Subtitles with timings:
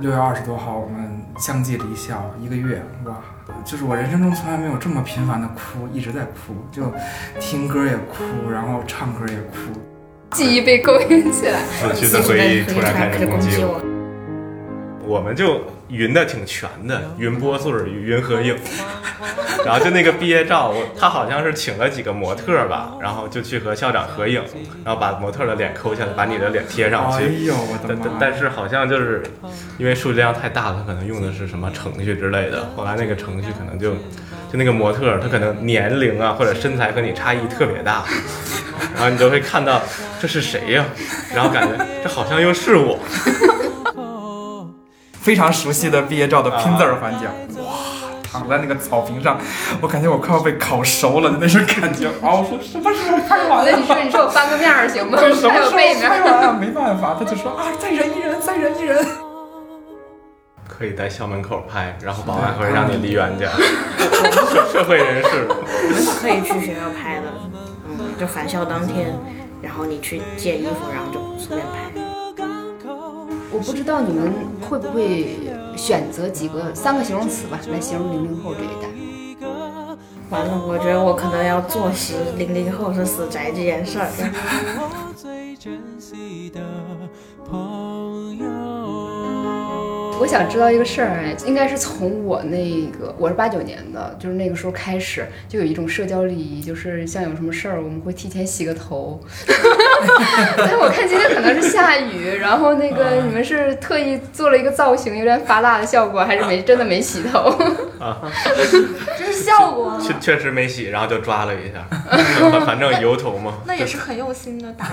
[0.00, 3.16] 六月二十多号，我们相继离校一个月，哇，
[3.64, 6.92] 就是我人生中从来没有这么频繁的哭，一直在哭，就
[7.40, 9.80] 听歌也哭，然后唱歌也哭，
[10.32, 11.60] 记忆被勾引起来。
[11.60, 13.80] 死去的回忆突然开始攻击我。
[15.06, 18.56] 我们就匀的挺全的，匀波穗、匀合影，
[19.64, 24.42] 然后就那个毕业照，我他好像是请了几个模特吧，然后就去和校长合影，
[24.84, 27.24] 然后把模特的脸抠下来，把你的脸贴上去。
[27.24, 28.16] 哎呦，我的妈！
[28.20, 29.22] 但是好像就是
[29.78, 38.04] 因为数据量太大了，可能用的是什么程序之类的，后来那个程序可能就就那个模特，他可能年龄啊或者身材和你差异特别大，
[38.94, 39.80] 然后你就会看到
[40.20, 40.84] 这是谁呀？
[41.34, 42.98] 然后感觉这好像又是我。
[45.12, 47.24] 非常熟悉的毕业照的拼字儿环节，
[47.62, 47.72] 哇，
[48.34, 49.38] 躺在那个草坪上，
[49.80, 52.08] 我感觉我快要被烤熟了的那种感觉。
[52.08, 53.64] 啊，我说什么时候拍完？
[53.64, 55.16] 那你说，你说我翻个面儿行吗？
[55.20, 56.52] 什么时候拍完啊？
[56.52, 59.06] 没办法，他就说啊，再忍一忍，再忍一忍。
[60.66, 63.48] 可以在校门口拍，然后保安会让你离远点。
[64.72, 67.26] 社会人士，我们是可以去学校拍的，
[67.88, 69.14] 嗯，就返校当天，
[69.62, 72.03] 然后你去借衣服，然后就随便拍。
[73.54, 74.32] 我不知道你们
[74.68, 75.38] 会不会
[75.76, 78.88] 选择几个三个形容词吧，来形容零零后这一代。
[80.30, 84.08] 完了，我觉得我可能要坐实零零后是死宅这件事儿。
[90.20, 99.20] 我想知道一个事儿，哎，应该是从我那个我是八九年的，就是那个时候开始就有一种社交礼仪，就是像有什么事儿，我们会提前洗个头。
[100.56, 107.50] 但我看今天可能是下雨，然后那个你们是特意做了一个造型，有点发蜡的效果，还是没真的没洗头？
[107.98, 108.22] 啊，
[109.18, 109.98] 这是效果。
[110.00, 111.84] 确确实没洗，然后就抓了一下，
[112.64, 113.54] 反正油头嘛。
[113.66, 114.90] 那也是很用心的打。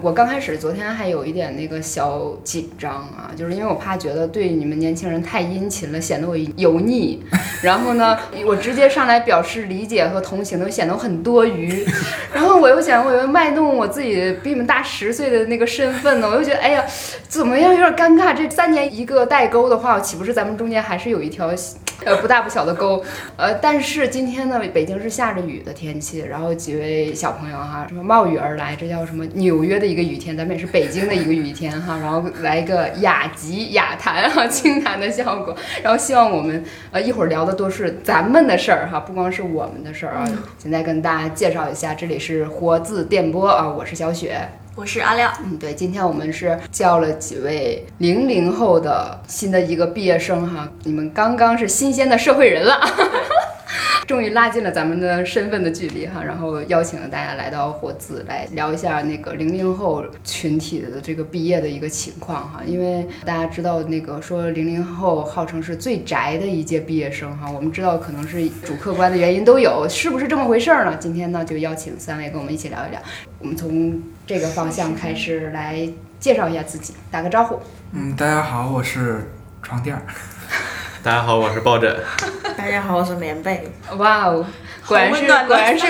[0.00, 7.22] 我刚开始昨天还有一点那个小紧张啊，就是因为我怕觉得对你们年轻人太殷勤了，显得我油腻。
[7.62, 11.84] 然后呢，我直接上来表示理解和同情，都显得我很多余。
[12.32, 16.84] 然后我又想，我又卖弄我自己比你们大十岁的那个身份呢，我又觉得，哎呀，
[17.28, 18.34] 怎么样，有点尴尬。
[18.34, 21.52] 这三年一个代沟的话，岂不是咱们中间还是有一条
[22.04, 23.02] 呃不大不小的沟？
[23.36, 29.24] 呃，但是今天呢，北京是下着雨的天气，然后几位小朋友哈，什么冒雨而来，这叫什么？
[29.34, 35.56] 纽约的一个雨天，咱们也是北京的一个雨天哈，然后来一个雅集雅谈哈，清谈的效果。
[35.82, 40.24] 然后希望我们呃一会儿聊的都是咱们的事儿哈，不光是我们的事儿啊。
[40.58, 44.48] 现在跟大家介绍一下，这里是活字电波啊，我是小雪，
[44.80, 45.30] 我是阿亮。
[45.44, 52.80] 嗯，对，今天我们是叫了几位零零后的新的一个毕业生哈，你们刚刚是新鲜的社会人了。
[54.08, 70.96] 终于拉近了咱们的身份的距离哈，然后邀请了大家来到活字来聊一下那个零零后群体的这个毕业的一个情况哈，因为大家知道那个说零零后号称是最宅的一届毕业生哈，我们知道可能是主客观的原因都有，是不是这么回事儿呢？
[70.98, 72.98] 今天呢就邀请三位跟我们一起聊一聊，
[73.40, 75.88] 我们从这个方向开始来
[76.20, 77.60] 介绍一下自己，打个招呼。
[77.92, 79.28] 嗯，大家好，我是
[79.60, 80.02] 床垫儿。
[81.02, 81.92] 大家好，我是抱枕。
[82.56, 83.68] 大家好，我是棉被。
[83.96, 84.46] 哇哦，
[84.86, 85.84] 果然是果然是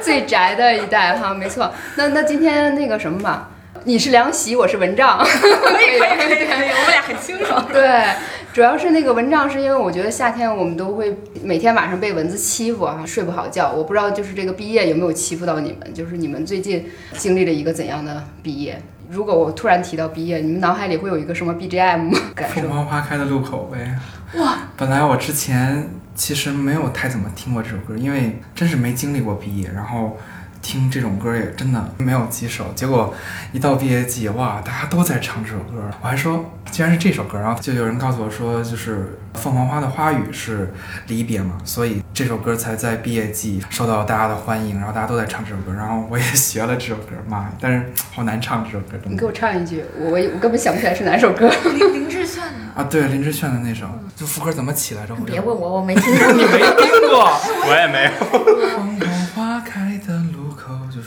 [0.00, 1.70] 最宅的一代哈，没错。
[1.96, 3.50] 那那今天那个什么吧，
[3.84, 5.18] 你是凉席，我是蚊帐。
[5.18, 5.26] 可
[5.82, 7.52] 以可以可以可以， 我们俩很清楚。
[7.70, 8.02] 对，
[8.56, 13.70] 主要是那个蚊帐，是因为我觉得夏天我们都会每天晚上被蚊子欺负哈，睡不好觉。
[13.70, 16.82] 我不知道就是这个毕业有没有欺负到你们，就是你们最近
[17.18, 18.80] 经历了一个怎样的毕业？
[19.10, 22.18] 如果我突然提到毕业，你们脑海里会有一个什么 BGM 吗？
[22.54, 23.94] 凤凰花开的路口呗。
[24.38, 24.56] 哇！
[24.74, 30.16] 本来我之前其实没有太怎么听过这首歌，因为真是没经历过毕业，然后
[30.66, 32.64] 听这种歌也真的没有几首。
[32.74, 33.14] 结果
[33.52, 40.74] 一到毕业季，哇，大家都在唱这首歌，我还说居然是这首歌，然后就有人告诉我说，就是凤凰花的花语是
[41.06, 47.52] 离别嘛，所以这首歌才在毕业季受到大家的欢迎，然后大家都在唱这首歌，然后我也学了这首歌，妈呀！
[47.60, 51.48] 但是好难唱这首歌， 你给我唱一句，我我根本想不起来是哪首歌。
[51.64, 53.86] 林林志炫的啊，对，林志炫的那首，
[54.16, 55.14] 就副歌怎么起来着？
[55.24, 56.32] 别问我，我没听过。
[56.32, 57.30] 你没听过？
[57.68, 58.10] 我也没有。
[58.76, 60.35] 凤凰花开的路口，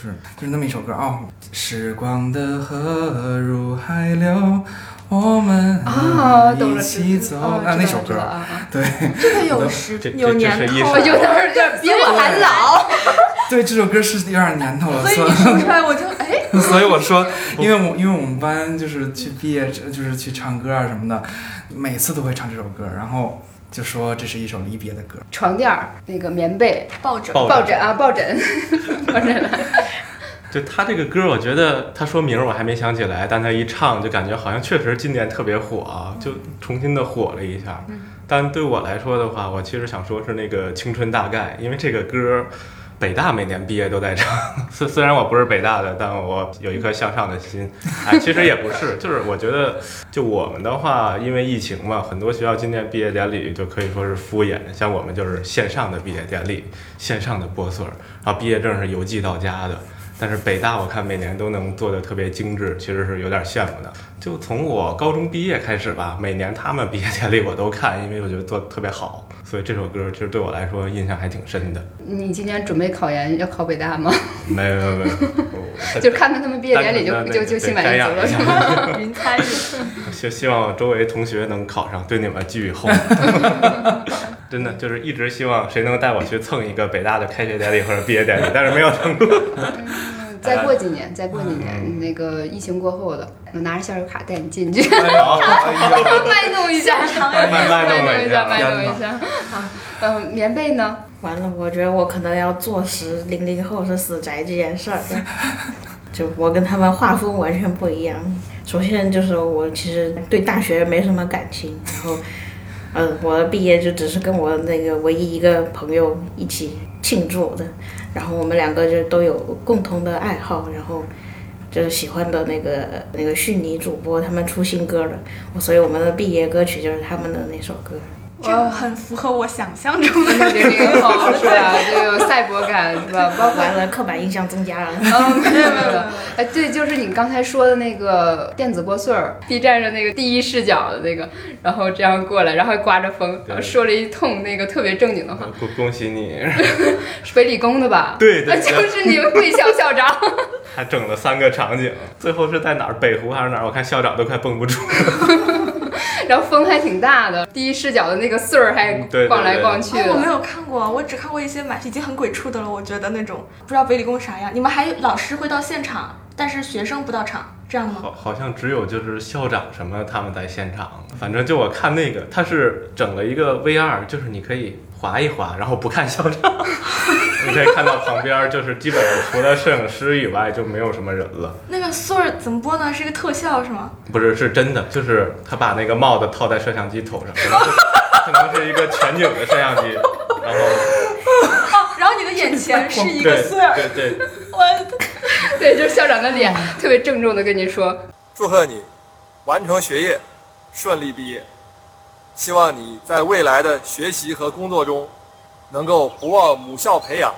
[0.02, 1.20] 就是就是那么一首歌啊。
[1.52, 4.62] 时光的河入海流，
[5.10, 7.38] 我们啊，一起走。
[7.38, 8.14] 啊，那首歌，
[8.72, 8.82] 对，
[9.20, 12.88] 这个有时有年头，有点有点比我还老。
[13.50, 15.04] 对，这首歌是有点年头了。
[15.06, 16.60] 所以你说出来，我就哎。
[16.60, 17.26] 所以我说，
[17.58, 21.22] 因为我因为我们班就是去毕业，就是去唱歌啊什么的，
[21.68, 25.18] 每次都会唱这首歌，然后就说这是一首离别的歌。
[25.30, 28.38] 床垫儿，那个棉被，抱枕，抱枕啊，抱枕，
[29.06, 29.50] 抱枕。
[30.50, 37.84] 就他这个歌，我觉得他说名儿我还没想起来，但他一唱就感觉好像确实今年特别火啊，就重新的火了一下。
[38.26, 42.46] 但对我来说的话，我其实想说是那个《青春大概》，因为这个歌。
[43.00, 44.28] 北大每年毕业都在唱，
[44.70, 47.68] 虽虽然我不是北大的，但我有一颗向上的心。
[48.06, 49.80] 哎，其实也不是，就是我觉得，
[50.10, 54.58] 就我们的话，因为疫情嘛，很多学校今年毕业典礼就可以说是敷衍。
[54.74, 56.66] 像我们就是线上的毕业典礼，
[56.98, 57.92] 线上的播穗儿，
[58.22, 59.80] 然后毕业证是邮寄到家的。
[60.18, 63.90] 但是北大我看每年都能做的特别精致，其实是有点羡慕的。
[64.20, 69.26] 就从我高中毕业开始吧，每年他们毕业典礼我都看，因为我觉得做的特别好。
[69.50, 71.84] 所以这首歌其实对我来说印象还挺深的。
[72.06, 74.12] 你今年准备考研要考北大吗？
[74.46, 75.04] 没有没有没
[75.96, 78.96] 有， 就看看他们毕业典礼就就就心满意足了，是吗？
[79.00, 79.42] 云参与。
[80.12, 82.96] 希希望周围同学能考上，对你们寄予厚望。
[84.48, 89.26] 真的就是一直希望谁能带我去蹭一个北大的开学典礼或者毕业典礼，但是没有成功。
[90.42, 96.98] 再过几年，再过几年，那个疫情过后的，我拿着校友卡带你进去， 卖弄一下，
[97.30, 97.46] 卖
[97.86, 99.18] 弄一下，卖弄一下。
[99.50, 99.62] 好，
[100.00, 100.96] 嗯，棉被呢？
[101.20, 104.98] 完了，我觉得我可能要坐实零零后是死宅这件事儿。
[106.12, 108.16] 就我跟他们画风完全不一样。
[108.66, 112.16] 首先就是我其实对大学没什么感情，然后，
[112.94, 117.64] 嗯，我毕业就只是跟我那个唯一一个朋友一起庆祝的。
[118.14, 119.34] 然后我们两个就都有
[119.64, 121.04] 共同的爱好，然后
[121.70, 125.18] 就是喜欢的那个那个虚拟主播，他们出新歌了，
[125.58, 127.92] 所以我们的毕业歌曲就是他们的那首歌。
[128.42, 131.74] 就很符合我想象中的零零后，是吧？
[131.92, 133.30] 就有赛博感，是吧？
[133.38, 134.88] 包完了，刻板印象增加了。
[134.98, 136.00] 嗯，没有没有。
[136.36, 141.28] 哎，对，就是你刚才说的那个电子拨穗儿，B 站上那个第一视角的那个，
[141.62, 145.46] 然后这样过来，然后刮着风，然后说了一通那个特别正经的话。
[145.58, 146.40] 恭恭喜你，
[147.22, 148.16] 是北理工的吧？
[148.18, 150.06] 对对，就是你们贵校校长。
[150.74, 152.94] 还整了三个场景，最后是在哪儿？
[152.94, 153.66] 北湖还是哪儿？
[153.66, 154.80] 我看校长都快绷不住。
[156.30, 158.94] 然后风还挺大的，第一视角的那个穗儿还
[159.26, 159.98] 逛来逛去。
[159.98, 162.70] 我没有看过，我只看过一些蛮已经很鬼畜的了。
[162.70, 164.48] 我觉得那种不知道北理工啥样。
[164.54, 167.96] 你们还老师会到现场，但是学生不到场，这样吗？
[168.00, 171.04] 好，好像只有就是校长什么他们在现场。
[171.18, 176.38] 反正就我看那个，他是整了一个 VR，就是你可以滑一划，然后不看校长。
[177.46, 181.54] 你可以看到旁边就是基本上除了摄影师以外就没有什么人了。
[181.68, 182.92] 那个穗儿怎么播呢？
[182.92, 183.90] 是一个特效是吗？
[184.12, 187.70] 不是，是真的，就是他把那个帽子套在摄像机头上，可能是
[188.26, 189.88] 可能是一个全景的摄像机，
[190.42, 194.18] 然后哦，然后你的眼前是一个穗儿，对对，
[194.52, 194.62] 我
[195.58, 197.96] 对，就是校长的脸，特别郑重的跟你说，
[198.34, 198.82] 祝贺你
[199.46, 200.20] 完成学业，
[200.74, 201.42] 顺利毕业，
[202.40, 205.06] 希望你在未来的学习和工作中。
[205.68, 207.32] 能够不忘母校培养，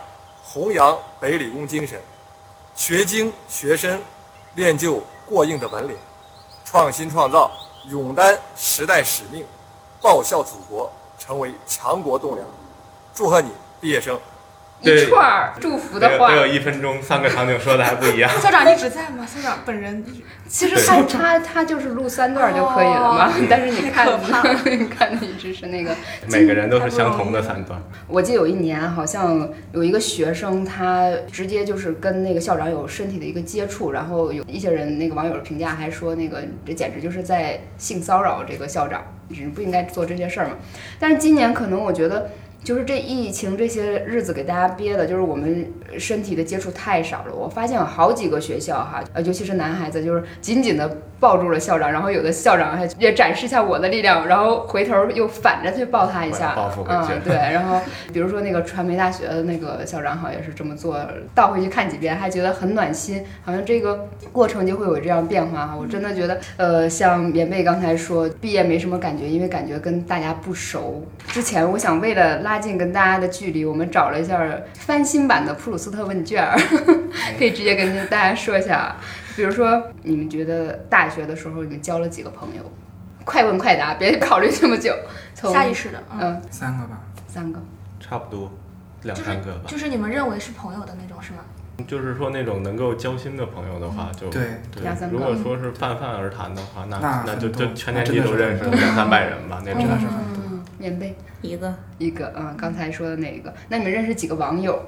[0.44, 2.00] 弘扬北理工精神，
[2.74, 4.00] 学精学深，
[4.54, 5.94] 练就过硬的本领，
[6.64, 7.50] 创新创造，
[7.90, 9.44] 勇担时代使命，
[10.00, 12.46] 报效祖国，成为强国栋梁。
[13.12, 13.50] 祝贺你，
[13.80, 14.18] 毕业生！
[14.82, 18.30] 一串祝福的话，都有一分钟，三个场景说的还不一样。
[18.40, 19.24] 校长一直在吗？
[19.24, 20.04] 校长本人
[20.48, 23.32] 其实他他他就是录三段就可以了嘛。
[23.48, 24.08] 但是你看，
[24.66, 25.94] 你看的一直是那个。
[26.28, 27.80] 每个人都是相同的三段。
[28.08, 40.54] 我记得有一年，好像有一个学生，他直接就是跟那个校长有身体的一个接触，然后有一些人那个网友的评价还说，那个这简直就是在性骚扰这个校长，你不应该做这些事儿嘛。
[40.98, 42.30] 但是今年可能我觉得。
[42.64, 45.66] 就是这疫情这些日子给大家憋的，就是我们
[45.98, 47.34] 身体的接触太少了。
[47.34, 56.56] 我发现有好几个学校哈，呃，尤其是男孩子，就是紧紧的抱住了校长，然后有的校长还也展示一下我的力量，然后回头又反着去抱他一下，
[56.88, 57.34] 嗯，对。
[57.34, 57.80] 然后
[58.12, 60.96] 比如说那个传媒大学的那个校长，好像也是这么做，
[61.34, 63.24] 倒回去看几遍，还觉得很暖心。
[63.44, 65.76] 好像这个过程就会有这样变化哈。
[65.76, 71.04] 我真的觉得，呃，像棉被刚才说，毕业没什么感觉，因为感觉跟大家不熟。
[71.26, 72.52] 之前我想为了拉。
[72.52, 74.38] 拉近跟大家的距离，我们找了一下
[74.74, 76.56] 翻新版的普鲁斯特问卷儿，
[77.36, 78.96] 可以直接跟大家说一下。
[79.34, 82.62] 比如说，你们觉得大学的时候你们交了几个朋友？
[83.24, 84.94] 快问快答，别考虑这么久。
[85.34, 87.58] 从下意识的，嗯，三个吧，三个，
[87.98, 88.52] 差不多
[89.02, 89.62] 两三个吧。
[89.66, 91.38] 就是你们认为是朋友的那种，是吗？
[91.88, 94.42] 就是说那种能够交心的朋友的话，就对
[94.82, 95.16] 两三个。
[95.16, 100.42] 如果说是泛泛而谈的话，那那就就全年级都认识两三百人吧，那真的是很多。
[100.78, 104.84] 棉被一个一个，嗯，刚才说的那一个，那你们认识几个网友？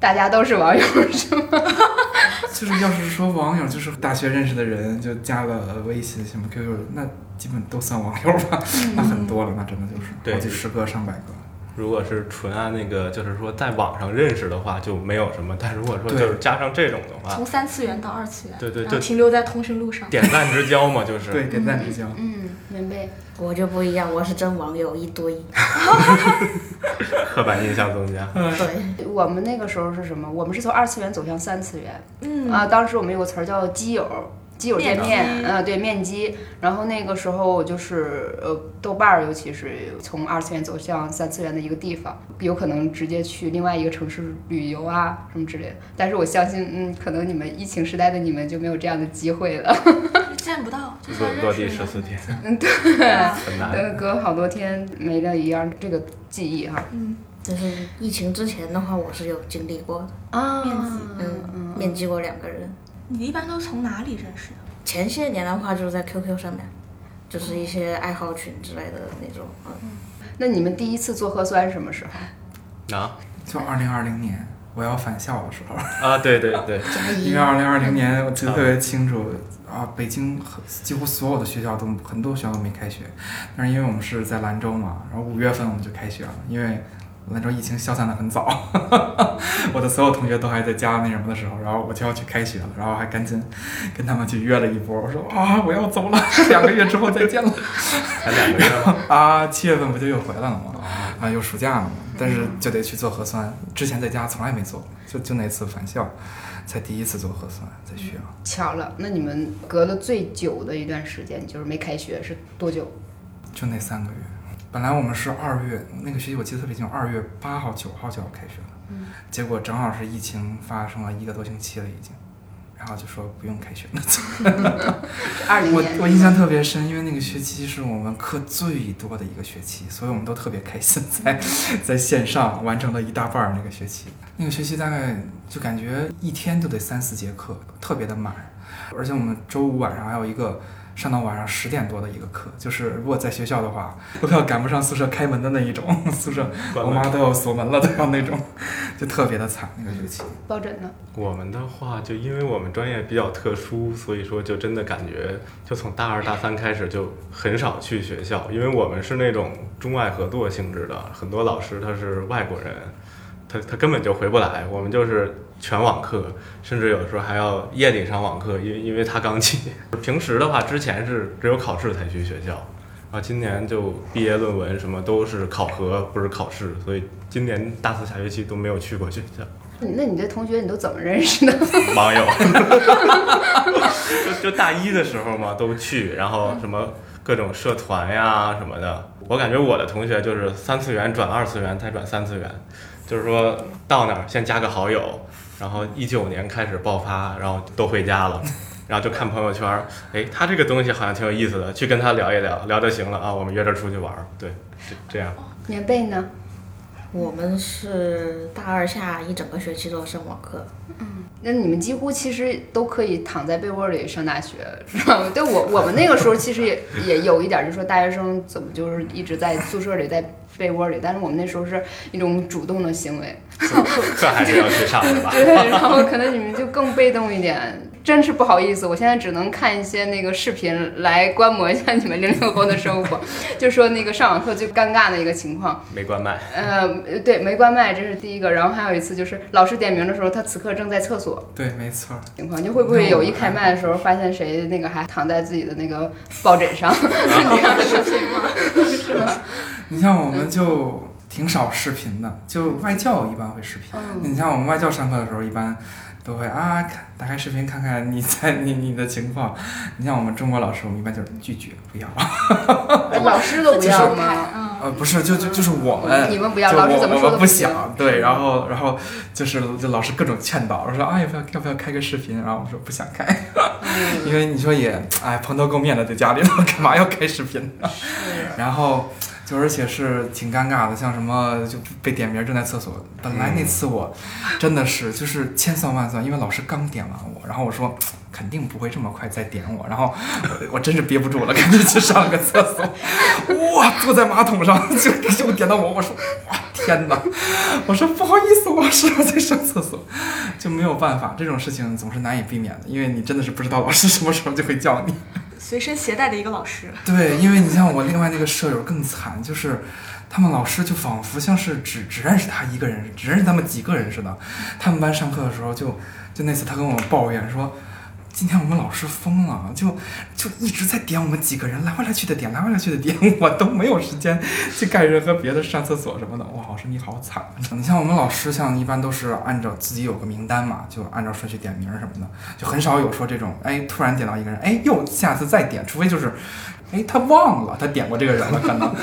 [0.00, 1.42] 大家都是网友是吗？
[2.52, 7.06] 就是要是说网友，就是大学认识的人，就加了微信什么 QQ，那
[7.38, 8.62] 基本都算网友吧？
[8.96, 11.34] 那很多了，那真的就是好几十个、上百个。
[11.76, 15.56] 如果是纯按那个，就是说在网上认识的话，就没有什么。
[15.58, 20.10] 但如果说就是加上这种的话从，三次元到二次元，对对就停留在通讯录上。
[20.10, 21.30] 点赞之交嘛，就是。
[21.30, 22.06] 对，点赞之交。
[22.16, 23.08] 嗯，棉被。
[23.40, 25.34] 我就不一样，我是真网友一堆。
[27.32, 28.28] 刻板印象增加。
[28.34, 30.30] 对，我们那个时候是什么？
[30.30, 32.02] 我们是从二次元走向三次元。
[32.20, 34.06] 嗯啊，当时我们有个词儿叫基友。
[34.60, 45.76] 基友见面嗯，呃，对面基，然后那个时候就是呃，豆瓣儿，尤其是从二次元走向三次元的一个地方，有可能直接去另外一个城市旅游啊什么之类的。
[45.96, 49.74] 但是我相信，嗯，可能你们疫情时代的你们就没有这样的机会了。
[50.36, 53.70] 见不到，就落算认落地识十四天， 嗯对啊，很难。
[53.72, 56.82] 呃，隔好多天没了一样这个记忆哈。
[56.92, 57.66] 嗯，但是
[57.98, 59.98] 疫情之前的话，我是有经历过
[60.32, 62.70] 的，啊，面基嗯，面基过两个人。
[63.10, 64.56] 你一般都从哪里认识的？
[64.84, 66.64] 前些年的话，就是在 QQ 上面，
[67.28, 69.90] 就是一些爱好群之类的那种，嗯，
[70.38, 72.96] 那你们第一次做核酸是什么时候？
[72.96, 73.16] 啊？
[73.44, 76.80] 就二零二零年我要返校的时候，啊，对对对，
[77.22, 79.24] 因为二零二零年我记得特别清楚
[79.68, 83.02] 啊，北京很几乎所有的学校都很多学校都没开学，
[83.56, 86.82] 但是因为我们是在兰州嘛，然后五月份我们就开学了，因为
[87.32, 88.46] 兰州疫情消散的很早，
[89.72, 93.42] 我的所有同学都还在家那什么的时候，然后我就要去开学了，然后还赶紧
[93.96, 96.18] 跟他们去约了一波，我说啊我要走了，
[96.50, 97.52] 两个月之后再见了。
[98.22, 98.66] 才两个月？
[99.08, 100.74] 啊，七月份不就又回来了吗？
[101.20, 103.52] 啊，又暑假了嘛，但是就得去做核酸。
[103.74, 106.08] 之前在家从来没做，就就那次返校，
[106.66, 108.18] 才第一次做核酸，在学校。
[108.42, 112.90] 巧了，那你们隔了最久的一段时间，就是没开学是多久？
[113.54, 114.16] 就那三个月。
[114.72, 122.12] 本来我们是二月那个学期，我记得特别清楚，二月八号、九号就要开学了，结果正好是疫情发生了一个多星期了已经，
[122.78, 124.00] 然后就说不用开学了。
[124.44, 125.98] 我二零年。
[125.98, 131.40] 我印象特别深，因为那个学期是我们课最多的一个学期，所以我们都特别开心，在
[131.82, 134.06] 在线上完成了一大半儿那个学期。
[134.36, 135.16] 那个学期大概
[135.48, 138.32] 就感觉一天都得三四节课，特别的满，
[138.96, 140.60] 而且我们周五晚上还有一个。
[140.94, 148.38] 上到晚上十点多的一个课，就是如果在学校的话，都要赶不上宿舍开门的那一种，宿舍我妈都要锁门了，都要那种，
[148.98, 150.22] 就特别的惨那个学期。
[150.46, 150.90] 抱枕呢？
[151.14, 162.74] 我们的话，就因为我们专业比较特殊，所以说就真的感觉，就从大二大三开始就很少去学校，因为我们是那种中外合作性质的，很多老师他是外国人，
[163.50, 166.24] 他他根本就回不来，我们就是全网课，
[166.62, 169.72] 甚至有时候还要夜里上网课，因为因为他刚起。
[170.00, 172.52] 平时的话，之前是只有考试才去学校，
[173.10, 179.42] 然后，今年就毕业论文什么都是考核，不是考试，所以今年大四下学期都没有去过学校。
[179.80, 181.52] 那你这同学你都怎么认识的？
[181.96, 182.24] 网友，
[184.42, 186.92] 就就大一的时候嘛，都去，然后什么
[187.22, 189.10] 各种社团呀什么的。
[189.26, 192.50] 我感觉我的同学就是三次元转二次元，再转三次元，
[193.10, 195.20] 就是说到那儿先加个好友，
[195.58, 198.40] 然后一九年开始爆发，然后都回家了。
[198.86, 204.50] 然后就看朋友圈儿，哎，他这个东西好像挺有意思的，去跟他聊一聊，聊就行了啊，我们约着出去玩儿，对，
[204.88, 205.32] 就这样。
[205.66, 206.24] 棉被呢？
[207.12, 210.64] 我们是大二下一整个学期都上网课，
[211.00, 215.28] 嗯那你们几乎其实都可以躺在被窝里上大学，是吧？
[215.34, 225.30] 对我我们那个时候其实也也有一点，就是说大学生怎么就是一直在宿舍里在被窝里，但是我们那时候是一种主动的行为， 课还是要去上的吧？
[225.32, 227.86] 对，然后可能你们就更被动一点。
[228.02, 233.20] 真是不好意思，我现在只能看一些那个视频来观摩一下你们零零后的生活。
[233.58, 236.88] 就说那个上网课最尴尬的一个情况，没关麦，呃，
[237.22, 238.50] 对，没关麦，这是第一个。
[238.50, 242.18] 然后还有一次就是老师点名的时候，他此刻正在厕所，对，没错。
[242.36, 246.10] 情况，就会不会有一开麦的时候，发现谁那个还躺在自己的那个
[246.42, 248.48] 抱枕上， 这样的视频吗？
[248.96, 249.30] 是吗？
[249.92, 253.90] 你像我们就挺少视频的，就外教一般会视频。
[253.94, 255.76] 嗯，你像我们外教上课的时候，一般
[256.24, 259.54] 都会啊，看打开视频看看你在你你的情况。
[259.96, 262.08] 你像我们中国老师，我们一般就是拒绝不要。
[263.22, 264.48] 老师都不要吗？
[264.54, 266.30] 嗯，呃，不是，就就就是我们。
[266.30, 267.46] 你们不要，就老师怎么说我我们不。
[267.46, 268.96] 想，对，然后然后
[269.34, 277.90] 就是就老师各种劝导，说啊要不要要不要开个视频，然后我说不想开，嗯因为你说也哎蓬头垢面的在家里头，干嘛要开视频呢？
[278.56, 279.12] 然后
[279.50, 283.04] 就而且是挺尴尬的，像什么就被点名正在厕所。
[283.20, 284.14] 本来那次我
[284.60, 287.98] 真的是就是千算万算，因为老师刚点完我，然后我说
[288.30, 290.14] 肯定不会这么快再点我，然后
[290.70, 293.76] 我真是憋不住了，赶紧去上个厕所。
[293.76, 296.14] 哇，坐在马桶上就就点到我，我说
[296.48, 297.20] 哇天哪！
[297.88, 300.06] 我说不好意思，老师我在上厕所，
[300.60, 305.14] 就没有办法，这种事情总是难以避免的，因为你真的是不知道老师什么时候就会叫你。
[305.60, 306.92] 随身携带的一个老师。
[307.04, 309.84] 对，因为你像我另外那个舍友更惨，就是
[310.28, 314.38] 他们老师就仿佛像是只只认识他一个人，只认识他们几个人似的。
[314.78, 316.00] 他们班上课的时候就
[316.34, 317.76] 就那次他跟我抱怨说。
[318.32, 319.88] 今天我们老师疯了，就
[320.34, 324.40] 就一直在点我们几个人，来回来去的点，来回来去的点，我都没有时间
[324.76, 326.44] 去干任何别的，上厕所什么的。
[326.46, 327.44] 哇，老师你好惨！
[327.72, 336.32] 你像我们老师，像一般都是按照自己有个名单嘛，就按照顺序点名什么的，就很少有说这种，哎，突然点到一个人，哎，又下次再点，除非就是。
[336.92, 338.94] 哎，他忘了，他点过这个人了， 可能，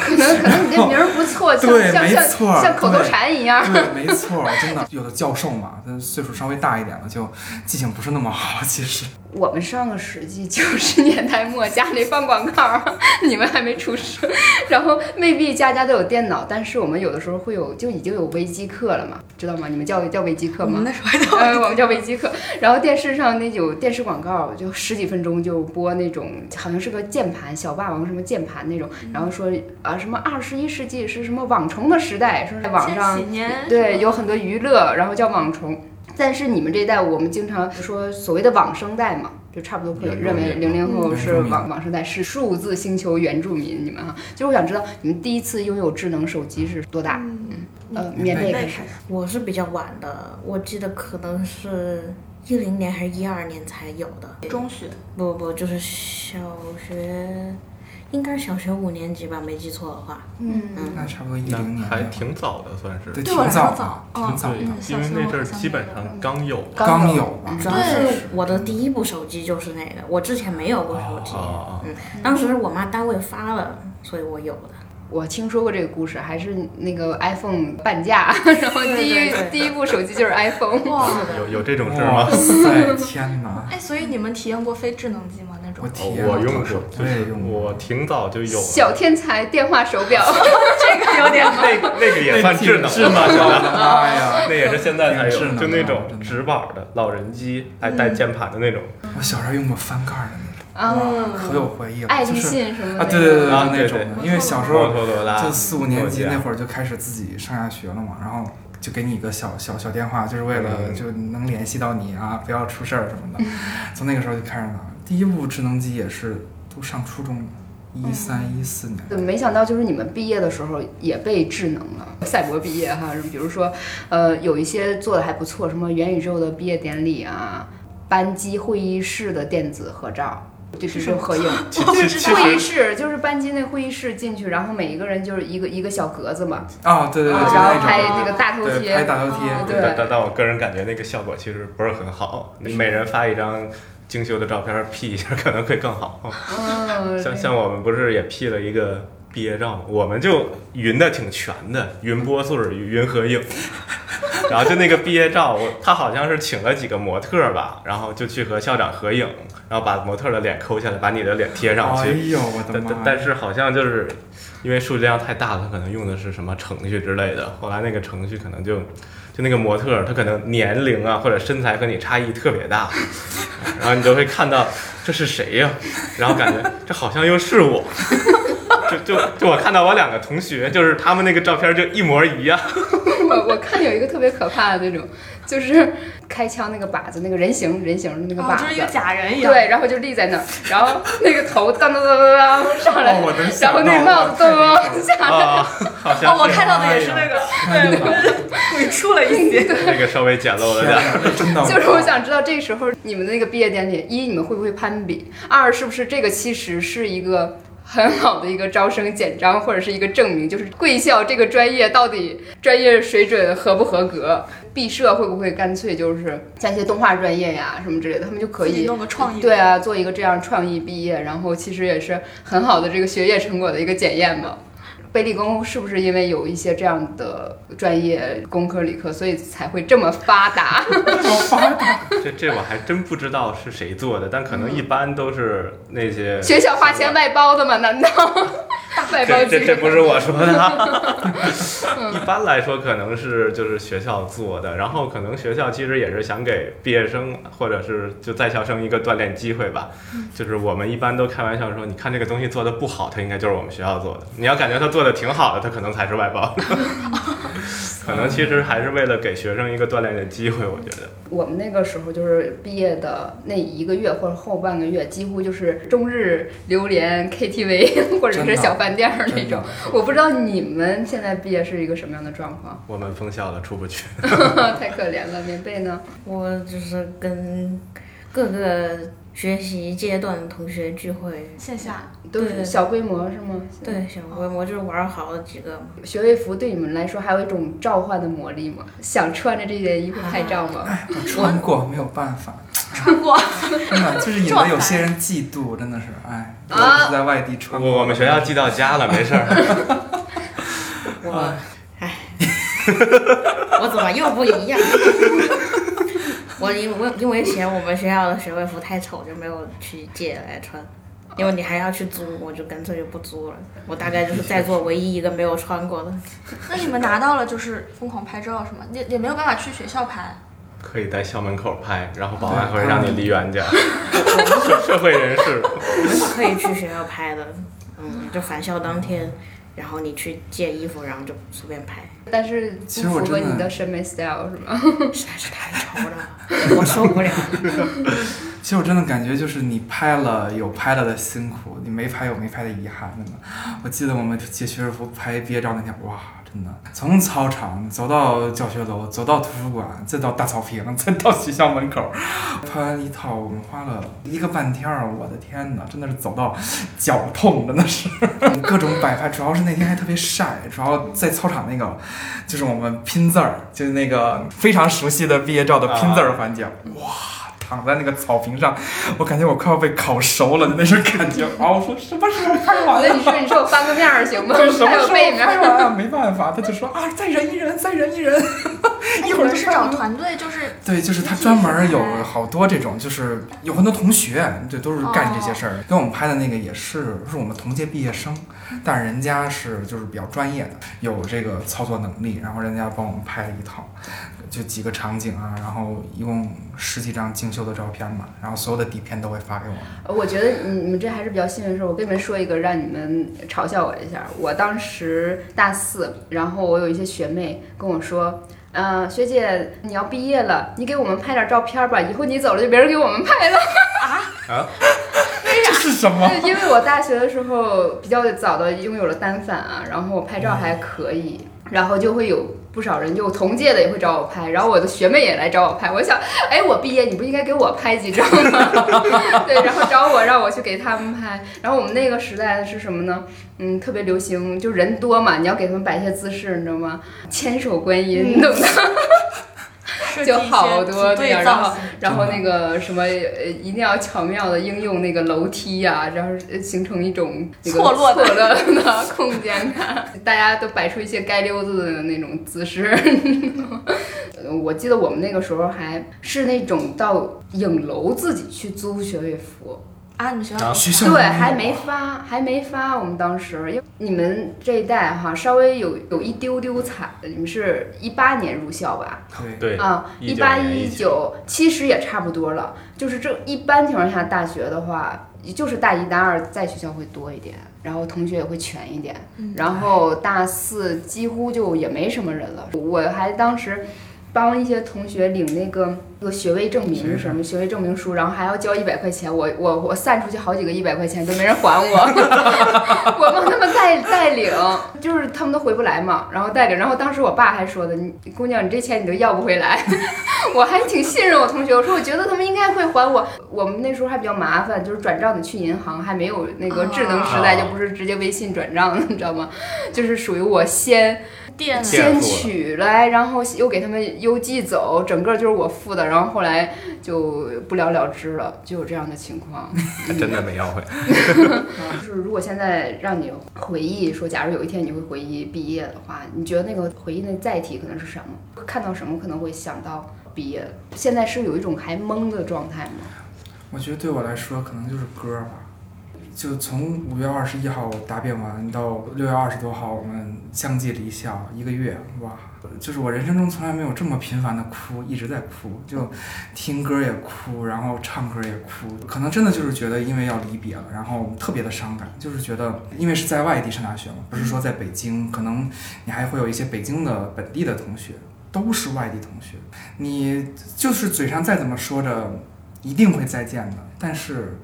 [0.00, 3.64] 可能可能你这名儿不错，像对，像像没错，像口头禅一样。
[3.72, 7.28] 对，没错，真的，有的教授嘛，他岁数稍微大一点了，就
[7.66, 8.64] 记性不是那么好。
[8.64, 12.80] 其实我们上个世纪九十年代末，家里放广告，
[13.26, 14.30] 你们还没出生，
[14.68, 19.66] 然后未必家家都有电脑，但是我们有的时候会有，就已经有微机课了嘛，知道吗？
[19.68, 20.70] 你们叫叫微机课吗？
[20.78, 22.30] 我们那时候还叫呃，我们叫微机课。
[22.60, 29.50] 然后电视上那有电视广告，就十几分钟就播那种，好像是个键盘小霸王什么键盘那种，然后说
[29.82, 33.20] 啊什么二十一世纪是什么网虫的时代，说是网上
[33.68, 35.80] 对有很多娱乐，然后叫网虫。
[36.16, 43.84] 但是你们这一代，我们经常说所谓的网生代嘛，就差不多可以认为零零后是网网生代，是数字星球原住民。
[43.84, 47.20] 你们哈，就是我想知道你们第一次拥有智能手机是多大？
[47.22, 48.80] 嗯呃，免费开始。
[49.06, 52.12] 我是比较晚的，我记得可能是
[52.46, 54.48] 一零年还是一二年才有的。
[54.48, 56.38] 中学，不不，就是小
[56.88, 57.54] 学，
[58.10, 60.22] 应该是小学五年级吧，没记错的话。
[60.38, 60.62] 嗯，
[60.94, 63.10] 那差不多一那零年，还挺早的，算是。
[63.10, 66.62] 对，对我来挺早的说早，挺早的，嗯，因为那阵儿小学我基本上刚有。
[66.74, 67.56] 刚有吧？
[67.60, 71.32] 主要是我的第一部手机就是那个，我之前没有过手机。
[71.34, 74.70] 哦嗯，当时我妈单位发了，所以我有的。
[75.10, 80.78] 我听说过这个故事，还是那个 iPhone 半价， 然后第一对对对第一部手机就是 iPhone。
[80.90, 81.08] 哇，
[81.38, 82.30] 有有这种事儿吗哇？
[82.30, 83.64] 塞，天哪！
[83.70, 85.58] 哎，所以你们体验过非智能机吗？
[85.84, 85.88] 我？
[85.90, 87.60] 体验我用过过手，我也用过。
[87.60, 88.64] 我挺早就有了。
[88.64, 90.22] 小天才电话手表，
[90.80, 93.26] 这个有点那个那个也算智能是吗？
[93.26, 94.46] 了我的妈呀！
[94.48, 98.82] 那也是现在才有，就那种直板的老人机，还带键盘的那种。
[99.16, 100.30] 我小时候用过翻盖的
[100.74, 102.08] 那种，啊，可有回忆了。
[102.08, 104.26] 爱立就是信什么的啊，对对对，那种的。
[104.26, 104.92] 因为小时候
[105.42, 108.44] 就四五年级那会儿就开始自己上下学了嘛，然后
[108.80, 113.44] 就给你一个小小小电话，就是为了嗯就能联系到你啊，不要出事儿什么的。
[113.94, 117.42] 从那个时候就开始拿，第一部智能机也是都上初中了，
[117.94, 118.98] 一三一四年。
[119.08, 123.72] 对，没想到就是你们毕业的时候也被智能了，赛博毕业哈，比如说，
[124.08, 127.68] 呃，有一些做的还不错，什么元宇宙的毕业典礼啊，
[128.08, 130.50] 班级会议室的电子合照。
[130.76, 143.64] 就是说合影， 是会议室，就是班级那会议室进去，然后每一个人就是一个一个小格子嘛，啊，对对对，然后拍那个大头，贴拍，大头贴，啊对但但但我个人感觉那个效果其实不是很好，你每人发一张
[144.14, 146.20] 精修的照片 P 一下可能会更好。
[146.56, 153.42] 嗯，像像我们不是也 P 了一个毕业照吗，我们就云的挺全的，云波素儿、云合影。
[154.48, 159.26] 然后就那个毕业照，我他好像是请了几个模特吧，然后就去和校长合影，
[159.68, 162.30] 然后把模特的脸抠下来，把你的脸贴上哎去。
[162.30, 162.90] 呦，我的但妈！
[162.90, 164.06] 但但是好像就是
[164.64, 167.56] 因为数据量太大了，他可能用的是什么程序之类的。
[167.60, 168.78] 后来那个程序可能就
[169.32, 172.90] 就那个模特，他可能年龄啊或者身材和你差异特别大，
[173.78, 174.66] 然后你就会看到
[175.04, 175.70] 这是谁呀、
[176.18, 177.84] 然后感觉这好像又是我。
[178.98, 182.58] 就就就我看到我两个同学，就是他们那个照片就一模一样，
[183.28, 185.06] 我我看有一个特别可怕的那种，
[185.46, 185.94] 就是
[186.28, 188.86] 开枪那个靶子，那个人形人形的那个哦，靶就是一个。
[188.86, 189.52] 假人一样。
[189.52, 195.66] 对，然后就立在那儿，然后那个头当当当当当上来，哦，我然后那个帽子咚了咚下来，啊，
[196.02, 197.40] 好像哦，我看到的也是那个，
[197.72, 198.34] 对，我是
[198.76, 199.66] 鬼畜了一些。
[199.86, 205.30] 那个稍微简陋了点就是我想知道这时候你们那个毕业典礼，一你们会不会攀比？
[205.48, 214.44] 二是不是这个其实是一个很好的一个招生简章，或者是一个证明，就是贵校这个专业到底专业水准合不合格？
[214.72, 219.40] 毕设会不会干脆就是像一些动画专业呀什么之类的，他们就可以弄个创意。
[219.40, 224.58] 对啊，做一个这样创意毕业，然后其实也是很好的这个学业成果的一个检验嘛。
[225.14, 230.84] 北理工是不是因为有一些这样的专业工科理科，所以才会这么发达？
[230.90, 237.76] 这么发达 这这我还真不知道是谁做的，但可能一般都是那些学校花钱外包的嘛？
[237.78, 238.08] 难道
[239.12, 239.50] 外包机？
[239.50, 240.72] 这这这不是我说的啊，
[242.14, 249.90] 一般来说可能是就是学校做的，然后可能学校其实也是想给毕业生或者是就在校生一个锻炼机会吧。
[250.34, 256.56] 就是我们一般都开玩笑说，你看这个东西做的不好，它应该就是我们学校做的；你要感觉它做的挺好的，它可能才是外包。
[258.04, 261.08] 可能其实还是为了给学生一个锻炼的机会，我觉得。
[261.30, 269.62] 我们那个时候就是毕业的那一个月或者后半个月，几乎就是终日流连 KTV 或者是小饭店儿那种。
[269.92, 272.84] 我不知道你们现在毕业是一个什么样的状况？
[272.86, 274.04] 我们封校了，出不去。
[274.78, 276.00] 太可怜了，棉被呢？
[276.24, 277.80] 我就是跟
[278.30, 278.98] 各个
[279.34, 283.60] 学习阶段的同学聚会，线下都是小规模是吗？
[283.82, 285.86] 对，小规模就是玩好了几个嘛。
[286.04, 288.84] 学位服对你们来说还有一种召唤的魔力吗？
[289.00, 290.86] 想穿着这件衣服拍照吗？
[291.08, 293.36] 我穿过没有办法，穿过，
[293.68, 297.90] 真的就是你们有些人嫉妒，真的是哎，是在外地穿过。
[297.90, 299.46] 我我们学校寄到家了，没事儿。
[301.26, 301.52] 我，
[301.98, 302.14] 哎，
[303.82, 304.78] 我怎么又不一样？
[306.60, 310.84] 我因为因为嫌我们学校的学位服太丑，就没有去借来穿。
[311.36, 313.56] 因为你还要去租，我就干脆就不租了。
[313.88, 316.14] 我大概就是在座唯一一个没有穿过的。
[316.70, 318.86] 那你们拿到了就是疯狂拍照是吗？
[318.92, 320.32] 也也没有办法去学校拍。
[320.80, 323.68] 可以在校门口拍，然后保安会让你离远点儿。
[324.64, 327.44] 社社会人士，我们是可以去学校拍的，
[327.98, 329.32] 嗯，就返校当天，
[329.76, 332.02] 然后你去借衣服，然后就随便拍。
[332.30, 334.80] 但是其不符合实我真的你的审美 style 是吗？
[335.12, 336.16] 实在是太丑了，
[336.78, 337.30] 我受不了。
[338.62, 343.32] 其实我真的感觉就是你拍了有拍了的辛苦，你没拍有没拍的遗憾，真的。
[343.82, 346.18] 我记得我们借学士服拍毕业照那天，哇，
[346.54, 352.12] 真的从操场走到教学楼，走到图书馆，再到大草坪， 再到学校门口，
[352.72, 356.54] 拍完一套我们花了一个半天儿，我的天呐，真的是走到
[356.96, 358.08] 脚痛，真的是
[358.62, 359.28] 各种摆拍。
[359.30, 361.98] 主要是那天还特别晒，主要在操场那个
[362.46, 366.64] 就是我们拼字儿，就是那个非常熟悉的毕业照的拼字儿环节，
[366.94, 367.10] 哇。
[367.74, 368.76] 躺在那个草坪上，
[369.18, 371.72] 我感觉我快要被烤熟了的那种感觉啊！
[371.72, 373.08] 我说什么时候拍完呀？
[373.10, 374.54] 那你说你说我翻个面儿行吗？
[374.56, 375.60] 对，什么时候还有背面拍儿。
[375.60, 375.90] 完啊？
[375.90, 378.40] 没办法，他就说啊，再忍一忍，再忍一忍，
[379.26, 379.64] 一会儿就是。
[379.74, 385.82] 找团队就是对，就是他专门有好多这种，就是有很多同学，这都是干这些事儿。
[385.88, 388.36] 跟我们拍的那个也是，是我们同届毕业生，
[388.84, 393.88] 但是人家是就是比较专业的，有这个操作能力，然后人家帮我们拍了一套，
[394.54, 399.74] 就几个场景啊，然后一共十几张精修的照片嘛，然后所有的底片都会发给我。
[400.06, 401.86] 呃我觉得你你们这还是比较幸运的。
[401.86, 404.26] 我跟你们说一个，让你们嘲笑我一下。
[404.38, 408.42] 我当时大四，然后我有一些学妹跟我说。
[408.76, 413.56] 嗯、学姐，你要毕业了，你给我们拍点照片吧，以后你走了就没人给我们拍了。
[414.48, 414.66] 啊，
[415.44, 416.28] 这是什么？
[416.42, 425.90] 因为我大学的时候比较早的拥有了单反啊，然后我拍照还可以，然后就会有不少人就同届的也会找我拍，然后我的学妹也来找我拍。
[425.90, 426.18] 我想，
[426.50, 428.72] 哎，我毕业你不应该给我拍几张吗？
[429.46, 431.44] 对，然后找我让我去给他们拍。
[431.62, 433.24] 然后我们那个时代是什么呢？
[433.58, 437.00] 嗯，特别流行，就人多嘛，你要给他们摆一些姿势，你知道吗？
[437.30, 438.66] 千手观音，你懂的。
[440.24, 448.34] 就好多那样，然后然后那个什么呃，一定要巧妙的应用那个楼梯呀、然后呃形成一种那个错落的错
[448.72, 452.96] 落的空间感， 大家都摆出一些街溜子的那种姿势。
[454.44, 459.78] 呃 我记得我们那个时候还是那种到影楼自己去租学位服，
[460.16, 462.96] 啊，你们学校啊学校对，还没发，还没发。
[462.96, 469.22] 我们当时，因为你们这一代哈，稍微有有一丢丢惨，你们是一八年入校吧？
[469.58, 472.76] 对，对，啊，一八一九，其实也差不多了。
[472.96, 479.16] 就是这一般情况下，大学的话，就是大一、大二在学校会多一点，然后同学也会全一点，
[479.56, 482.68] 然后大四几乎就也没什么人了。
[482.74, 483.84] 我还当时。
[484.34, 491.96] 帮一些同学领那个那个学位证明什么学位证明书，然后还要交一百块钱，我我我散出去好几个一百块钱都没人还我
[493.20, 494.50] 我帮他们代代领，
[495.00, 499.86] 就是他们都回不来嘛，然后代领，然后当时我爸还说的，你姑娘你这钱你都要不回来，
[500.52, 503.24] 我还挺信任我同学，我说我觉得他们应该会还我。
[503.50, 509.48] 我们那时候还比较麻烦，就是转账得去银行，还没有那个智能时代，哦就不是直接微信转账，你知道吗？
[509.92, 511.22] 就是属于我先
[511.82, 519.72] 先取来，然后又给他们邮寄走，整个就是我付的，然后后来就不了了之了，就有这样的情况。
[520.18, 520.82] 真的没要回。
[521.92, 528.62] 就是如果现在让你回忆说，假如有一天你会回忆毕业的话，你觉得那个回忆的载体可能是什么？
[528.66, 530.66] 看到什么可能会想到毕业？
[530.96, 533.06] 现在是有一种还懵的状态吗？
[533.70, 535.50] 我觉得对我来说可能就是歌儿吧，
[536.34, 542.32] 就从五月二十一号答辩完到六月二十多号，我们相继离校一个月，哇！
[542.80, 546.10] 就是我人生中从来没有这么频繁的哭，一直在哭，就
[546.54, 555.70] 听歌也哭，然后唱歌也哭，可能真的就是觉得因为要离别了，然后特别的伤感，就是觉得因为是在外地上大学嘛，不是说在北京，可能
[556.06, 558.14] 你还会有一些北京的本地的同学，
[558.50, 559.58] 都是外地同学，
[559.98, 562.40] 你就是嘴上再怎么说着
[562.80, 564.58] 一定会再见的，但是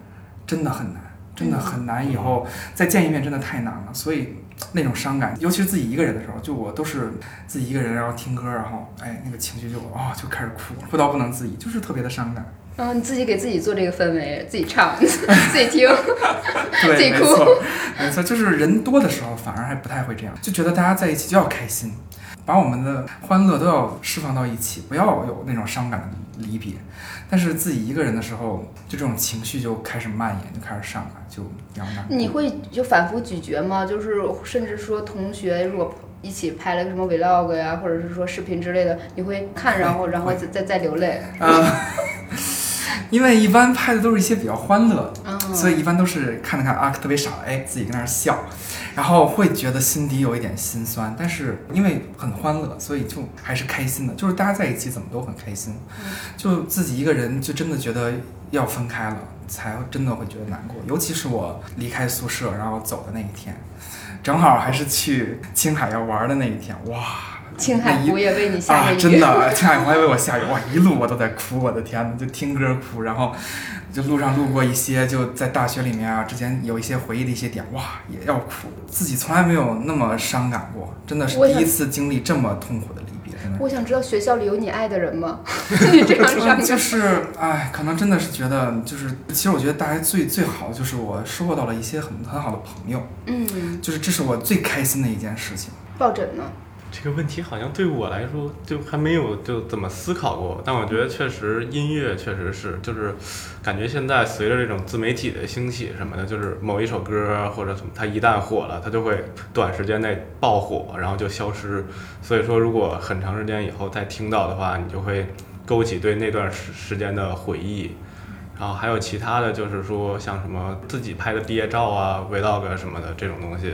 [0.47, 1.03] 真的很难。
[1.41, 4.37] 真的很难，以后再见一面真的太难了，所以
[4.73, 7.13] 那种伤感，尤其是自己一个人的时候，就我都是
[7.47, 12.45] 自己一个人，然后听歌，然后哎，那个情绪就啊就开始哭，哭到不能自已，就是特别的伤感。
[12.77, 15.89] 嗯，你自己给自己做这个氛围，自己唱， 自己听，
[16.83, 17.63] 对， 自己哭没错，
[17.99, 21.93] 没错，就是人多的时候反而还不太会这样，就觉得大家在一起就要开心，
[22.47, 26.09] 把我们的欢乐都要释放到一起，不要有那种伤感的
[26.41, 26.73] 离别。
[27.29, 32.05] 但是自己一个人的时候，就这种情绪就开始蔓延，就开始上来，就比较难。
[32.09, 33.87] 你会就反复咀嚼吗？
[33.87, 41.23] 就是甚至说同学如果一起拍了个什么 vlog 呀，或者是说视频之类的，你会看，然后然后再再再流泪。
[41.39, 41.49] 啊，
[43.09, 48.45] 因为一般拍的都是一些比较欢乐的，嗯，所以一般都是看着看啊特别傻，哎自己跟那儿笑，
[48.95, 54.15] 然后会觉得心底有一点心酸，但是因为很欢乐，所以就还是开心的。
[54.15, 55.75] 就是大家在一起怎么都很开心，
[56.37, 58.13] 就自己一个人就真的觉得
[58.51, 59.17] 要分开了，
[59.49, 60.77] 才真的会觉得难过。
[60.87, 63.57] 尤其是我离开宿舍然后走的那一天，
[64.23, 66.99] 正好还是去青海要玩的那一天，哇！
[67.59, 68.97] 青海湖也为你下雨。
[68.97, 73.35] 真的，青海湖也为我下雨，哇，一路我都在哭，我的天呐，就听歌哭，然后
[73.93, 85.41] 就路上路过一些就在大学里面啊，之前有一些回忆的一些点，哇，也要哭，自己从来没有那么伤感过，真的是第一次经历这么痛苦的离别，真的我想知道学校里有你爱的人吗？
[85.93, 86.77] 你这样伤就。
[86.77, 95.71] 是，哎，可能真的是觉得，就是，其实我觉得大家最最好的就是我收获到了一些很很好的朋友，嗯，就是这是我最开心的一件事情。
[95.99, 96.43] 抱枕呢？
[96.93, 103.15] 这个问题好像对我来说就还没有就怎么思考过，但我觉得确实音乐确实是，就是
[103.63, 109.25] 感觉现在随着这种自媒体的兴起什么的，就是某一首歌或者什么，它一旦火了，它就会
[109.55, 111.85] 短时间内爆火，然后就消失。
[112.21, 115.27] 所以说，如果很长时间以后再听到的话，你就会
[115.65, 117.93] 勾起对那段时时间的回忆。
[118.59, 123.73] 然后还有其他的就是说，像什么自己拍的毕业照啊、vlog 什么的这种东西，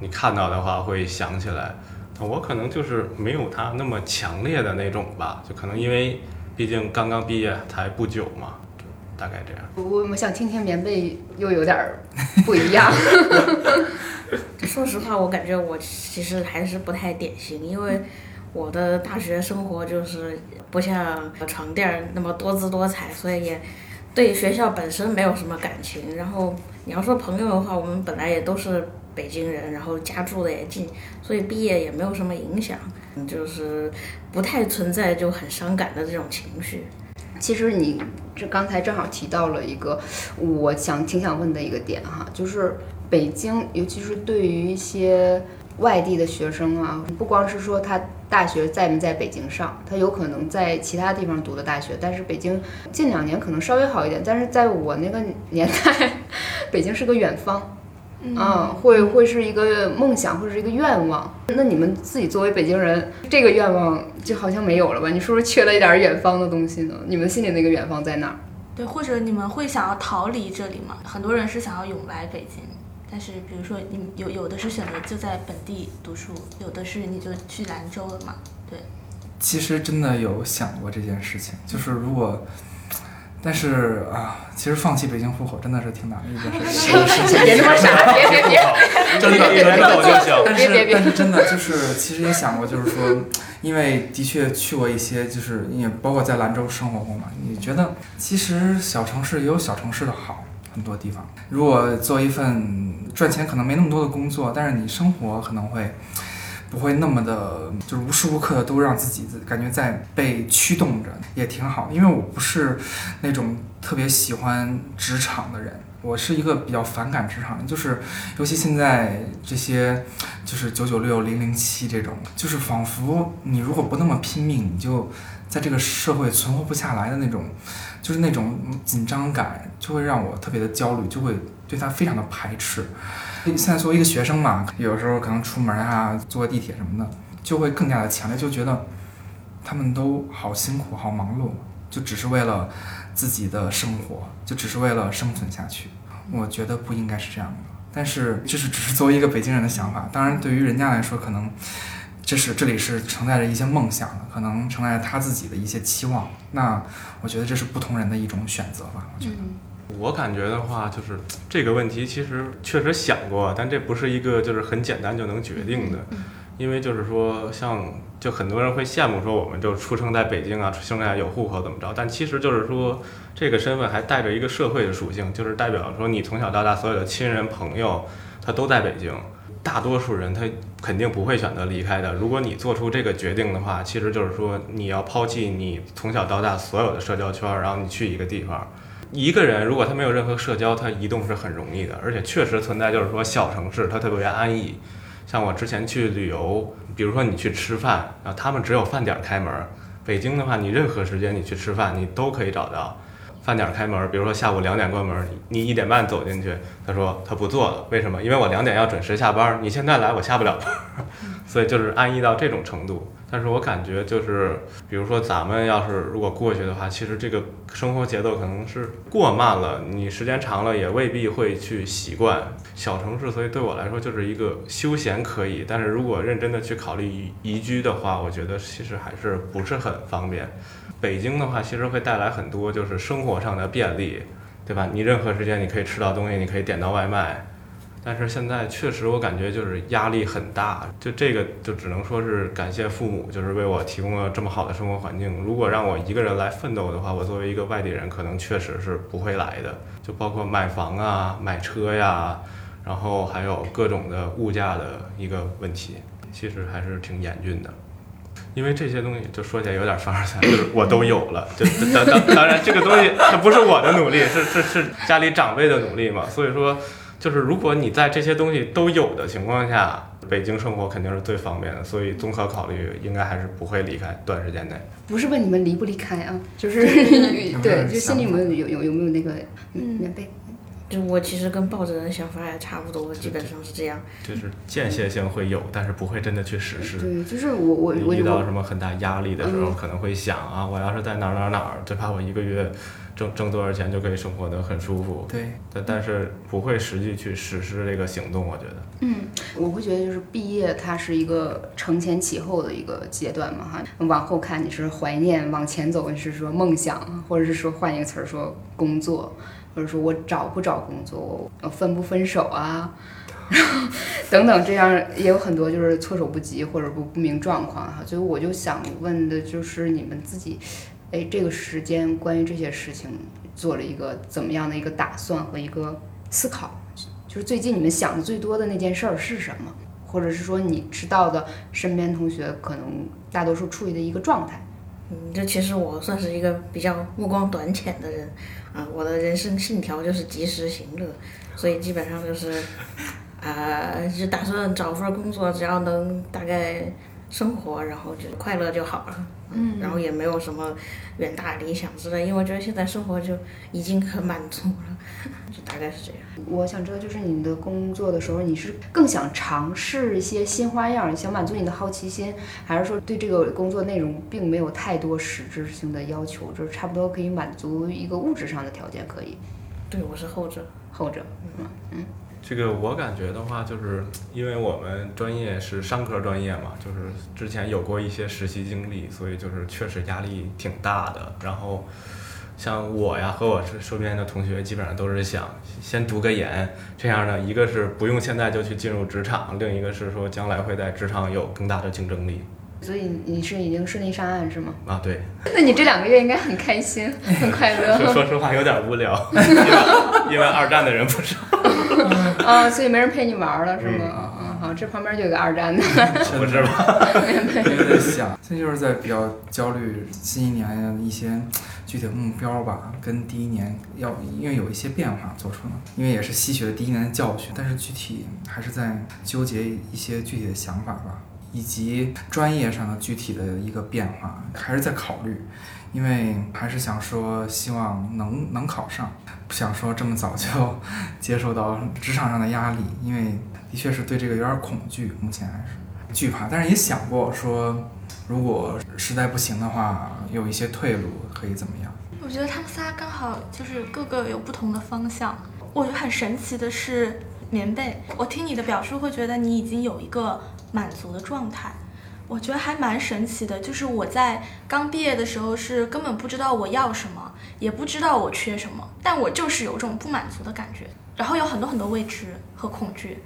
[0.00, 1.76] 你看到的话会想起来。
[2.20, 6.20] 我可能就是没有他那么强烈的那种吧，就可能因为
[6.56, 8.84] 毕竟刚刚毕业才不久嘛，就
[9.16, 9.62] 大概这样。
[9.76, 11.98] 我我想听听棉被又有点儿
[12.44, 12.92] 不一样。
[14.62, 18.02] 说实话，我感觉我其实还是不太典型，因为
[18.52, 20.38] 我的大学生活就是
[20.70, 23.60] 不像床垫儿那么多姿多彩，所以也
[24.14, 26.16] 对学校本身没有什么感情。
[26.16, 26.54] 然后
[26.84, 28.86] 你要说朋友的话，我们本来也都是
[29.18, 30.86] 北京人，然后家住的也近，
[31.20, 32.78] 所以毕业也没有什么影响，
[33.26, 33.90] 就是
[34.30, 36.86] 不太存在就很伤感的这种情绪。
[37.40, 38.00] 其实你
[38.36, 40.00] 这刚才正好提到了一个
[40.36, 42.78] 我想挺想问的一个点哈，就是
[43.10, 45.42] 北京，尤其是对于一些
[45.78, 52.60] 外地的学生啊，不光是说他大学在没在北京上，他有可能在其他地方读的大学，但是北京
[52.92, 56.12] 近两年可能稍微好一点，但是在我那个年代，
[56.70, 57.74] 北京是个远方。
[58.20, 61.32] 嗯，会会是一个梦想，或者是一个愿望。
[61.48, 65.08] 那你们自己作为北京人，这个愿望就好像没有了吧？
[65.08, 66.94] 你是不是缺了一点远方的东西呢？
[67.06, 68.36] 你们心里那个远方在哪儿？
[68.74, 70.98] 对，或者你们会想要逃离这里吗？
[71.04, 72.64] 很多人是想要涌来北京，
[73.10, 78.34] 但是比如说你有有的是选择就在本地读书，有的是你就去兰州了嘛。
[78.68, 78.78] 对，
[79.38, 82.44] 其实真的有想过这件事情，就是如果，
[83.40, 86.88] 但是啊，其实放弃北京户口真的是挺难的一件事
[87.26, 87.44] 情。
[87.44, 88.60] 别那么傻，别别别，
[89.20, 90.42] 真的一来走就行。
[90.44, 93.24] 但别别别是但是真的就是，其实也想过，就是说，
[93.62, 101.24] 因为的确去过一些，就是也包括在兰州生活过嘛，你觉得其实小城市也有小城市的好，很多地方。
[101.48, 105.94] 如果做一份赚钱可能没那么多的工作，但是你生活可能会。
[106.70, 111.88] 不会那么的，就是无时无刻的都让自己感觉在被驱动着，也挺好。
[111.92, 112.78] 因为我不是
[113.22, 118.02] 那种特别喜欢职场的人，我是一个比较反感职场的，就是
[118.38, 120.04] 尤其现在这些
[120.44, 125.10] 就是九九六、零零七这种，就是仿佛你如果不那么拼命，你就
[125.48, 127.44] 在这个社会存活不下来的那种，
[128.02, 131.34] 就是那种紧张感，就会让我特别的焦虑，就会
[131.66, 132.86] 对他非常的排斥。
[133.44, 137.10] 现在作为一个学生嘛，有时候可能出门啊，坐地铁什么的，
[137.42, 138.86] 就会更加的强烈，就觉得
[139.64, 141.50] 他们都好辛苦、好忙碌，
[141.90, 142.68] 就只是为了
[143.14, 145.88] 自己的生活，就只是为了生存下去。
[146.30, 147.56] 我觉得不应该是这样的。
[147.92, 151.50] 但是这是只是作为一个北京人的想法，当然对于人家来说，可能
[152.22, 156.28] 这是这里是承载着一些梦想的，可能承载着他自己的一些期望。
[156.52, 156.82] 那
[157.22, 159.06] 我觉得这是不同人的一种选择吧。
[159.16, 159.36] 我觉得。
[159.96, 165.98] 我感觉的话，就是 这个问题其实确实想过，但这不是一个就是很简单就能决定的，
[166.58, 171.92] 因为就是说，像就很多人会羡慕说，我们就出生在北京啊，出生在有户口怎么着？
[171.96, 173.02] 但其实就是说，
[173.34, 178.04] 这个身份还带着一个社会的属性，就是代表说你从小到大所有的亲人朋友，
[178.44, 179.12] 他都在北京。
[179.60, 180.42] 大多数人他
[180.80, 182.14] 肯定不会选择离开的。
[182.14, 188.66] 如果你做出这个决定的话，其实就是说你要抛弃你从小到大所有的社交圈，然后你去一个地方。
[189.10, 194.78] 一个人如果他没有任何社交，他移动是很容易的，而且确实存在就是说小城市它特别安逸。
[195.26, 199.52] 像我之前去旅游，比如说你去吃饭，啊，他们只有饭点开门。
[200.04, 202.98] 北京的话，你任何时间你去吃饭，你都可以找到
[203.42, 204.10] 饭点开门。
[204.10, 206.54] 比如说下午两点关门，你一点半走进去，
[206.86, 208.22] 他说他不做了，为什么？
[208.22, 211.06] 因为我两点要准时下班，你现在来我下不了班，
[211.46, 213.10] 所以就是安逸到这种程度。
[213.30, 217.42] 但是我感觉就是，比如说咱们要是如果过去的话，其实这个
[217.74, 222.42] 生活节奏可能是过慢了，你时间长了也未必会去习惯
[222.74, 223.30] 小城市。
[223.30, 230.48] 所以对我来说就是一个休闲可以，但是如果认真的去考虑宜居的话，我觉得其实还是不是很方便。
[231.00, 234.22] 北京的话，其实会带来很多就是生活上的便利，
[234.66, 234.88] 对吧？
[234.90, 237.46] 你任何时间你可以吃到东西，你可以点到外卖。
[238.04, 245.42] 但是现在确实，我感觉就是压力很大，就这个就只能说是感谢父母，就是为我提供了这么好的生活环境。
[245.44, 249.78] 如果让我一个人来奋斗的话，我作为一个外地人，可能确实是不会来的。
[250.02, 252.38] 就包括买房啊、买车呀，
[252.84, 255.96] 然后还有各种的物价的一个问题，
[256.32, 257.70] 其实还是挺严峻的。
[258.54, 261.46] 因为这些东西就说起来有点凡尔赛， 就是我都有了。
[261.56, 266.24] 就当当当然，这个东西它不是我的努力，是是是家里长辈的努力嘛。
[266.26, 266.78] 所以说。
[267.18, 274.74] 就是如果你在这些东西都有的情况下，北京生活肯定是最方便的，所以综合考虑，应该还是不会离开，短时间内。
[275.06, 276.84] 不是问你们离不离开啊，就是
[277.62, 279.32] 对，就心里有没有有有没有那个
[279.72, 280.28] 棉被？
[280.88, 284.00] 就我其实跟抱着的想法也差不多，基本上是这样。
[284.22, 286.98] 就是间歇性会有，但是不会真的去实施。
[286.98, 292.70] 对，就是我我我遇到什么很大压力的时候，可能会想啊，我要是在哪儿哪儿哪儿，最怕我一个月。
[293.18, 298.76] 挣挣多少钱就可以生活的很舒服，对，但但是不会实际去实施这个行动，我觉得。
[299.00, 299.16] 嗯，
[299.56, 309.34] 我会觉得就是毕业它是一个承前启后的一个阶段嘛哈，往后看你是怀念，往前走你是说梦想，或者是说换一个词儿说工作，
[309.74, 312.94] 或者说我找不找工作，我分不分手啊，
[314.30, 320.60] 等等这样也有很多就是措手不及或者不不明状况哈，所以我就想问的就是你们自己。
[321.10, 323.10] 哎，这个时间关于这些事情
[323.54, 326.70] 做了一个怎么样的一个打算和一个思考？
[327.26, 329.72] 就是最近你们想的最多的那件事儿是什么？
[330.06, 334.64] 或者是说你知道的身边同学可能大多数处于的一个状态？
[335.10, 338.28] 嗯，这其实我算是一个比较目光短浅的人
[338.74, 341.06] 啊，我的人生信条就是及时行乐，
[341.56, 342.52] 所以基本上就是，
[343.40, 346.92] 啊，就打算找份工作，只要能大概
[347.30, 349.26] 生活，然后就快乐就好了。
[349.50, 350.76] 嗯，然后也没有什么
[351.16, 353.34] 远大理想之类，因为我觉得现在生活就
[353.72, 354.96] 已经很满足了，
[355.50, 356.20] 就大概是这样。
[356.46, 362.34] 我想知道，就是你的工作的时候，你是更想尝试一些新花样，想满足你的好奇心，
[362.66, 369.38] 还是说对这个工作内容并没有太多实质性的要求，就是差不多可以满足一个物质上的条件可以？
[369.88, 370.62] 对，我是后者，
[370.92, 371.24] 后者，
[371.58, 372.04] 嗯嗯。
[372.40, 381.34] 这个我感觉的话，就是因为我们专业是商科专业嘛，就是之前有过一些实习经历，所以就是确实压力挺大的。
[381.42, 381.86] 然后
[382.56, 385.46] 像我呀和我身边的同学，基本上都是想
[385.82, 392.42] 先读个研，这样呢，一个是不用现在就去进入职场，另一个是说将来会在职场有更大的竞争力。
[392.80, 394.72] 所以你是已经顺利上岸是吗？
[394.86, 395.20] 啊，对。
[395.52, 397.98] 那你这两个月应该很开心，很快乐。
[398.12, 401.36] 说实话有点无聊， 因为因为二战的人不少。
[402.44, 404.32] 啊，所以没人陪你玩了是吗？
[404.40, 405.82] 嗯，好，这旁边就有个二战的。
[406.38, 406.98] 不是吧？
[407.64, 411.28] 有点想，现在就是在比较焦虑新一年的一些
[411.86, 421.18] 具体的目标吧，跟第一年要因为有一些变化做出了，因为也是吸取了第一年的教训，但是具体还是在纠结一些具体的想法吧。
[421.50, 425.34] 以及专业上的具体的一个变化，还是在考虑，
[425.92, 429.10] 因为还是想说希望能能考上，
[429.46, 430.78] 不想说这么早就
[431.20, 433.38] 接受到职场上的压力，因为
[433.70, 437.90] 的确是对这个有点恐惧，目前还是惧怕，但是也想过说，
[438.28, 441.92] 如果实在不行的话，有一些退路可以怎么样？
[442.22, 445.36] 我觉得他们仨刚好就是各个有不同的方向。
[445.72, 450.40] 我觉得很神奇的是棉被，我听你的表述会觉得你已经有一个
[450.72, 451.72] 满足的状态。
[452.28, 463.18] 我觉得还蛮神奇的，就是我在刚毕业的时候是根本不知道我要什么，也不知道我缺什么，但我就是有种不满足的感觉，然后有很多很多未知和恐惧。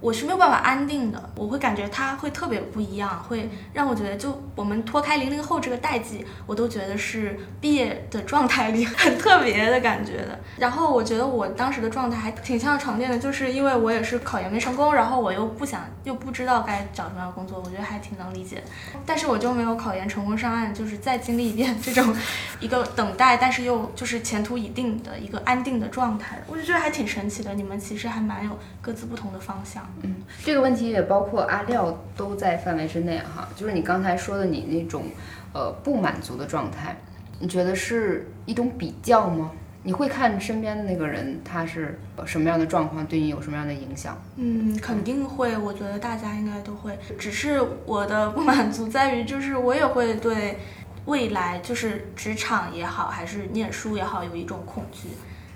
[0.00, 10.38] 我是没有办法安定的，我会感觉它会特别不一样，会让我觉得，就我们脱开零零后这个代际，我都觉得是毕业的状态里 很特别的感觉的。
[10.56, 18.62] 然后我觉得我当时的状态还挺像床垫的，就是因为我也是考研没成功，然后我又不想又不知道该找什么样的工作，我觉得还挺能理解。
[19.04, 22.14] 但是我就没有考研成功上岸，就是再经历一遍 这种
[22.58, 27.54] 一个等待，但是又就是前途已定的一个安定的状态，我就觉得还挺神奇的。
[27.54, 29.86] 你们其实还蛮有各自不同的方向。
[30.02, 33.48] 嗯，这个问题也包括阿廖都在范围之内哈。
[33.54, 35.04] 就是你刚才说的你那种，
[35.52, 36.96] 呃，不满足的状态，
[37.38, 39.50] 你觉得是一种比较吗？
[39.82, 44.16] 你会看身边的那个人他是什么样的状况，对你有什么样的影响？
[44.36, 45.56] 嗯，肯定会。
[45.56, 46.98] 我觉得大家应该都会。
[47.18, 50.58] 只是我的不满足在于，就是我也会对
[51.06, 55.08] 未来，就是职场也好，还是念书也好，有一种恐惧，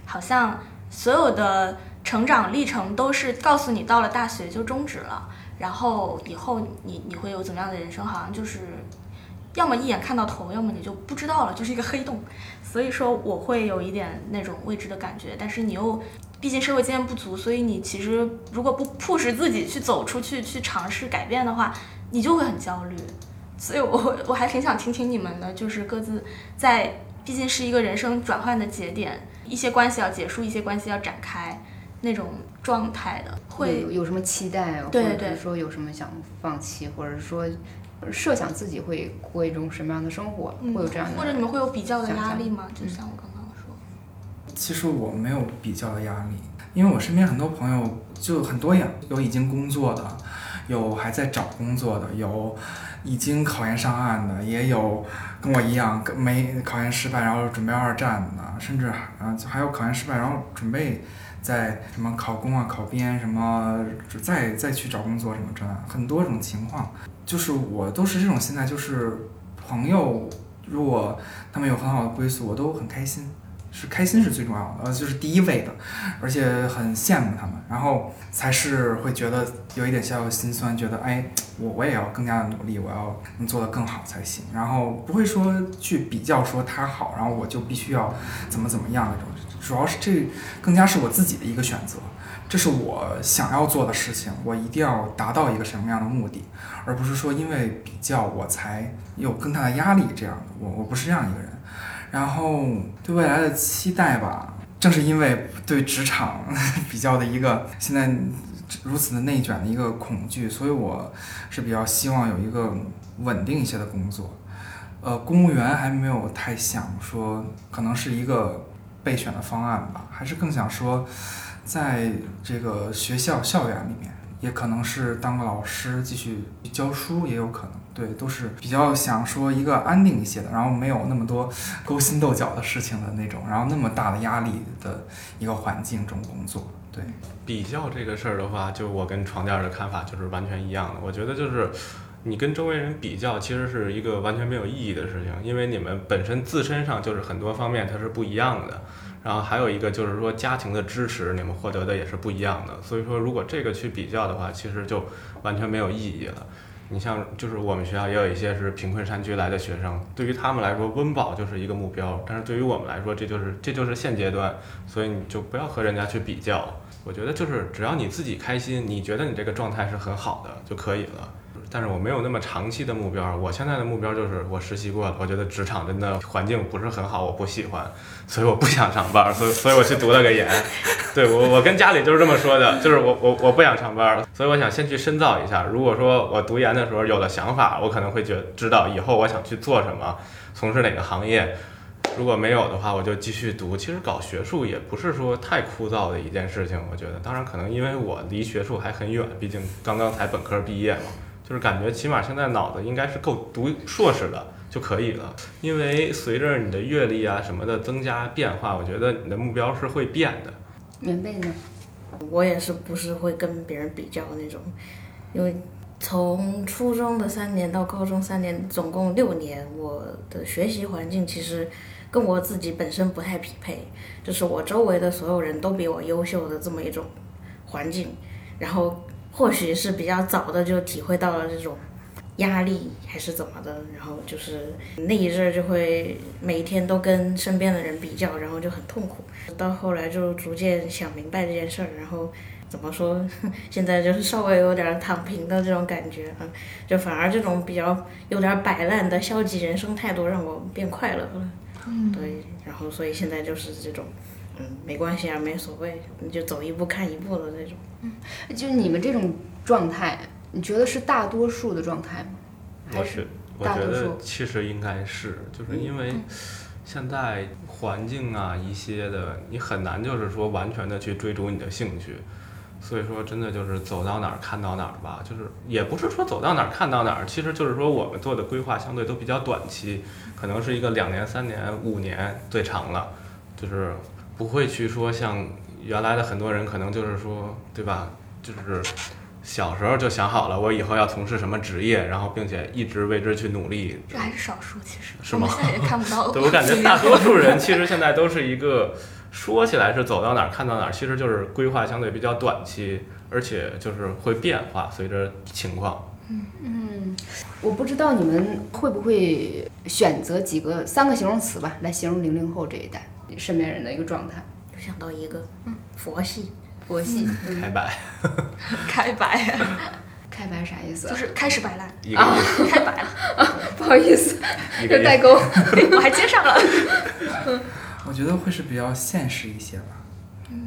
[0.04, 0.58] 好像
[0.90, 1.76] 所有的。
[2.04, 5.26] 成长历程都是告诉你，到了大学就终止了，
[5.58, 8.06] 然后以后你你会有怎么样的人生？
[8.06, 8.60] 好像就是，
[9.54, 12.22] 要么一眼看到头，要么你就不知道了，就是一个黑洞。
[12.62, 16.02] 所以说我会有一点那种未知的感觉，但是你又，
[16.40, 21.72] 毕竟社会经验不足，所以你其实如果不迫使自己去走出去，去尝试改变的话，
[22.10, 22.96] 你就会很焦虑。
[23.56, 26.22] 所以我我还挺想听听你们的，就是各自
[26.56, 26.92] 在，
[27.24, 31.58] 毕竟是一个人生转换的节点，一些关系要结束，一些关系要展开。
[32.04, 32.26] 那种
[32.62, 36.08] 状态的，会有有什么期待，或者是说有什么想
[36.40, 37.44] 放弃，或者说
[38.12, 42.66] 设想自己会过一种什么样的生活，会有这样的，或者你们会有比较的压力吗？
[42.74, 43.74] 就像我刚刚说，
[44.54, 46.36] 其实我没有比较的压力，
[46.74, 50.04] 因为我身边很多朋友就很多呀，有已经工作的，
[50.68, 52.54] 有还在找工作的，有
[53.02, 55.02] 已经考研上岸的，也有
[55.40, 61.02] 跟我一样没考研失败然后准备二战的，甚至啊还有考研失败然后准备。
[61.44, 63.78] 在什么考公啊、考编什么，
[64.22, 66.90] 再再去找工作什么这很多种情况，
[67.26, 69.28] 就是我都是这种心态，就是
[69.68, 70.26] 朋友
[70.66, 71.18] 如果
[71.52, 73.30] 他们有很好的归宿，我都很开心，
[73.70, 75.70] 是开心是最重要的，呃，就是第一位的，
[76.22, 81.26] 而且很羡慕他们，然后才是会觉得有一点小小心酸，觉得哎，
[81.58, 88.14] 我我也要更加的努力，我要能做得更好才行，然后不会说去比较说他好，然后我就必须要
[88.48, 89.33] 怎么怎么样那种。
[89.64, 90.28] 主要是这
[90.60, 91.96] 更加是我自己的一个选择，
[92.50, 96.44] 这是我想要做的事情，我一定要达到一个什么样的目的，
[96.84, 100.42] 而不是说因为比较我才有更大的压力这样的。
[100.60, 101.48] 我我不是这样一个人。
[102.10, 102.66] 然后
[103.02, 106.40] 对未来的期待吧，正是因为对职场
[106.90, 108.14] 比较的一个现在
[108.82, 111.10] 如此的内卷的一个恐惧，所以我
[111.48, 112.70] 是比较希望有一个
[113.20, 114.36] 稳定一些的工作。
[115.00, 118.66] 呃，公务员还没有太想说，可能是一个。
[119.04, 121.06] 备选的方案吧，还是更想说，
[121.64, 122.10] 在
[122.42, 126.42] 这个学校校园里面，也可能是当个老师继续
[126.72, 127.72] 教书，也有可能。
[127.94, 131.48] 对，都是比较想说一个安定一些的，然后没有那么多
[131.84, 134.50] 勾心斗角的事情的那种，然后那么大的压力
[134.80, 135.06] 的
[135.38, 136.68] 一个环境中工作。
[136.90, 137.04] 对，
[137.46, 141.00] 比较这个事儿的话，就我跟床垫的看法就是完全一样的。
[141.02, 141.70] 我觉得就是。
[142.24, 148.82] 你跟周围人比较，其实是一个完全没有意义的事情，因为你们本身自身上就是很多方面它是不一样的。
[149.22, 152.80] 然后还有一个就是说家庭的支持，你们获得的也是不一样的。
[152.82, 155.04] 所以说，如果这个去比较的话，其实就
[155.42, 156.46] 完全没有意义了。
[156.90, 164.54] 你像就是我们学校也有一些是贫困山区来的学生，对于他们来说温饱就是一个目标，但是对于我们来说，这就是这就是现阶段，
[164.86, 166.78] 所以你就不要和人家去比较。
[167.04, 171.32] 我觉得就是只要你自己开心，你觉得你这个状态是很好的就可以了。
[171.74, 177.84] 但是我没有那么长期的目标，我现在的目标就是我实习过了，我觉得职场真的环境不是很好，我不喜欢，
[178.28, 180.48] 所以我不想上班，所以所以我去读了个研。
[181.16, 185.64] 对我我跟家里就是这么说的，就是我我我不想上班，所以我想先去深造一下。
[185.64, 190.16] 如果说我读研的时候有了想法，我可能会觉知道以后我想去做什么，
[190.54, 191.56] 从事哪个行业。
[192.16, 193.76] 如果没有的话，我就继续读。
[193.76, 197.14] 其实搞学术也不是说太枯燥的一件事情，我觉得。
[197.20, 201.00] 当然可能因为我离学术还很远，毕竟刚刚才本科毕业嘛。
[201.48, 210.52] 就是感觉起码现在脑子应该是够读硕士的就可以了，因为随着你的阅历啊什么的增加变化，我觉得你的目标是会变的。
[211.00, 211.54] 棉被呢？
[212.30, 214.60] 我也是不是会跟别人比较那种，
[215.32, 215.54] 因为
[216.00, 221.68] 从初中的三年到高中三年，总共六年，我的学习环境其实
[222.10, 223.86] 跟我自己本身不太匹配，
[224.22, 227.04] 就是我周围的所有人都比我优秀的这么一种
[227.66, 228.08] 环境，
[228.58, 229.04] 然后
[229.36, 231.76] 或许是比较早的就体会到了这种
[232.36, 239.24] 压力还是怎么的，然后就是那一阵儿就会每天都跟身边的人比较，然后就很痛苦。
[239.56, 242.32] 到后来就逐渐想明白这件事儿，然后
[242.68, 243.24] 怎么说，
[243.70, 246.46] 现在就是稍微有点躺平的这种感觉啊，
[246.86, 251.50] 就反而这种比较有点摆烂的消极人生态度让我变快乐了。
[251.86, 254.04] 嗯，对，然后所以现在就是这种，
[254.58, 257.76] 嗯，没关系啊，没所谓，你就走一步看一步的那种。
[258.02, 258.12] 嗯
[258.54, 259.34] 就你们这种
[259.64, 260.18] 状态，
[260.52, 262.30] 你觉得是大多数的状态吗？
[262.92, 263.26] 还是
[263.58, 266.12] 我觉我觉得大多数其实应该是，就是因为
[266.84, 272.16] 现在环境啊一些的，你很难就是说完全的去追逐你的兴趣。
[272.80, 280.04] 所以说，真的就是走到哪儿看到哪儿吧，就是也不是说走到哪儿看到哪儿，其实就是说我们做的规划相对都比较短期，
[280.36, 283.08] 可能是一个两年、三年、五年最长了，
[283.56, 283.94] 就是
[284.36, 285.46] 不会去说像
[285.84, 288.10] 原来的很多人可能就是说，对吧？
[288.42, 288.82] 就是
[289.42, 294.00] 小时候就想好了，我以后要从事什么职业，然后并且一直为之去努力。
[294.08, 296.30] 这还是少数，其实是吗我现在也看不到。
[296.32, 298.94] 对我感觉大多数人其实现在都是一个
[299.30, 306.10] 说起来是走到哪儿看到哪儿，其实就是规划相对比较短期，而且就是会变化，随着情况。
[306.28, 307.16] 嗯嗯，
[307.60, 313.06] 我不知道你们会不会选择几个三个形容词吧，来形容零零后这一代
[313.36, 314.42] 身边人的一个状态。
[314.72, 316.52] 又想到一个，嗯，佛系，
[316.86, 317.28] 佛系，
[317.60, 317.96] 开摆
[318.88, 319.56] 开摆，
[320.30, 321.10] 开白 啥意思啊？
[321.10, 323.08] 就是开始摆烂，一个意思，开摆了，
[323.78, 324.36] 不好意思，
[324.82, 324.98] 一个意思。
[324.98, 325.34] 有代沟。
[325.96, 326.54] 我还接上了。
[328.06, 329.96] 我觉得会是比较现实一些吧，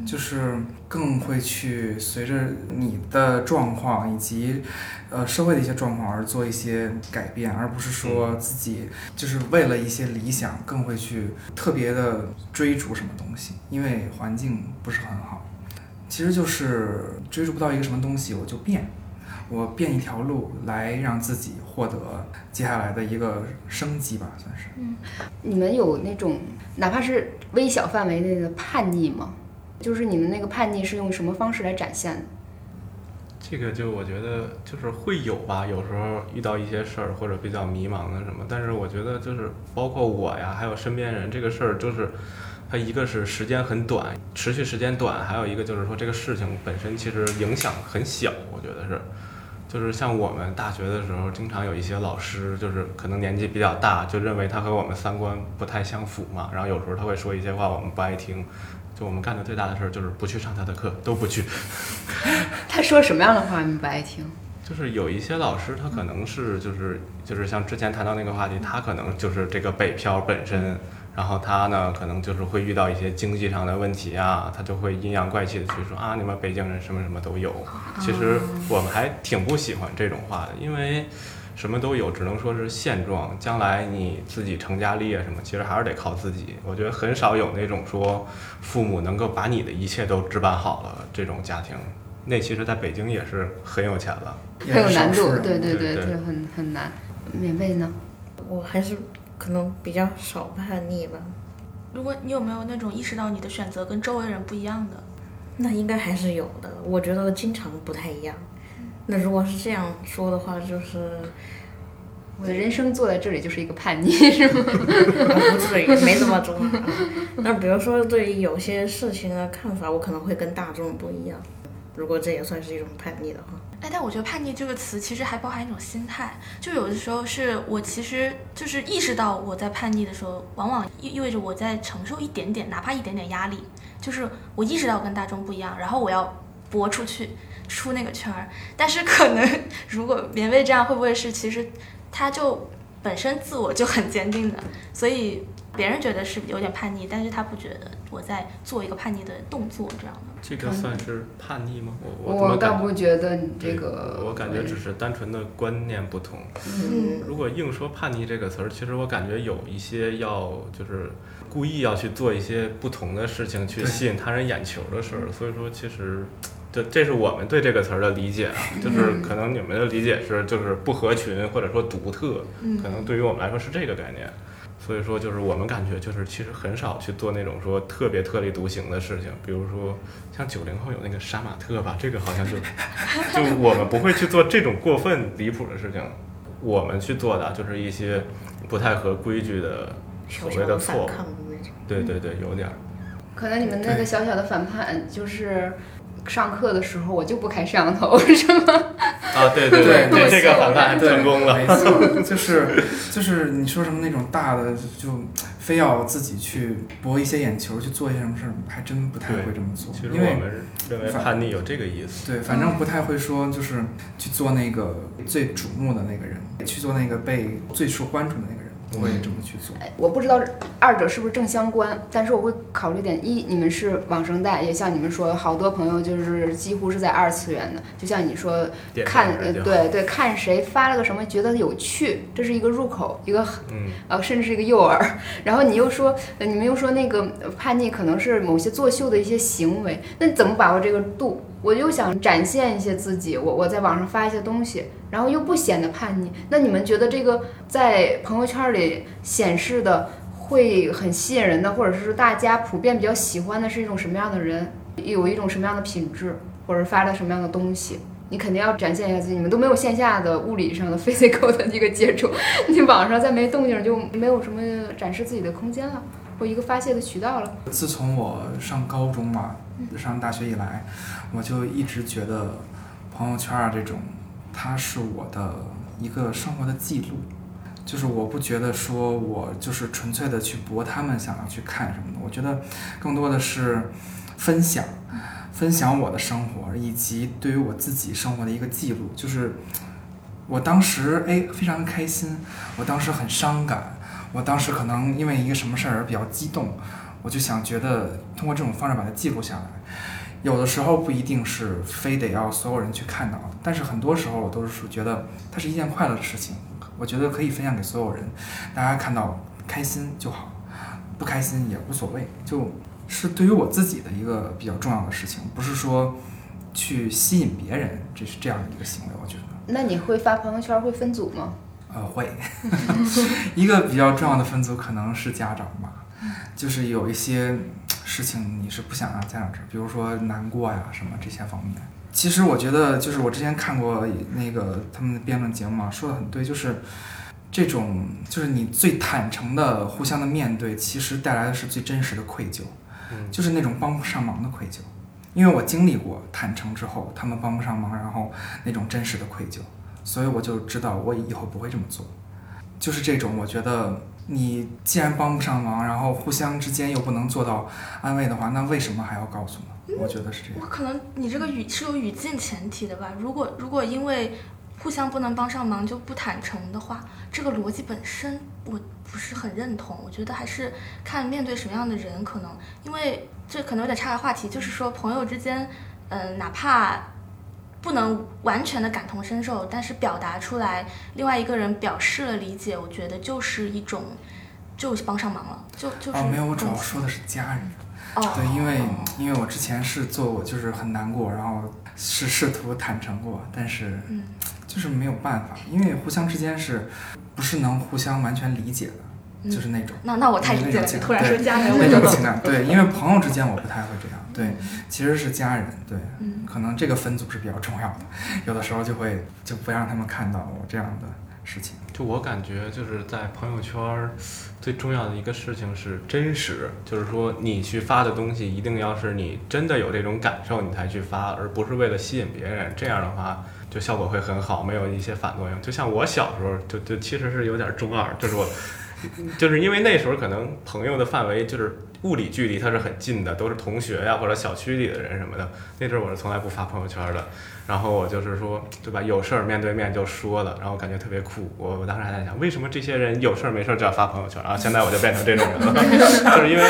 [0.06, 0.56] 就是
[0.88, 2.34] 更会去随着
[2.74, 4.62] 你的状况以及
[5.10, 15.46] 呃社会的一些状况而做一些改变，而不是说自己就是为了一些理想更会去特别的追逐什么东西，因为环境不是很好。
[16.08, 18.88] 其实就是追逐不到一个什么东西，我就变，
[19.50, 24.68] 我变一条路来让自己获得接下来的一个升级吧，算是。
[24.78, 24.96] 嗯
[25.42, 26.40] 你们有那种
[26.76, 29.34] 哪怕是微小范围内的叛逆吗？
[29.80, 32.26] 就是你们那个叛逆是用什么方式来展现？
[33.40, 42.10] 这个就我觉得就是会有吧，有时候遇到一些事儿或者比较迷茫的什么，但是我觉得就是包括我呀，还有身边人，这个事儿就是
[42.68, 49.00] 它一个是时间很短，持续时间短，还有一个就是说这个事情本身其实影响很小，我觉得是。
[49.68, 58.42] 就是像我们大学的时候，经常有一些老师，就是可能年纪比较大，就认为他和我们三观不太相符嘛，然后有时候他会说一些话我们不爱听，
[58.98, 61.44] 就我们干的最大的事儿就是不去上他的课， 都不去。
[62.68, 64.24] 他说什么样的话你们不爱听？
[64.68, 70.78] 就是有一些老师，他可能是就是就是像之前谈到那个话题，他可能就是这个北漂本身，
[71.16, 77.54] 然后他呢可能就是会遇到一些经济上的问题啊，他就会阴阳怪气的去说啊，你们北京人什么什么都有。
[78.00, 78.38] 其实
[78.68, 81.06] 我们还挺不喜欢这种话的，因为
[81.58, 83.36] 什么都有，只能说是现状。
[83.40, 86.54] 将来你自己成家立业什么，其实还是得靠自己。
[86.64, 88.24] 我觉得很少有那种说
[88.60, 91.74] 父母能够把你的一切都置办好了这种家庭。
[92.26, 94.38] 那其实在北京也是很有钱了。
[94.64, 96.92] 也很有难度，对对对，对这很很难。
[97.32, 97.92] 免费呢？
[98.46, 98.96] 我还是
[99.36, 101.18] 可能比较少叛逆吧。
[101.92, 104.96] 如果你有没有那种意识到你的选择跟周围人不一样的？
[105.56, 108.36] 那应该还是有的，我觉得经常不太一样。
[109.10, 111.18] 那如果是这样说的话，就是
[112.40, 114.62] 我的人生坐在这里就是一个叛逆，是吗？
[114.62, 116.86] 不至于没那么重啊。
[117.36, 121.40] 那比如说对于有些事情的看法，我可能会跟大众不一样。
[121.96, 133.58] 如果这也算是一种叛逆的话，哎，但我觉得“叛逆”这个词其实还包含一种心态，就有的时候是我其实就是意识到我在叛逆的时候，往往意意味着我在承受一点点，哪怕一点点压力，
[134.00, 136.40] 就是我意识到跟大众不一样，然后我要
[136.70, 137.30] 搏出去，
[137.68, 138.48] 出那个圈儿。
[138.76, 141.68] 但是可能如果棉被这样，会不会是其实
[142.10, 142.68] 他就
[143.02, 144.58] 本身自我就很坚定的，
[144.92, 145.44] 所以
[145.76, 150.22] 别人觉得是有点叛逆，但是他不觉得我在做一个叛逆的动作这样的。
[150.40, 151.92] 这个算是叛逆吗？
[152.00, 156.38] 我我我倒怎么感不觉得你这个，我感觉只是单纯的观念不同。
[156.64, 161.10] 嗯如果硬说叛逆这个词儿，其实我感觉有一些要就是
[161.50, 165.32] 故意要去做一些不同的事情，去吸引他人眼球的事儿。
[165.32, 166.24] 所以说，其实
[166.70, 174.30] 这这是我们对这个词儿的理解啊，就是可能你们的理解是就是不合群或者说独特，嗯可能对于我们来说是这个概念。
[174.80, 179.98] 所以说，就是我们感觉就是其实很少去做那种说特别特立独行的事情，比如说
[180.34, 186.00] 像九零后有那个杀马特吧，这个好像就就我们不会去做这种过分离谱的事情，
[186.62, 188.22] 我们去做的就是一些
[188.68, 189.94] 不太合规矩的
[190.28, 191.10] 所谓的错误。
[191.86, 192.72] 对对对，有点儿。
[193.34, 195.72] 可能你们那个小小的反叛就是。
[196.26, 198.74] 上课的时候我就不开摄像头， 是吗？
[199.34, 201.56] 啊，对对对这这个反叛还对，成功了。
[201.56, 205.08] 没错，就是就是你说什么那种大的，就
[205.58, 210.50] 非要自己去博一些眼球，去做一些什么事儿，还真不太会这么做其实，因为我们
[210.90, 212.32] 认为叛逆有这个意思。
[212.32, 213.84] 对，反正不太会说，就是
[214.16, 219.76] 去做那个最瞩目的那个人，去做那个被最受关注的那个人，不会这么去做。
[219.80, 220.40] 哎我不知道
[220.78, 234.98] 二者是不是正相关，但是我会考虑点一，你们是网生代，也像你们说，好多朋友就是几乎是在二次元的，就像你说点看对对看谁发了个什么觉得有趣，这是一个入口，一个嗯，呃，甚至是一个诱饵。
[235.44, 241.42] 然后你又说，呃你们又说那个呃叛逆可能是某些作秀的一些行为，那怎么把握这个度？
[241.60, 246.30] 我又想展现一些自己，我我在网上发一些东西，然后又不显得叛逆。
[246.50, 258.00] 那你们觉得这个在朋友圈里显示的会很吸引人的，或者是大家普遍比较喜欢的是一种什么样的人，有一种什么样的品质，或者发了什么样的东西？
[258.30, 262.30] 你肯定要展现一下自己，你们都没有线下的物理上的 physical 的一个接触，
[262.68, 264.60] 你网上再没动静，就没有什么
[264.98, 266.02] 展示自己的空间了，
[266.38, 267.50] 或一个发泄的渠道了。
[267.70, 269.56] 自从我上高中嘛，
[269.96, 270.84] 上大学以来，
[271.34, 272.58] 我就一直觉得
[273.16, 273.98] 朋友圈啊这种，
[274.52, 275.54] 它是我的
[275.98, 277.16] 一个生活的记录。
[277.86, 282.60] 就是我不觉得说我就是纯粹的去博他们想要去看什么的，我觉得
[283.00, 283.90] 更多的是
[284.36, 284.84] 分享，
[285.52, 289.10] 分享我的生活以及对于我自己生活的一个记录。
[289.16, 289.54] 就是
[290.46, 292.36] 我当时哎非常开心，
[292.76, 293.96] 我当时很伤感，
[294.34, 296.76] 我当时可能因为一个什么事儿而比较激动，
[297.22, 299.62] 我就想觉得通过这种方式把它记录下来。
[300.42, 306.56] 有的时候不一定是非得要所有人去看到，但是很多时候我都是觉得它是一件快乐的事情，
[306.98, 308.24] 我觉得可以分享给所有人，
[308.74, 310.50] 大家看到开心就好，
[311.18, 312.70] 不开心也无所谓，就
[313.08, 316.16] 是对于我自己的一个比较重要的事情，不是说
[316.72, 319.42] 去吸引别人，这是这样的一个行为，我觉得。
[319.66, 321.52] 那你会发朋友圈会分组吗？
[321.92, 322.30] 呃，会，
[323.56, 326.04] 一个比较重要的分组可能是家长吧，
[326.54, 327.58] 就是有一些
[328.08, 331.76] 事情你是不想让家长知道，比如说难过呀什么这些方面。
[332.10, 336.80] 其实我觉得，就是我之前看过那个他们的辩论节目嘛，说的很对，就是
[337.52, 342.62] 这种就是你最坦诚的互相的面对，其实带来的是最真实的愧疚，
[343.12, 344.78] 嗯就是那种帮不上忙的愧疚。
[345.34, 348.32] 因为我经历过坦诚之后，他们帮不上忙，然后
[348.64, 349.58] 那种真实的愧疚，
[350.02, 352.06] 所以我就知道我以后不会这么做。
[352.80, 354.00] 就是这种，我觉得
[354.30, 357.66] 你既然帮不上忙，然后互相之间又不能做到
[358.02, 359.96] 安慰的话，那为什么还要告诉呢？
[359.98, 360.58] 我觉得是这样。
[360.60, 363.10] 我可能你这个语是有语境前提的吧？
[363.18, 364.34] 如果如果因为
[364.78, 367.00] 互相不能帮上忙就不坦诚的话，
[367.32, 368.78] 这个逻辑本身我
[369.10, 369.98] 不是很认同。
[370.04, 370.72] 我觉得还是
[371.02, 372.50] 看面对什么样的人，可能
[372.84, 375.68] 因为这可能有点岔开话题，就是说朋友之间，
[376.10, 377.00] 嗯、哪怕
[377.80, 384.04] 不能完全的感同身受，但是表达出来，另外一个人表示了理解，我觉得就是一种
[384.76, 387.70] 就是帮上忙了，就就是哦，没有，我主要说的是家人。
[388.14, 388.84] 哦，对，因为哦
[389.18, 391.62] 因为我之前是做过，就是很难过，然后
[391.94, 394.22] 是试图坦诚过，但是嗯。
[394.68, 396.90] 就是没有办法，因为互相之间是
[397.34, 398.92] 不是能互相完全理解的，
[399.44, 399.50] 嗯。
[399.50, 399.96] 就是那种。
[400.02, 404.54] 那那我太理解了，突然说对家人，我那就种情感，对，因为朋友之间我不太会这样，对，
[404.88, 407.98] 其实是家人，对，嗯可能这个分组是比较重要的，
[408.46, 411.08] 有的时候就会就不让他们看到我这样的
[411.42, 411.74] 事情。
[411.92, 414.10] 就我感觉，就是在朋友圈儿
[414.60, 422.72] 最重要的一个事情是真实，就是说你去发的东西一定要是你真的有这种感受你才去发，而不是为了吸引别人。
[422.76, 425.60] 这样的话，就效果会很好，没有一些反作用。
[425.60, 428.48] 就像我小时候，就就其实是有点中二，就是我，
[429.36, 435.50] 就是因为那时候可能朋友的范围就是物理距离它是很近的，都是同学呀、或者小区里的人什么的。
[435.78, 437.26] 那阵儿我是从来不发朋友圈的。
[437.66, 439.02] 然后我就是说，对吧？
[439.02, 441.52] 有事儿面对面就说了，然后感觉特别酷。
[441.58, 444.56] 我我当时还在想，为什么这些人有事儿没事儿就要发朋友圈啊？
[444.56, 445.74] 现在我就变成这种人了，
[446.34, 446.64] 就是因为，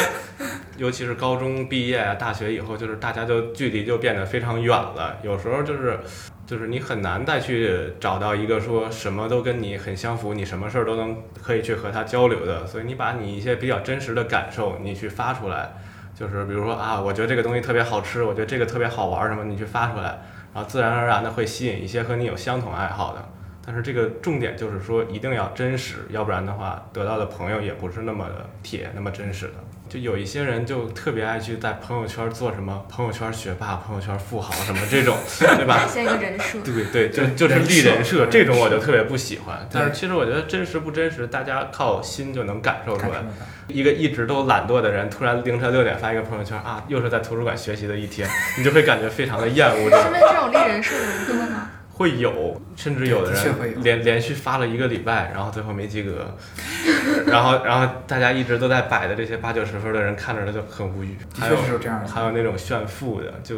[0.76, 5.16] 尤其是高中毕业啊、大学以后，就是大家就距离就变得非常远了。
[5.22, 6.00] 有时候就是，
[6.48, 12.66] 就是你很难再去找到一个说什么都跟你很相符，你什么事儿都能可以去和他交流的。
[12.66, 15.70] 所以你把你一些比较真实的感受，你去发出来。
[16.14, 20.18] 就是比如说啊，我觉得这个东西特别好吃，我觉得这个特别好玩儿什么，你去发出来，
[20.54, 23.28] 然后自然而然的会吸引一些和你有相同爱好的。
[23.66, 29.52] 但是这个重点就是说一定要真实，要不然的话得到的朋友也不是那么的铁，那么真实的。
[29.88, 35.16] 就有一些人就特别爱去在朋友圈做什么朋友圈学霸、朋友圈富豪什么这种，
[35.56, 35.86] 对吧？
[35.88, 36.58] 现一个人设。
[36.60, 39.66] 对对，就就是立人设，这种我就特别不喜欢。
[39.72, 43.24] 但是其实我觉得真实不真实，大家靠心就能感受出来
[43.66, 48.28] 一个一直都懒惰的人，突然凌晨六点发一个朋友圈啊，又是在图书馆学习的一天，
[48.58, 50.02] 你就会感觉非常的厌恶这种。
[50.02, 51.70] 身边这种立人设的人多吗？
[51.98, 56.32] 会有，甚至有的人连连续发了一个礼拜，然后最后没及格，
[57.26, 61.16] 然后然后大家一直都在摆的这些八九十分的人看着他就很无语。
[61.34, 62.08] 的还有确是有这样的。
[62.08, 63.56] 还有那种炫富的，就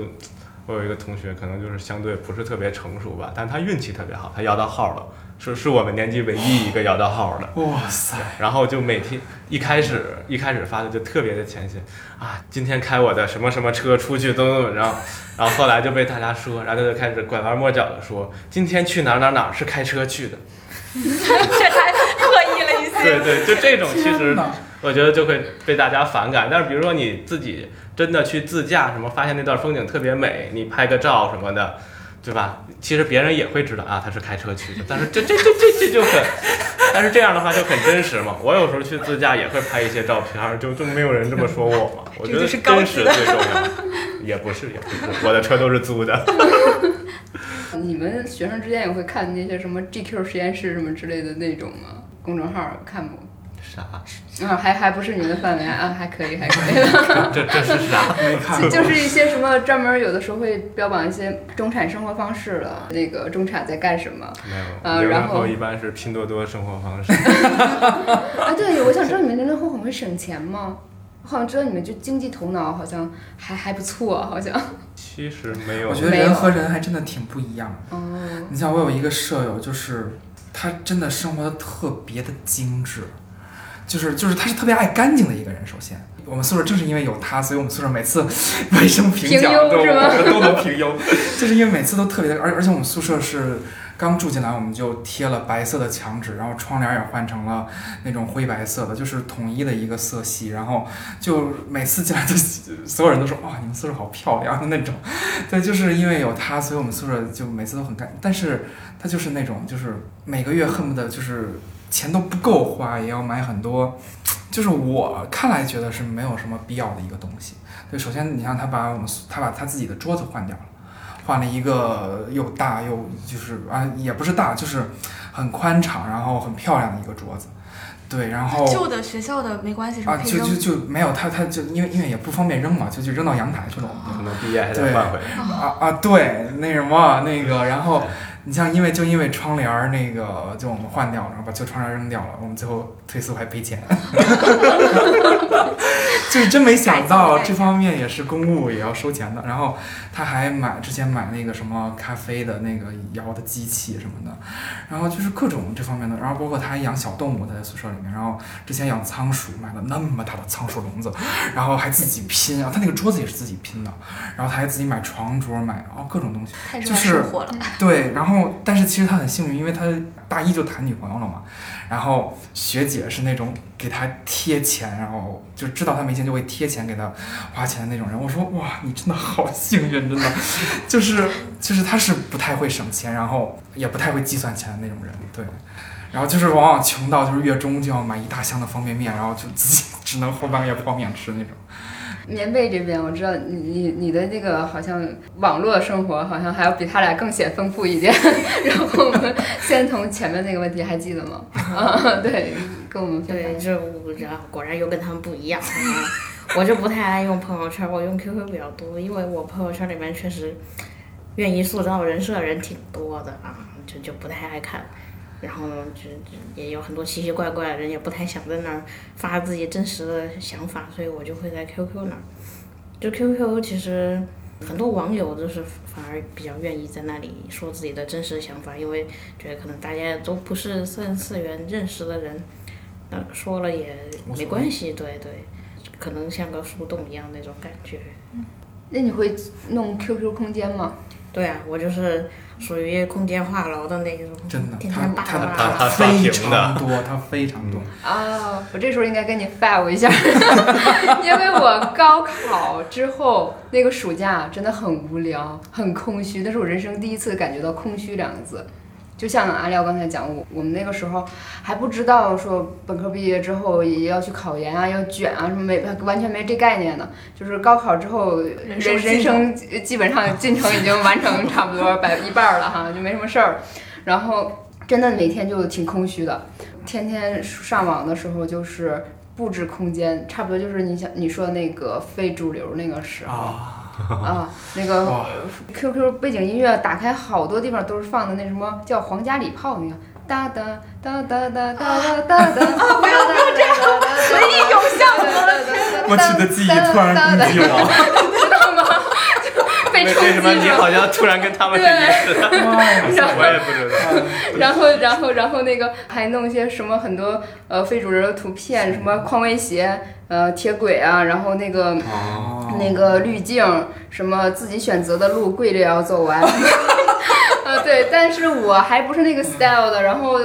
[0.64, 5.06] 我有一个同学，可能就是相对不是特别成熟吧，但他运气特别好，他摇到号了，
[5.42, 7.62] 是是我们年级唯一一个摇到号的。
[7.62, 9.18] 哇塞，然后就每天
[9.48, 11.82] 一开始一开始发的就特别的浅显
[12.18, 14.80] 啊，今天开我的什么什么车出去怎么怎么着，
[15.38, 20.36] 然后后来就被大家说，然后他就开始拐弯抹角的说，今天去哪哪哪是开车去的，
[20.92, 23.02] 这太刻意了一些。
[23.02, 24.36] 对对，就这种其实
[24.82, 26.48] 我觉得就会被大家反感。
[26.50, 31.78] 但是比如说你自己真的去自驾，什么发现那段风景特别美，你拍个照什么的，
[32.22, 32.64] 对吧？
[32.80, 34.84] 其实别人也会知道啊，他是开车去的。
[34.86, 36.22] 但是这这这这这就很，
[36.92, 38.36] 但是这样的话就很真实嘛。
[38.42, 42.12] 我有时候去自驾也会拍一些照片，就就没有人这么说我嘛。
[42.18, 43.62] 我觉得是真实的最重要。
[44.22, 46.26] 也不是，也不是，我的车都是租的。
[47.82, 52.02] 你们学生之间也会看那些什么 GQ 实验室什么之类的那种吗？
[52.22, 53.16] 公众号看不？
[53.74, 53.86] 啥？
[54.42, 56.74] 嗯，还还不是你们的范围啊，还可以，还可以。
[57.32, 58.14] 这这是啥？
[58.18, 58.68] 没看过。
[58.68, 67.12] 就就是一些什么专门有的时候会标榜一些中产生活方式了，那个中产在干什么没有，零零呃然后后一般是拼多多生活方式。
[68.40, 68.52] 啊？
[68.56, 70.76] 对，我想知道你们零零后很会省钱吗？
[71.22, 74.58] 我好像知道你们就经济头脑好像还还不错，好像。
[74.96, 77.96] 其实没有我觉得人和人还真的挺不一样的。
[77.96, 78.18] 哦，
[78.48, 80.18] 你像我有一个舍友，就是
[80.52, 83.02] 他真的生活的特别的精致，
[83.90, 85.60] 就是就是他是特别爱干净的一个人。
[85.66, 88.24] 首先，我们宿舍正是因为有他，所以我们宿舍每次
[88.78, 89.78] 卫生评评奖都
[90.30, 90.96] 都能评优，
[91.38, 93.58] 就是因为每次都特别的，而而且我们宿舍是。
[94.00, 97.66] 刚住进来，我们就贴了白色的墙纸，然后窗帘也换成了
[98.02, 100.48] 那种灰白色的，就是统一的一个色系。
[100.48, 100.88] 然后
[101.20, 102.34] 就每次进来都
[102.86, 104.94] 所有人都说哇，你们宿舍好漂亮的那种。
[105.50, 108.10] 对，就是因为有他，所以我们宿舍就每次都很干。
[108.22, 111.60] 但是他就是那种，就是每个月恨不得就是
[111.90, 113.98] 钱都不够花，也要买很多，
[114.50, 117.56] 就是我看来觉得是没有什么必要的一个东西。
[117.90, 120.62] 对，首先你像他把我们他把他自己的桌子换掉了。
[121.26, 124.82] 换了一个又大又就是啊，也不是大，就是
[125.30, 127.46] 很宽敞，然后很漂亮的一个桌子。
[128.08, 130.08] 对，然后旧的学校的没关系，是？
[130.08, 133.88] 啊，就就就没有他，他就因为因为也不方便扔嘛，就就扔到阳台去了。
[134.16, 135.18] 可能毕业还对得换回。
[135.38, 138.02] 啊啊，对，那什么那个，然后
[138.50, 143.80] 你像因为就因为窗帘儿那个就我们换掉了，然后把旧窗帘扔掉了，我们最后退宿还赔钱，
[146.32, 149.44] 就是真没想到这方面也是公务也要收钱的。
[149.46, 149.78] 然后
[150.12, 154.36] 他还买之前买那个什么咖啡的那个摇的机器什么的，
[154.88, 158.36] 然后就是各种这方面的，然后包括他还养小动物，他在宿舍里面，然后
[158.66, 161.12] 之前养仓鼠，买了那么大的仓鼠笼子，
[161.54, 163.92] 然后还自己拼，然后他那个桌子也是自己拼的，
[164.36, 166.52] 然后他还自己买床桌，买哦各种东西。
[166.84, 167.20] 就是。
[167.78, 169.84] 对，然后但是其实他很幸运，因为他
[170.28, 171.42] 大一就谈女朋友了嘛，
[171.88, 177.12] 然后学姐是那种给他贴钱，然后就知道他没钱就会贴钱给他
[177.52, 178.20] 花钱的那种人。
[178.20, 180.32] 我说哇，你真的好幸运，真的，
[180.86, 181.28] 就是
[181.60, 185.44] 就是他是不太会省钱，然后也不太会计算钱的那种人，对。
[186.12, 191.52] 然后就是往往穷到就是月中就要买一大箱的方便面，然后就自己 只能后半个月泡面吃那种。
[192.26, 195.06] 棉被这边我知道你你你的那个好像
[195.36, 198.12] 网络生活好像还要比他俩更显丰富一点。
[198.64, 201.44] 然后我们先从前面那个问题还记得吗？
[201.52, 202.52] 啊，对，
[202.88, 205.66] 跟我们分对，这我知道，果然又跟他们不一样啊！
[206.56, 210.54] 我就不太爱用朋友圈，我用 QQ 比较多，因为我朋友圈里面确实
[211.36, 213.54] 愿意塑造人设的人挺多的啊，
[213.86, 214.84] 就就不太爱看。
[215.40, 218.84] 然后就就也有很多奇奇怪怪的人，也不太想在那儿
[219.16, 222.22] 发自己真实的想法，所以我就会在 QQ 那儿。
[223.00, 224.22] 就 QQ 其实
[224.66, 229.06] 很多网友就是反而比较愿意在那里说自己的真实想法，因为
[229.38, 232.36] 觉得可能大家都不是三次元认识的人，
[233.10, 233.96] 那说了也
[234.36, 235.32] 没关系，对对，
[235.98, 237.98] 可能像个树洞一样那种感觉。
[238.90, 239.34] 那你会
[239.70, 240.98] 弄 QQ 空间吗？
[241.32, 242.28] 对啊，我就是
[242.60, 247.80] 属于空间话痨的那种，真的，天他他他他非常多，他非常多。
[248.06, 250.08] 啊，我这时候应该跟你 five 一下，
[251.24, 258.64] 因为我高考之后那个暑假真的很无聊，很空虚，那是我人生第一次感觉到空虚两个字。
[259.20, 261.22] 就像阿廖刚才讲，我我们那个时候
[261.62, 267.06] 还不知道说本科毕业之后也要去考研啊，要卷啊什么没完全没这概念呢。
[267.34, 269.54] 就是高考之后，人人生
[269.84, 273.58] 基本上进程已经完成 差不多百一半儿了哈，就没什么事儿。
[274.04, 276.46] 然后真的每天就挺空虚的，
[276.86, 279.04] 天天上网的时候就是
[279.36, 283.36] 布置空间，差不多就是你想你说的那个非主流那个时候。
[283.36, 283.79] 啊，
[284.24, 285.06] 啊，那个
[285.74, 289.96] QQ 背景音乐打开，好多地方都是放的那什么叫皇家礼炮那个。
[290.26, 290.62] 哒哒
[291.02, 292.64] 哒哒哒哒哒哒哒！
[292.64, 293.68] 啊，不要不要这样，
[294.32, 295.24] 唯一有效的。
[296.06, 297.64] 过去的记忆突然攻击我，
[298.38, 298.78] 知道吗？
[299.42, 300.68] 就被冲为为什么你。
[300.70, 301.88] 好像突然跟他们是一
[302.26, 302.48] 致的？
[302.64, 303.02] 妈呀！
[303.04, 303.92] 我也不知道。
[304.56, 310.00] 然后，然后，然后那个还弄一些什么很多呃非主流的图片，什么匡威鞋、
[310.30, 313.64] 呃铁轨啊，然后那个哦，那个滤镜，
[314.10, 316.40] 什么自己选择的路，跪着也要走完。
[317.66, 320.38] 呃，对，但是我还不是那个 style 的，然后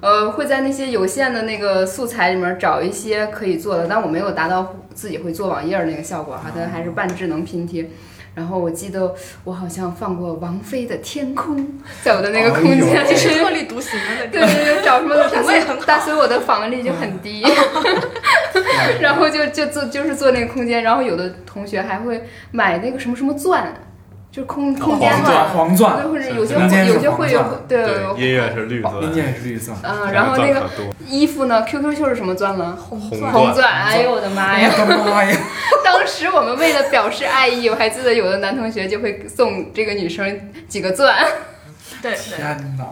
[0.00, 7.88] 呃会在那些有限的那个素材里面找一些可以做的，但我没有达到自己会做网页儿那个效果哈，它还是半智能拼贴。
[8.38, 9.12] 然后我记得
[9.42, 11.58] 我好像放过王菲的《天空》，
[12.04, 14.46] 在我的那个空间哎呦里，这是特立独行的那对个。
[14.46, 17.44] 对对，找什么的，品味很好但所以我的访问率就很低。
[19.02, 22.22] 然后就就做就是做那个空间，然后有的同学还会
[22.52, 23.74] 买那个什么什么钻，
[24.30, 26.54] 就空空间黄钻，黄钻，或者有些
[26.86, 30.68] 有些会有对对，音乐是绿色音乐是绿色，嗯，然后那个
[31.06, 32.76] 衣服呢，QQ 秀是什么钻呢？
[32.78, 34.70] 红红钻红钻，哎呦我的妈呀！
[34.78, 35.38] 我的妈呀！
[35.82, 41.26] 当时我们为了表示爱意，我还记得有的男同学就会送这个女生几个钻，
[42.02, 42.84] 对对，天哪！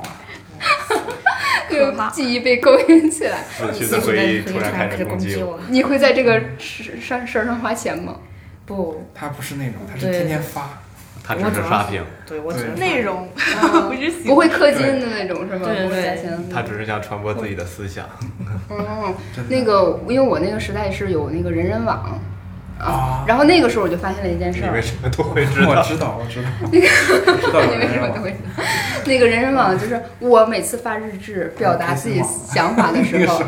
[1.68, 3.45] 就可怕记忆被勾引起来。
[3.49, 5.61] 死去的回忆突然开始攻击我。
[5.68, 8.16] 你会在这个事上事儿上花钱吗？
[8.64, 10.82] 不，他不是那种，他是天天发，
[11.26, 15.66] 他只是刷屏，对我只能内容 不是不会氪金的那种是吗？
[15.66, 16.18] 对对。
[16.52, 18.06] 他只是想传播自己的思想。
[18.70, 19.14] 嗯，
[19.48, 22.18] 那个，因为我那个时代是有那个人人网啊
[22.78, 25.68] 啊，然后那个时候我就发现了一件事儿你为，什么都会知道？
[25.68, 28.62] 我知道，我知道， 我知道你为什么都会知道？
[29.06, 33.42] 那个人人网就是我每次发日志表达自己想法的时候，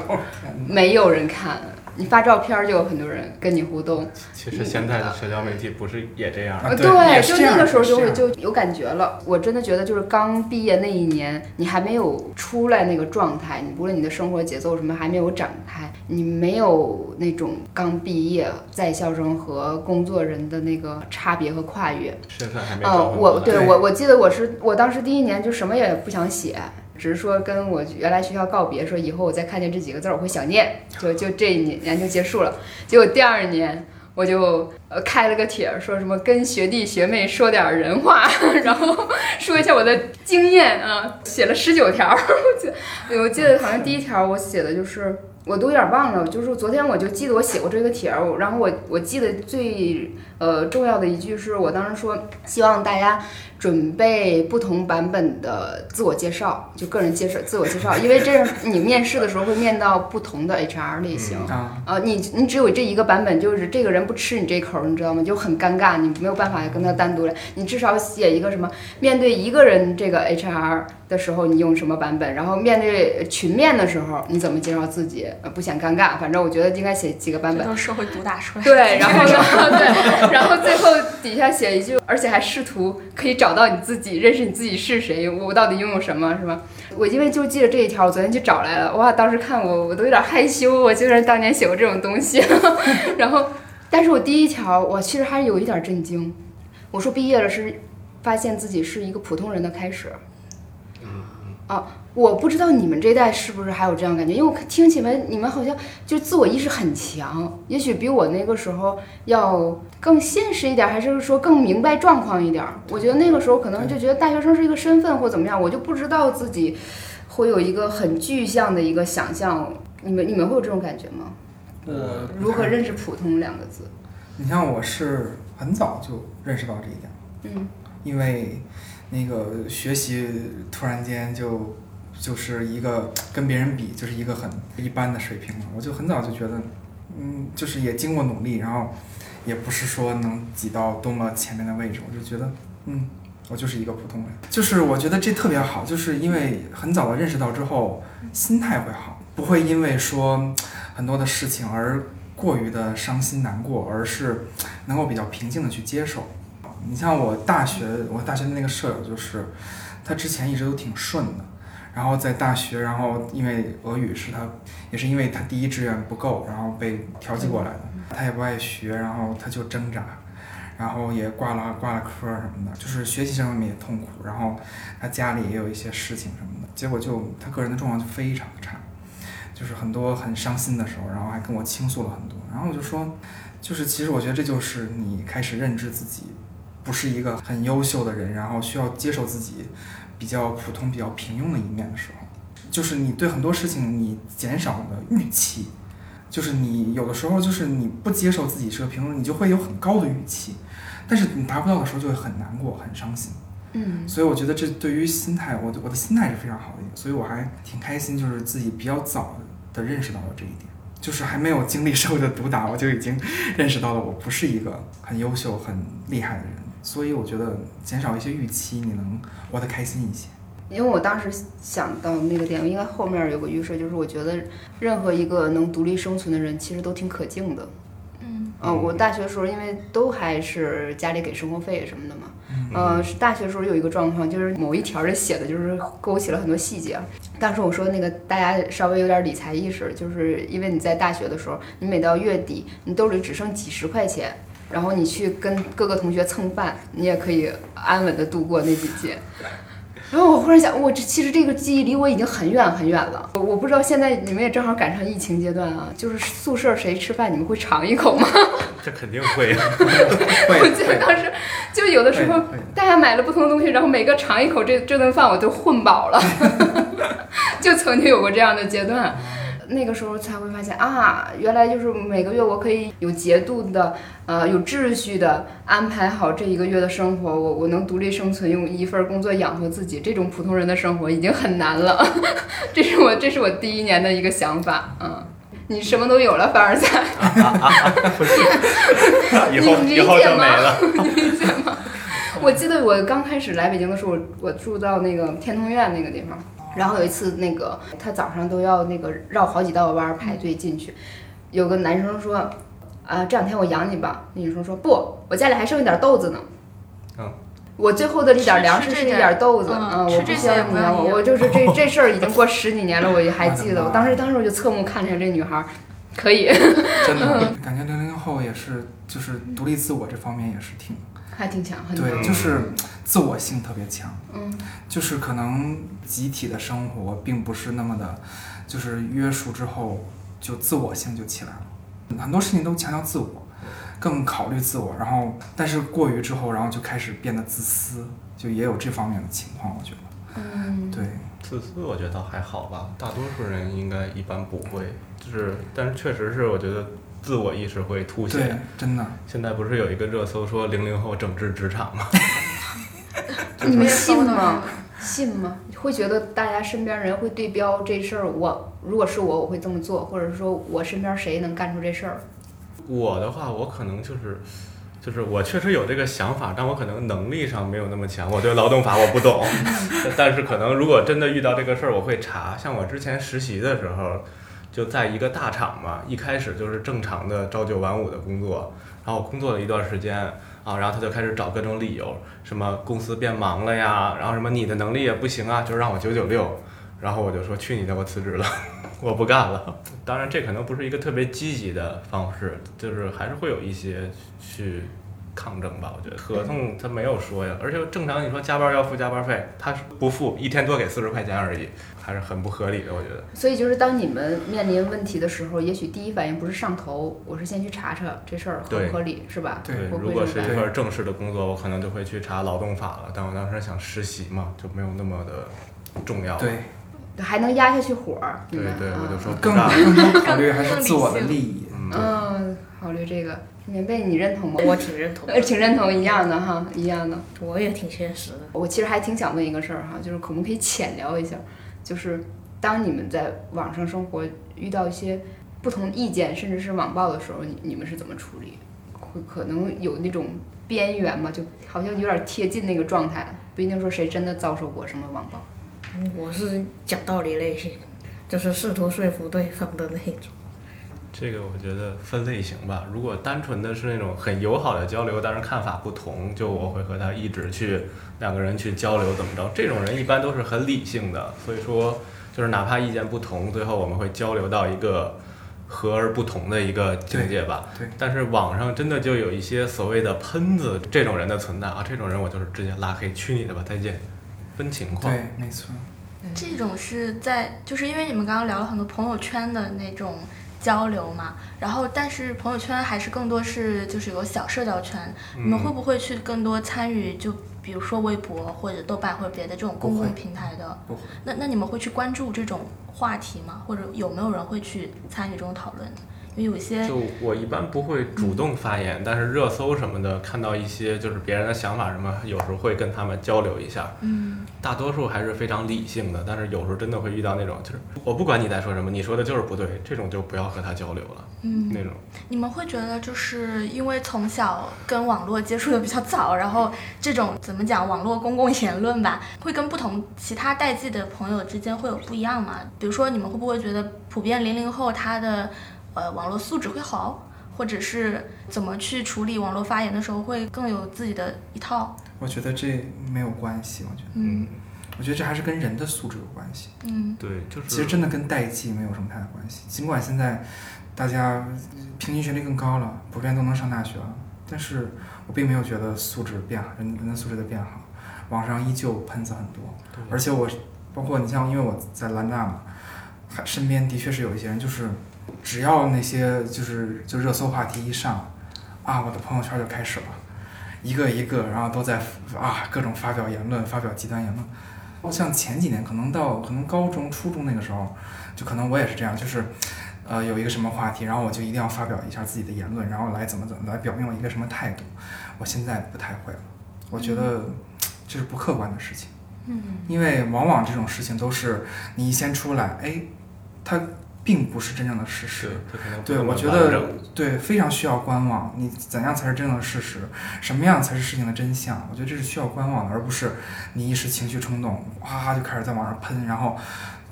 [0.66, 1.58] 没有人看。
[1.98, 6.70] 你发照片就有很多人跟你互动，其实现在的社交媒体不是也这样吗？
[6.70, 9.18] 啊对就那个时候就会就有感觉了。
[9.26, 22.16] 我真的觉得就是刚毕业那一年，你还没有出来那个状态，你无论你的生活节奏什么还没有展开，你没有那种刚毕业在校生和工作人的那个差别和跨越。
[22.28, 26.56] 身份还没找嗯，我对对我我记得我是我当时第一年就什么也不想写，
[26.98, 32.54] 只是说跟我原来学校告别，说以后我再看见这几个字儿我会想念，就就这一年就结束了。
[32.86, 38.28] 结果第二年我就呃开了个帖，说什么跟学弟学妹说点人话，
[38.64, 42.10] 然后说一下我的经验啊，写了十九条。
[42.10, 45.16] 我记得我记得好像第一条我写的就是。
[45.46, 53.20] 我都有点忘了，就是昨天我就记得我写过这个帖儿，然后我我记得最呃重要的一句是我当时说，希望大家
[53.58, 61.38] 准备不同版本的自我介绍，就个人介绍、自我介绍，因为这是你面试的时候会面到不同的 HR 类型。
[61.48, 65.22] 啊，啊，你你只有这一个版本，就是这个人不吃你这口儿，你知道吗？
[65.22, 67.34] 就很尴尬，你没有办法跟他单独来。
[67.54, 68.70] 你至少写一个什么，
[69.00, 72.32] 面对一个人这个 HR 的时候，你用什么版本？
[72.34, 75.26] 然后面对群面的时候，你怎么介绍自己？
[75.42, 76.16] 呃，不显尴尬。
[76.18, 77.66] 反正我觉得应该写几个版本。
[77.66, 78.70] 都是社会毒打出来的。
[78.70, 80.90] 对，然后呢， 对，然后最后
[81.22, 86.62] 底下写一句，而且还试图可以找到你自己，认识你自己是谁，我到底拥有什么，是吧？
[86.96, 92.42] 我因为就记得这一条，我昨天去找来了，哇，当时看我我都有点害羞，我竟然当年写过这种东西，
[93.18, 93.46] 然后，
[93.90, 96.34] 但是我第一条我其实还有一点震惊，
[96.90, 97.80] 我说毕业了是
[98.22, 100.12] 发现自己是一个普通人的开始，
[101.68, 112.74] 啊，我不知道你们这一代是不是还有这样感觉，因为我听起来你们好像就自我意识很强，也许比我那个时候要更现实一点，还是说更明白状况一点儿。
[112.90, 116.76] 我觉得那个时候可能就觉得大学生是一个身份或怎么样，我就不知道自己
[117.28, 119.72] 会有一个很具象的一个想象。
[120.02, 121.32] 你们你们会有这种感觉吗？
[121.86, 123.84] 我如何认识“普通”两个字？
[124.36, 127.66] 你像我是很早就认识到这一点，嗯，
[128.04, 128.62] 因为
[129.10, 130.28] 那个学习
[130.70, 131.76] 突然间就
[132.20, 136.60] 就是一个跟别人比就是一个很一般的水平了，我就很早就觉得，
[137.18, 138.94] 嗯，就是也经过努力，然后
[139.46, 142.52] 也不是说能挤到多么前面的位置，我就觉得，
[142.86, 143.08] 嗯，
[143.48, 148.02] 我就是一个普通人，就是我觉得这特别好，就是因为很早的认识到之后，
[148.32, 150.54] 心态会好，不会因为说
[150.94, 152.02] 很多的事情而
[152.36, 154.48] 过于的伤心难过，而是
[154.86, 156.26] 能够比较平静的去接受。
[156.88, 159.44] 你像我大学，我大学的那个舍友就是，
[160.02, 161.44] 他之前一直都挺顺的，
[161.94, 164.40] 然后在大学，然后因为俄语是他，
[164.90, 167.80] 也是因为他第一志愿不够，然后被调剂过来的。
[168.08, 170.02] 他也不爱学，然后他就挣扎，
[170.78, 174.24] 然后也挂了挂了科什么的，就是学习上面也痛苦。
[174.24, 174.58] 然后
[174.98, 178.76] 他家里也有一些事情什么的，结果就他个人的状况就非常的差，
[179.54, 182.38] 就是很多很伤心的时候，然后还跟我倾诉了很多。
[182.50, 183.14] 然后我就说，
[183.60, 186.22] 就是其实我觉得这就是你开始认知自己
[186.88, 189.66] 不是一个很优秀的人，然后需要接受自己
[190.18, 192.26] 比较普通、比较平庸的一面的时候，
[192.70, 195.66] 就是你对很多事情你减少的预期。
[196.30, 200.56] 就是你有的时候就是你不接受自己是个平庸，你就会有很高的预期，
[201.06, 203.32] 但是你达不到的时候就会很难过、很伤心。
[203.74, 209.36] 嗯，所以我觉得这对于心态，我我的心态是非常好的，所以我还挺开心，就是自己比较早
[209.74, 210.70] 的认识到了这一点，
[211.02, 213.18] 就是还没有经历社会的毒打，我就已经
[213.58, 215.78] 认识到了我不是一个很优秀、很
[216.08, 216.52] 厉害的人。
[216.82, 219.20] 所以我觉得减少一些预期，你能
[219.50, 220.28] 活得开心一些。
[220.70, 221.30] 因为我当时
[221.62, 224.38] 想到那个点，应该后面有个预设，就是我觉得
[224.80, 227.66] 任何一个能独立生存的人，其实都挺可敬的。
[228.20, 232.26] 嗯，呃，我大学的时候，因为都还是家里给生活费什么的嘛，
[232.74, 236.98] 呃，是大学的时候有一个状况，就是某一条儿写的，就是勾起了很多细节。
[237.38, 244.36] 当时我说那个大家稍微有点理财意识，就是因为你在大学的时候，你每到月底，你兜里只剩几十块钱，
[244.70, 249.18] 然后你去跟各个同学蹭饭，你也可以安稳的度过那几节。
[250.10, 253.28] 然后我忽然想，我这其实这个记忆离我已经很远很远了。
[253.34, 258.26] 我我不知道现在你们也正好赶上疫情阶段啊，就是宿舍谁吃饭，你们会尝一口吗？
[258.82, 259.52] 这肯定会。
[259.52, 261.30] 啊 我记得当时
[261.74, 262.42] 就有的时候
[262.74, 266.18] 大家买了不同的东西，然后每个尝一口这这顿饭，我就混饱了。
[267.60, 269.14] 就曾经有过这样的阶段，
[269.68, 273.94] 那个时候才会发现啊，原来就是每个月我可以有节度的，
[274.26, 282.04] 呃，有秩序的安排好这一个月的生活，我我能独立生存，用一份工作养活自己，这种普通人的生活已经很难了。
[282.74, 285.24] 这是我这是我第一年的一个想法，嗯。
[285.70, 287.04] 你什么都有了，凡尔赛，
[289.52, 290.78] 以后你理以后解吗就没了。
[291.04, 291.76] 你理解吗？
[292.40, 296.38] 我记得我刚开始来北京的时候，我我住到那个天通苑那个地方，
[296.78, 300.94] 然后有一次那个他早上都要那个绕好几道弯儿排队进去，
[301.50, 302.36] 有个男生说，
[303.04, 306.38] 啊、这两天我养你吧，那女生说不，我家里还剩一点豆子呢。
[307.18, 307.30] 嗯。
[307.76, 313.84] 我最后的一点粮食是一点点豆子，嗯我不需要你养我，我就是 这这事儿已经过十几年了，我也还记得。
[313.84, 315.64] 我当时当时我就侧目看着这女孩儿，
[316.16, 316.46] 可以，
[317.06, 320.96] 真的 感觉零零后也是，就是独立自我这方面也是挺
[321.38, 322.22] 还挺强，很对，强。
[322.24, 322.72] 就是
[323.04, 324.12] 自我性特别强。
[324.34, 324.52] 嗯，
[324.88, 328.20] 就是可能集体的生活并不是那么的，
[328.66, 330.04] 就是约束之后
[330.40, 333.46] 就自我性就起来了，很多事情都强调自我，
[334.00, 338.04] 更考虑自我，然后但是过于之后，然后就开始变得自私，
[338.36, 339.98] 就也有这方面的情况，我觉得。
[340.34, 341.04] 嗯，对，
[341.40, 346.84] 自私我觉得倒还好吧，大多数人应该一般不会，就是但是确实是我觉得
[347.22, 352.06] 自我意识会凸显。，真的，现在不是有一个热搜说零零后整治职场吗？
[353.66, 354.62] 你们信吗？
[355.00, 355.56] 信吗？
[355.76, 362.20] 会觉得大家身边人会对标这事儿，我如果是我，我会这么做，或者说我身边谁能干出这事儿？
[362.88, 364.40] 我的话，我可能就是，
[365.00, 368.30] 就是我确实有这个想法，但我可能能力上没有那么强。
[368.30, 369.44] 我对劳动法我不懂，
[370.16, 372.56] 但是可能如果真的遇到这个事儿，我会查。
[372.56, 374.24] 像我之前实习的时候，
[374.78, 378.72] 就在一个大厂嘛，一开始就是正常的朝九晚五的工作，
[379.04, 380.16] 然后工作了一段时间
[380.62, 386.48] 啊，然后他就开始找各种理由，什么公司变忙了呀，然后什么你的能力也不行啊，就让我九九六。
[387.00, 388.46] 然后我就说去你的，我辞职了，
[389.02, 389.76] 我不干了。
[390.04, 394.08] 当然，这可能不是一个特别积极的方式，就是还是会有一些
[394.40, 394.84] 去
[395.38, 395.94] 抗争吧。
[395.96, 401.68] 我觉得合同他没有说呀，而且正常你说加班要付加班费，他是不付，一天多给四十块钱而已，
[402.02, 402.92] 还是很不合理的。
[402.92, 403.22] 我觉得。
[403.34, 409.62] 所以就是当你们面临问题的时候，也许第一反应不是上头，我是先去查查这事儿合不合理，是吧？
[409.62, 413.12] 对如果是一份正式的工作，我可能就会去查劳动法了。
[413.14, 416.36] 但我当时想实习嘛，就没有那么的重要。
[416.38, 416.64] 对，
[417.18, 419.54] 还能压下去火儿，对对，我就说啊更。
[419.54, 421.68] 更多考虑还是自我的利益。
[421.72, 424.60] 嗯，嗯，考虑这个，棉被你认同吗？
[424.64, 427.18] 我挺认同呃，，挺认同一样的哈，一样的。
[427.40, 428.38] 我也挺现实的。
[428.52, 431.36] 我其实还挺想问一个事儿哈，就是可不可以浅聊一下，
[431.84, 432.24] 就是
[432.60, 434.24] 当你们在网上生活
[434.56, 435.20] 遇到一些
[435.60, 438.58] 不同意见，甚至是网暴的时候，你你们是怎么处理？
[438.92, 440.26] 会可能有那种
[440.66, 445.40] 边缘嘛，就好像有点贴近那个状态，不一定说谁真的遭受过什么网暴。
[445.96, 447.72] 嗯我是讲道理类型，
[448.28, 450.30] 就是试图说服对方的那种。
[451.12, 452.84] 这个我觉得分类型吧。
[452.92, 457.82] 如果单纯的是那种很友好的交流，但是看法不同，就我会和他一直去
[458.20, 459.50] 两个人去交流怎么着。
[459.54, 462.00] 这种人一般都是很理性的，所以说
[462.36, 465.18] 就是哪怕意见不同，最后我们会交流到一个
[465.66, 467.66] 和而不同的一个境界吧。
[467.76, 473.98] 对，但是网上真的就有一些所谓的喷子这种人的存在啊，这种人我就是直接拉黑，去你的吧，再见。
[474.56, 475.12] 分情况。
[475.12, 475.74] 对，没错。
[476.34, 480.18] 这种是在，就是因为你们刚刚聊了很多朋友圈的那种
[480.60, 487.16] 交流嘛，然后但是朋友圈还是更多是就是有小社交圈，你们会不会去更多参与？
[487.16, 487.32] 就
[487.62, 490.78] 比如说微博或者豆瓣或者别的这种公共平台的？
[491.24, 492.60] 那那你们会去关注这种
[492.92, 493.62] 话题吗？
[493.66, 495.92] 或者有没有人会去参与这种讨论？
[496.36, 503.90] 有些，就我一般不会主动发言，但是热搜什么的，看到一些就是别人的想法什么，有时候会跟他们交流一下。
[504.02, 511.24] 嗯，大多数还是非常理性的，但是有时候真的会遇到那种，就是我不管你在说什么，你说的就是不对，这种就不要和他交流了。
[511.42, 511.92] 嗯，那种。
[512.28, 516.70] 你们会觉得就是因为从小跟网络接触的比较早，然后
[517.00, 522.60] 这种怎么讲网络公共言论吧，会跟不同其他代际的朋友之间会有不一样吗？
[522.78, 525.50] 比如说你们会不会觉得普遍零零后他的。
[525.94, 531.96] 呃，网络素质会好，或者是怎么去处理网络发言的时候会更有自己的一套。
[532.20, 534.46] 我觉得这没有关系，我觉得，嗯，
[534.98, 536.68] 我觉得这还是跟人的素质有关系。
[536.84, 539.62] 嗯，对，就是其实真的跟代际没有什么太大关系。
[539.68, 540.44] 尽管现在
[540.94, 541.46] 大家
[541.98, 544.14] 平均学历更高了，普遍都能上大学了，
[544.48, 544.92] 但是
[545.26, 547.70] 我并没有觉得素质变好，人人的素质在变好。
[548.30, 549.62] 网上依旧喷子很多，
[550.10, 550.48] 而且我
[550.94, 552.62] 包括你像，因为我在兰大嘛，
[553.28, 554.88] 还身边的确是有一些人就是。
[555.42, 558.30] 只要那些就是就热搜话题一上，
[558.84, 560.06] 啊，我的朋友圈就开始了，
[560.82, 561.98] 一个一个，然后都在
[562.38, 564.44] 啊各种发表言论，发表极端言论。
[565.00, 567.94] 我像前几年，可能到可能高中、初中那个时候，
[568.34, 569.44] 就可能我也是这样，就是
[570.06, 574.82] 呃有一个什么话题，然后我就一定要发表一下自己的言论，然后来怎么怎么来表明我一个什么态度。
[575.38, 576.38] 我现在不太会了，
[576.90, 577.44] 我觉得
[578.08, 579.08] 这是不客观的事情。
[579.46, 581.64] 嗯，因为往往这种事情都是
[581.94, 583.02] 你一先出来，哎，
[583.64, 583.80] 他。
[584.28, 585.48] 并不是真正的事实，
[586.04, 586.82] 对，我觉得
[587.14, 588.52] 对非常需要观望。
[588.58, 590.00] 你怎样才是真正的事实？
[590.42, 591.88] 什么样才是事情的真相？
[591.90, 593.32] 我觉得这是需要观望的，而不是
[593.72, 596.58] 你一时情绪冲动，哇就开始在网上喷，然后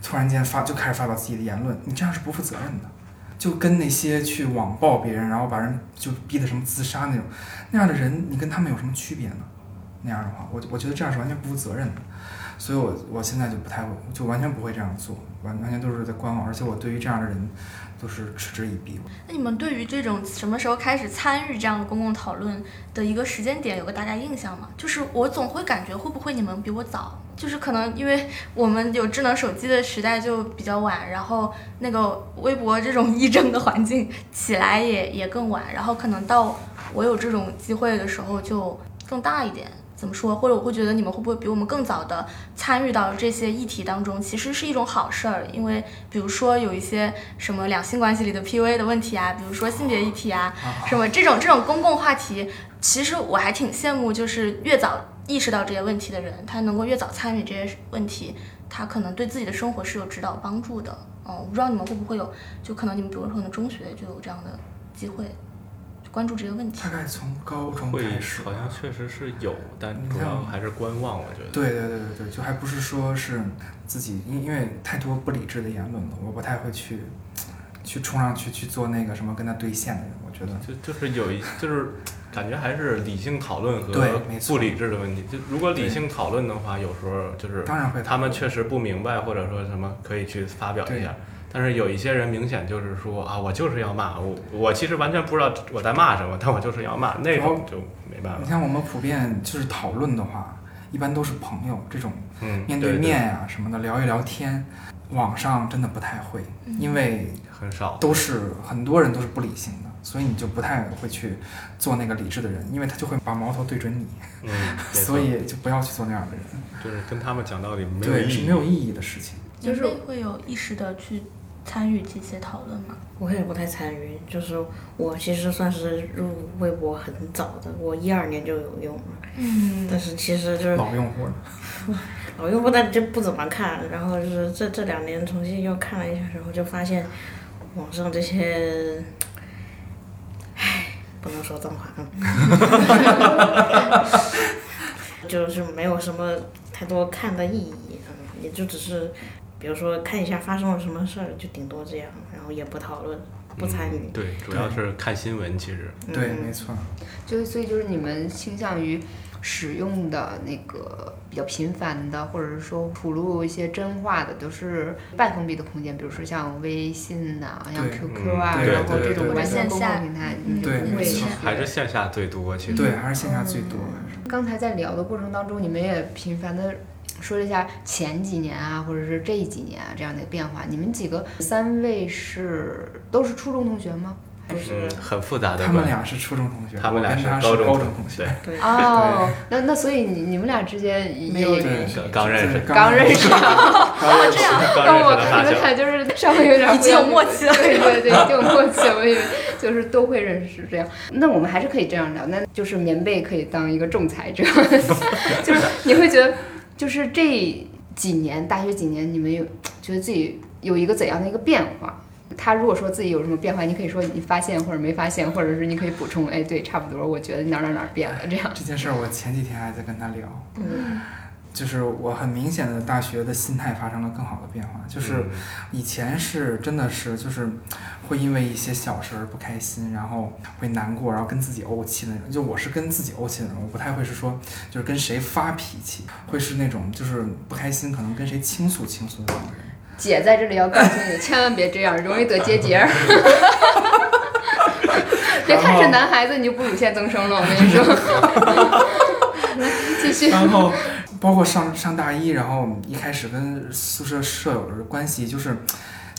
[0.03, 2.85] 突然间发就开始发表自己的言论，你这样是不负责任的。
[3.39, 7.25] 就跟那些去网暴别人，然后把人就逼得什么自杀那种
[7.71, 9.37] 那样的人，你跟他们有什么区别呢？
[10.03, 12.03] 那样的话，我我觉得这样是完全不负责任的。
[12.59, 17.49] 所以，我我现在就不太，就完全不会这样做，完完全都是在观望，而且我对于这样的人
[18.01, 18.99] 都是嗤之以鼻。
[19.29, 22.63] 那你们对于这种什么时候开始参与这样的公共讨论
[22.95, 24.69] 的一个时间点有个大概印象吗？
[24.77, 27.21] 就是我总会感觉会不会你们比我早？
[27.37, 36.59] 就是可能因为我们有智能手机的时代就比较晚，然后那个微博这种 议政的环境起来也也更晚，然后可能到
[36.95, 39.71] 我有这种机会的时候就更大一点。
[39.97, 40.37] 怎么说？
[40.37, 42.25] 或者我会觉得你们会不会比我们更早的
[42.55, 44.21] 参与到这些议题当中？
[44.21, 50.55] 其实是一种好事儿，因为比如说有一些什么两性关系里的 PUA 的问题啊，比如说性别议题啊，
[50.87, 52.49] 什么这种这种公共话题，
[52.81, 58.37] 其实我还挺羡慕，就是越早意识到这些问题的人，他能够越早参与这些问题，
[58.69, 60.93] 他可能对自己的生活是有指导帮助的。
[61.25, 62.33] 哦，我不知道你们会不会有，
[62.63, 64.51] 就可能你们比如说可能中学就有这样的
[64.95, 65.25] 机会。
[66.17, 71.19] 关注这个问题，大概从高中开始，好像确实是有，但主要还是观望。
[71.19, 73.43] 我觉得，对对对对对，就还不是说是
[73.87, 77.01] 自己，因因为太多不理智的言论了，我不太会去
[77.85, 80.11] 去冲上去去做那个什么跟他对线的人。
[80.25, 81.91] 我觉得，就就是有一就是
[82.33, 85.23] 感觉还是理性讨论和不理智的问题。
[85.31, 91.15] 就如果理性讨论的话，有时候就是当然会，他们确实不明白或者说什么可以去发表一下。
[91.57, 97.79] 但是有一些人明显就是说啊，我就是要骂我，我其实完全不知道我在骂什么，但我就是要骂，那种就
[98.11, 98.41] 没办法。
[98.43, 100.55] 你像我们普遍就是讨论的话，
[100.93, 102.13] 一般都是朋友这种，
[102.67, 104.63] 面对面呀什么的聊一聊天，
[105.09, 106.45] 网上真的不太会，
[106.79, 111.39] 因为很少，都是很多人都是不理性的，所以你就不太会去
[111.79, 114.07] 做那个理智的人，因为他就会把矛头对准你，
[114.43, 114.53] 嗯，
[114.93, 116.45] 所以就不要去做那样的人，
[116.85, 121.23] 就是跟他们讲道理没有意义，是没有意义的事情，就是会有意识的去。
[121.67, 122.97] 参与这些讨论吗？
[123.19, 124.57] 我也不太参与，就是
[124.97, 129.03] 我其实算是入微博很早的，我一二年就有用了。
[129.37, 129.89] 嗯。
[129.91, 131.33] 但是其实就是老用户了。
[132.39, 133.89] 老用户，但就不怎么看。
[133.91, 137.05] 然后就是这这两年重新又看了一下，然后就发现
[137.75, 139.03] 网上这些，
[140.57, 140.87] 唉，
[141.21, 141.89] 不能说脏话。
[145.27, 146.37] 就是没有什么
[146.73, 147.99] 太多看的意义，
[148.41, 149.13] 也就只是。
[149.59, 153.19] 比如说看一下发生了什么事儿，就顶多这样，然后也不讨论。
[153.59, 154.11] 不参与。
[154.13, 156.75] 对，主要是看新闻，其实对，嗯没错。
[157.25, 159.01] 就是所以就是你们倾向于
[159.41, 171.05] 使用的那个比较频繁的，或者是说吐露一些真话的，都是半封闭的空间，比如说像微信呐、像 QQ 啊，然后这种完全线下公共平台，你不会
[171.43, 172.59] 还是线下最多。
[172.59, 173.79] 其实对，还是线下最多。
[174.29, 176.75] 刚才在聊的过程当中，你们也频繁的
[177.21, 180.63] 说了一下前几年啊，或者是这几年啊这样的变化。
[180.69, 184.17] 你们几个三位是都是初中同学吗？
[184.49, 185.85] 还是嗯，很复杂的他们。
[185.85, 188.57] 俩是初中同学，他们俩我跟他高中高中同学对。
[188.61, 191.57] 哦，那那所以你你们俩之间没有。
[191.57, 198.95] 刚认识，刚认识，刚认识，刚那我你们俩，就是稍微有点已经有默契了对对对，已经有默契了。
[198.99, 199.19] 我以为
[199.59, 200.87] 就是都会认识这样。
[201.11, 204.45] 那我们还是可以这样聊，那就是棉被可以当一个仲裁者，
[205.43, 206.33] 就是你会觉得，
[206.77, 209.45] 就是这几年大学几年，你们有
[209.81, 212.03] 觉得自己有一个怎样的一个变化？
[212.37, 218.51] 他如果说自己有什么变化，你可以说你发现或者没发现，或者是你可以补充，哎，对，差不多，我觉得哪儿哪儿哪儿变了，这样。
[218.53, 220.27] 这件事儿，我前几天还在跟他聊，
[220.57, 221.01] 嗯，
[221.57, 225.31] 就是我很明显的大学的心态发生了更好的变化，就是嗯
[225.73, 227.49] 以前是真的是就是
[228.07, 232.31] 会因为一些小事儿不开心，然后会难过，然后跟自己怄气的那种。
[232.31, 234.39] 就我是跟自己怄气的那种，我不太会是说
[234.71, 239.65] 就是跟谁发脾气，会是那种就是不开心可能跟谁倾诉倾诉的那种人。
[239.97, 242.87] 姐在这里要告诉你，千万别这样，容易得结节儿。
[245.47, 247.37] 别看是男孩子，你就不乳腺增生了。
[247.37, 247.83] 我跟你说，
[249.63, 249.71] 来
[250.03, 250.29] 继续。
[250.29, 250.73] 然后
[251.21, 255.57] 包括上上大一，然后一开始跟宿舍舍友的关系，就是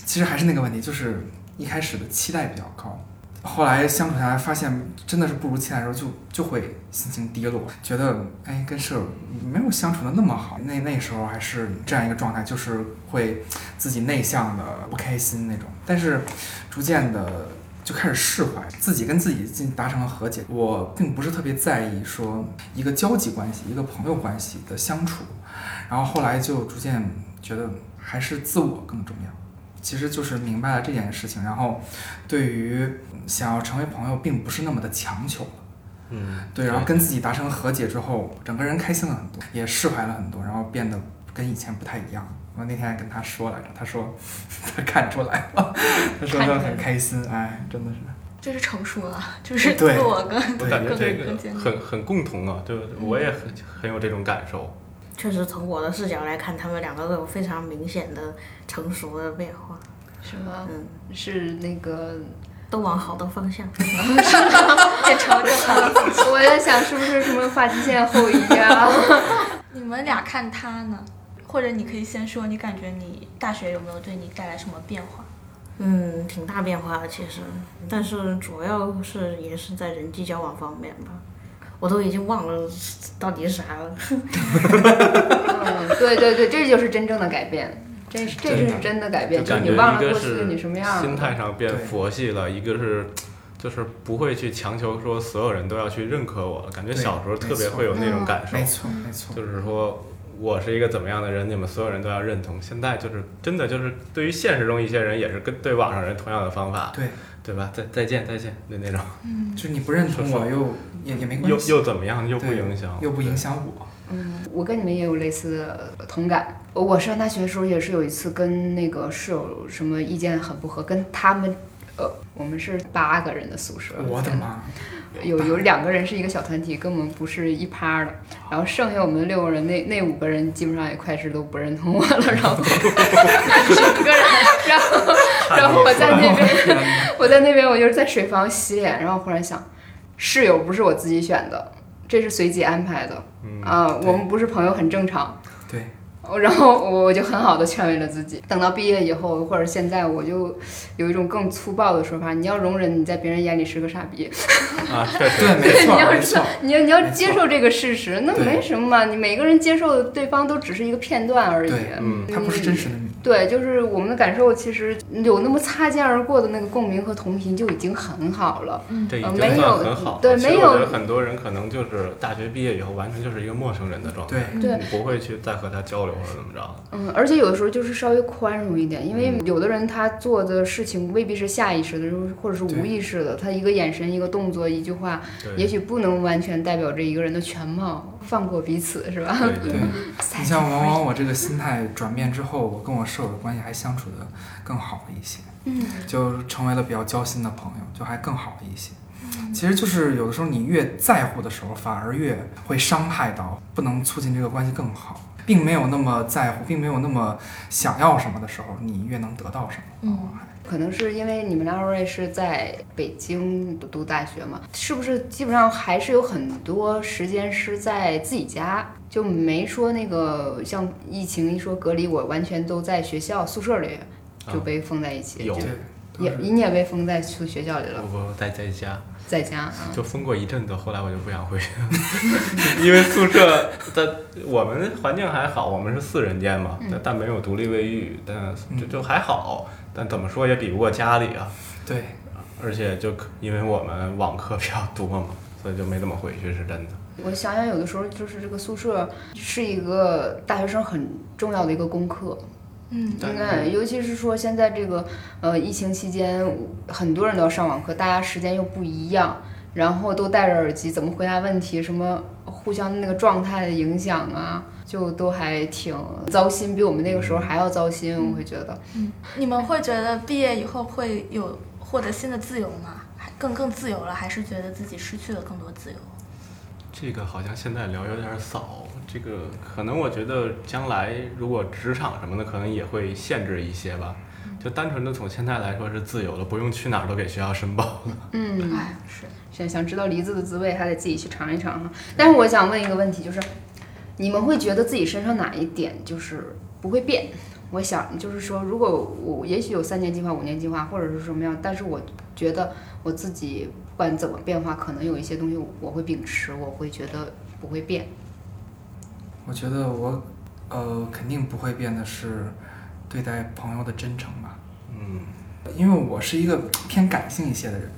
[0.05, 1.25] 其实还是那个问题，就是
[1.57, 2.99] 一开始的期待比较高，
[3.43, 9.07] 后来相处下来发现真的是不如期待的时候，就就会心情低落，觉得哎跟舍友
[9.51, 10.59] 没有相处的那么好。
[10.63, 12.79] 那那时候还是这样一个状态，就是
[13.11, 13.43] 会
[13.77, 16.21] 自己内向的不开心那种，但是
[16.69, 17.49] 逐渐的。
[17.87, 20.43] 就开始释怀，自己跟自己进达成了和解。
[20.49, 22.45] 我并不是特别在意说
[22.75, 25.23] 一个交际关系、一个朋友关系的相处，
[25.89, 27.01] 然后后来就逐渐
[27.41, 29.31] 觉得还是自我更重要。
[29.81, 31.79] 其实就是明白了这件事情，然后
[32.27, 32.91] 对于
[33.25, 35.49] 想要成为朋友，并不是那么的强求了。
[36.09, 40.99] 嗯，对，然后跟自己达成和解之后，整个人开心了很多，也释怀了很多，然后变得
[41.33, 42.27] 跟以前不太一样。
[42.57, 44.13] 我那天还跟他说来着，他说
[44.75, 45.73] 他 看出来了，
[46.19, 47.97] 他说他很开心，哎，真的是。
[48.39, 53.41] 这是成熟了， 就是对自我跟我感觉这个更更很很共同啊，对，我也很
[53.81, 54.71] 很有这种感受。
[55.17, 58.21] 确实从我的视角来看，他们两个都有非常明显的
[58.67, 59.77] 成熟的变化，
[60.21, 60.67] 是吗？
[60.69, 62.13] 嗯，是那个，
[62.69, 63.67] 都往好的方向。
[63.69, 63.85] 变
[65.17, 66.31] 成了更好的。
[66.31, 68.87] 我在想是不是什么发际线后移啊？
[69.73, 71.03] 你们俩看他呢？
[71.47, 75.23] 或者你可以先说，你感觉你大学有没有对你带来什么变化？
[75.79, 77.41] 嗯，挺大变化的其实，
[77.87, 81.11] 但是主要是也是在人际交往方面吧，
[81.79, 82.67] 我都已经忘了
[83.19, 83.95] 到底是啥了。
[84.09, 91.15] 嗯，对对对，这就是真正的改变，这是这是真的改变，就你忘了过去你什么样心。
[91.15, 93.07] 态上变佛系了，一个是
[93.59, 99.35] 就是不会去强求说所有人都要去认可我了，感觉小时候特别会有那种感受没，错，没错。
[99.35, 100.03] 就是说
[100.39, 102.61] 我是一个怎么样的人，你们所有人都要认同。
[102.61, 107.07] 现在就是真的就是对于现实中一些人也是跟对网上人同样的方法，对，
[107.43, 107.71] 对吧？
[107.73, 110.73] 再再见再见的那种，嗯就是你不认同我又
[111.03, 112.27] 也也没关又系，又又怎么样？
[112.27, 113.87] 又不影响，又不影响我。
[114.09, 116.61] 嗯，我跟你们也有类似的同感。
[116.73, 121.53] 我上大学的时候也是有一次跟那个室友什么意见很不合，跟他们，
[121.97, 124.63] 呃，我们是八个人的宿舍，我的妈！
[125.23, 128.11] 有有两个人是一个小团体，根本不是一趴的，
[128.49, 132.63] 然后剩下我们六个人，那那五个人基本上也快是都不认同我了，然后五
[134.03, 134.19] 个人，
[134.67, 135.15] 然后
[135.57, 136.35] 然后我在那边，
[137.17, 139.63] 我在那边我就是在水房洗脸，然后忽然想，
[140.17, 141.71] 室友不是我自己选的，
[142.07, 145.39] 这是随机安排的嗯，啊，对我们不是朋友很正常。
[146.31, 148.41] 对，然后我就很好的劝慰了自己。
[148.47, 150.57] 等到毕业以后，或者现在，我就
[150.97, 154.29] 有一种更粗暴的说法：你要容忍你在别人眼里是个傻逼，
[154.91, 156.43] 啊， 确实，对，没错， 你要没错。
[156.61, 159.05] 你要你要接受这个事实，那没什么嘛。
[159.05, 161.73] 你每个人接受的对方都只是一个片段而已。
[161.99, 163.07] 嗯他不是真实的你。
[163.23, 168.81] 对，就是我们的感受，其实有那么擦肩而过的那个共鸣和同频就已经很好了。
[169.09, 170.19] 这已经很好。
[170.21, 176.75] 对没有我觉得很多人可能就是大学毕业以后，完全就是一个陌生人的状态，对对你不会去再和他交流或者怎么着。
[176.91, 185.21] 嗯，而且有的时候就是稍微宽容一点，因为有的人他做的事情未必是下意识的，就是或者是无意识的，他一个眼神、一个动作、一句话，
[185.55, 188.13] 也许不能完全代表着一个人的全貌。
[188.21, 189.37] 放过彼此是吧？
[189.39, 189.79] 对对，
[190.37, 194.27] 你像往往我这个心态转变之后，我跟我舍友的关系还相处的
[194.65, 198.91] 更好了一些，嗯，就成为了比较交心的朋友，就还更好了一些。
[199.53, 209.83] 其实就是有的时候你越在乎的时候，反而越会伤害到，不能促进这个关系更好，并没有那么在乎，并没有那么想要什么的时候，你越能得到什么。
[210.01, 210.29] 嗯，
[210.69, 223.97] 可能是因为你们两位是在北京读大学嘛，是不是基本上还是有很多时间是在自己家，就没说那个像疫情一说隔离，我完全都在学校宿舍里
[224.51, 225.57] 就被封在一起，有，
[226.19, 229.73] 也你也被封在宿学校里了，不不在在家在家啊。
[229.93, 231.89] 就封过一阵子，后来我就不想回去了，
[232.81, 241.47] 因为宿舍的我们环境还好，我们是四人间嘛，但但没有独立卫浴，但就就还好，但怎么说也比不过家里啊。
[241.85, 242.03] 对，
[242.63, 245.27] 而且就因为我们网课比较多嘛，
[245.61, 246.93] 所以就没怎么回去，是真的。
[247.23, 252.37] 我想想，有的时候就是这个宿舍是一个大学生很重要的一个功课，
[252.89, 255.05] 嗯，应该，尤其是说现在这个
[255.41, 256.45] 呃疫情期间，
[256.87, 259.41] 很多人都要上网课，大家时间又不一样，
[259.73, 265.93] 然后都戴着耳机，怎么回答问题，什么互相那个状态的影响啊，就都还挺
[266.31, 268.79] 糟心，比我们那个时候还要糟心，我会觉得。
[268.95, 273.01] 嗯你们会觉得毕业以后会有获得新的自由吗？
[273.17, 275.97] 还更更自由了，还是觉得自己失去了更多自由？
[276.93, 284.15] 这个好像现在聊有点早，这个可能我觉得将来如果职场什么的，可能也会限制一些吧。
[284.59, 288.17] 就单纯的从现在来说是自由的，不用去哪儿都给学校申报了。
[288.33, 291.89] 嗯，哎，是，想想知道梨子的滋味，还得自己去尝一尝哈。
[292.15, 293.39] 但是我想问一个问题，就是
[294.17, 297.27] 你们会觉得自己身上哪一点就是不会变？
[297.71, 302.01] 我想就是说，如果我也许有三年计划、五年计划，或者是什么样，但是我
[302.35, 302.73] 觉得
[303.03, 307.31] 我自己不管怎么变化，可能有一些东西我会秉持，我会觉得
[307.61, 308.07] 不会变。
[309.47, 310.21] 我觉得我
[310.67, 312.45] 呃肯定不会变的是
[313.07, 314.57] 对待朋友的真诚吧。
[314.91, 315.21] 嗯，
[315.77, 316.57] 因为我是一个
[316.89, 317.89] 偏感性一些的人，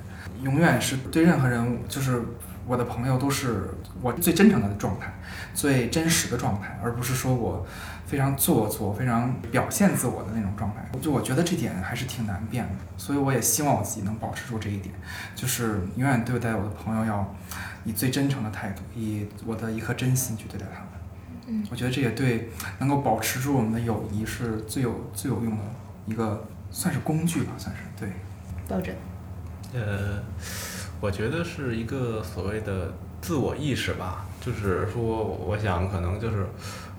[0.42, 2.22] 永远是对任何人，就是
[2.68, 3.68] 我的朋友都是
[4.00, 5.12] 我最真诚的状态，
[5.52, 7.66] 最真实的状态，而不是说我
[8.06, 10.88] 非常做作、非常表现自我的那种状态。
[11.00, 14.94] 就我觉得这点还是挺难变的，所以我也希望我自己能保持住这一点，
[15.34, 17.34] 就是永远对待我的朋友要
[17.84, 20.90] 以最真诚的态度，以我的一颗真心去对待他们。
[21.50, 22.48] 嗯，我觉得这也对
[22.78, 25.64] 能够保持住我们的友谊是最有最有用的
[26.06, 26.46] 一个。
[26.72, 28.08] 算是工具吧，算是对。
[28.68, 28.94] 抱枕。
[29.74, 30.22] 呃，
[31.00, 36.46] 我觉得是一个所谓的自我意识吧，就是说，我想可能就是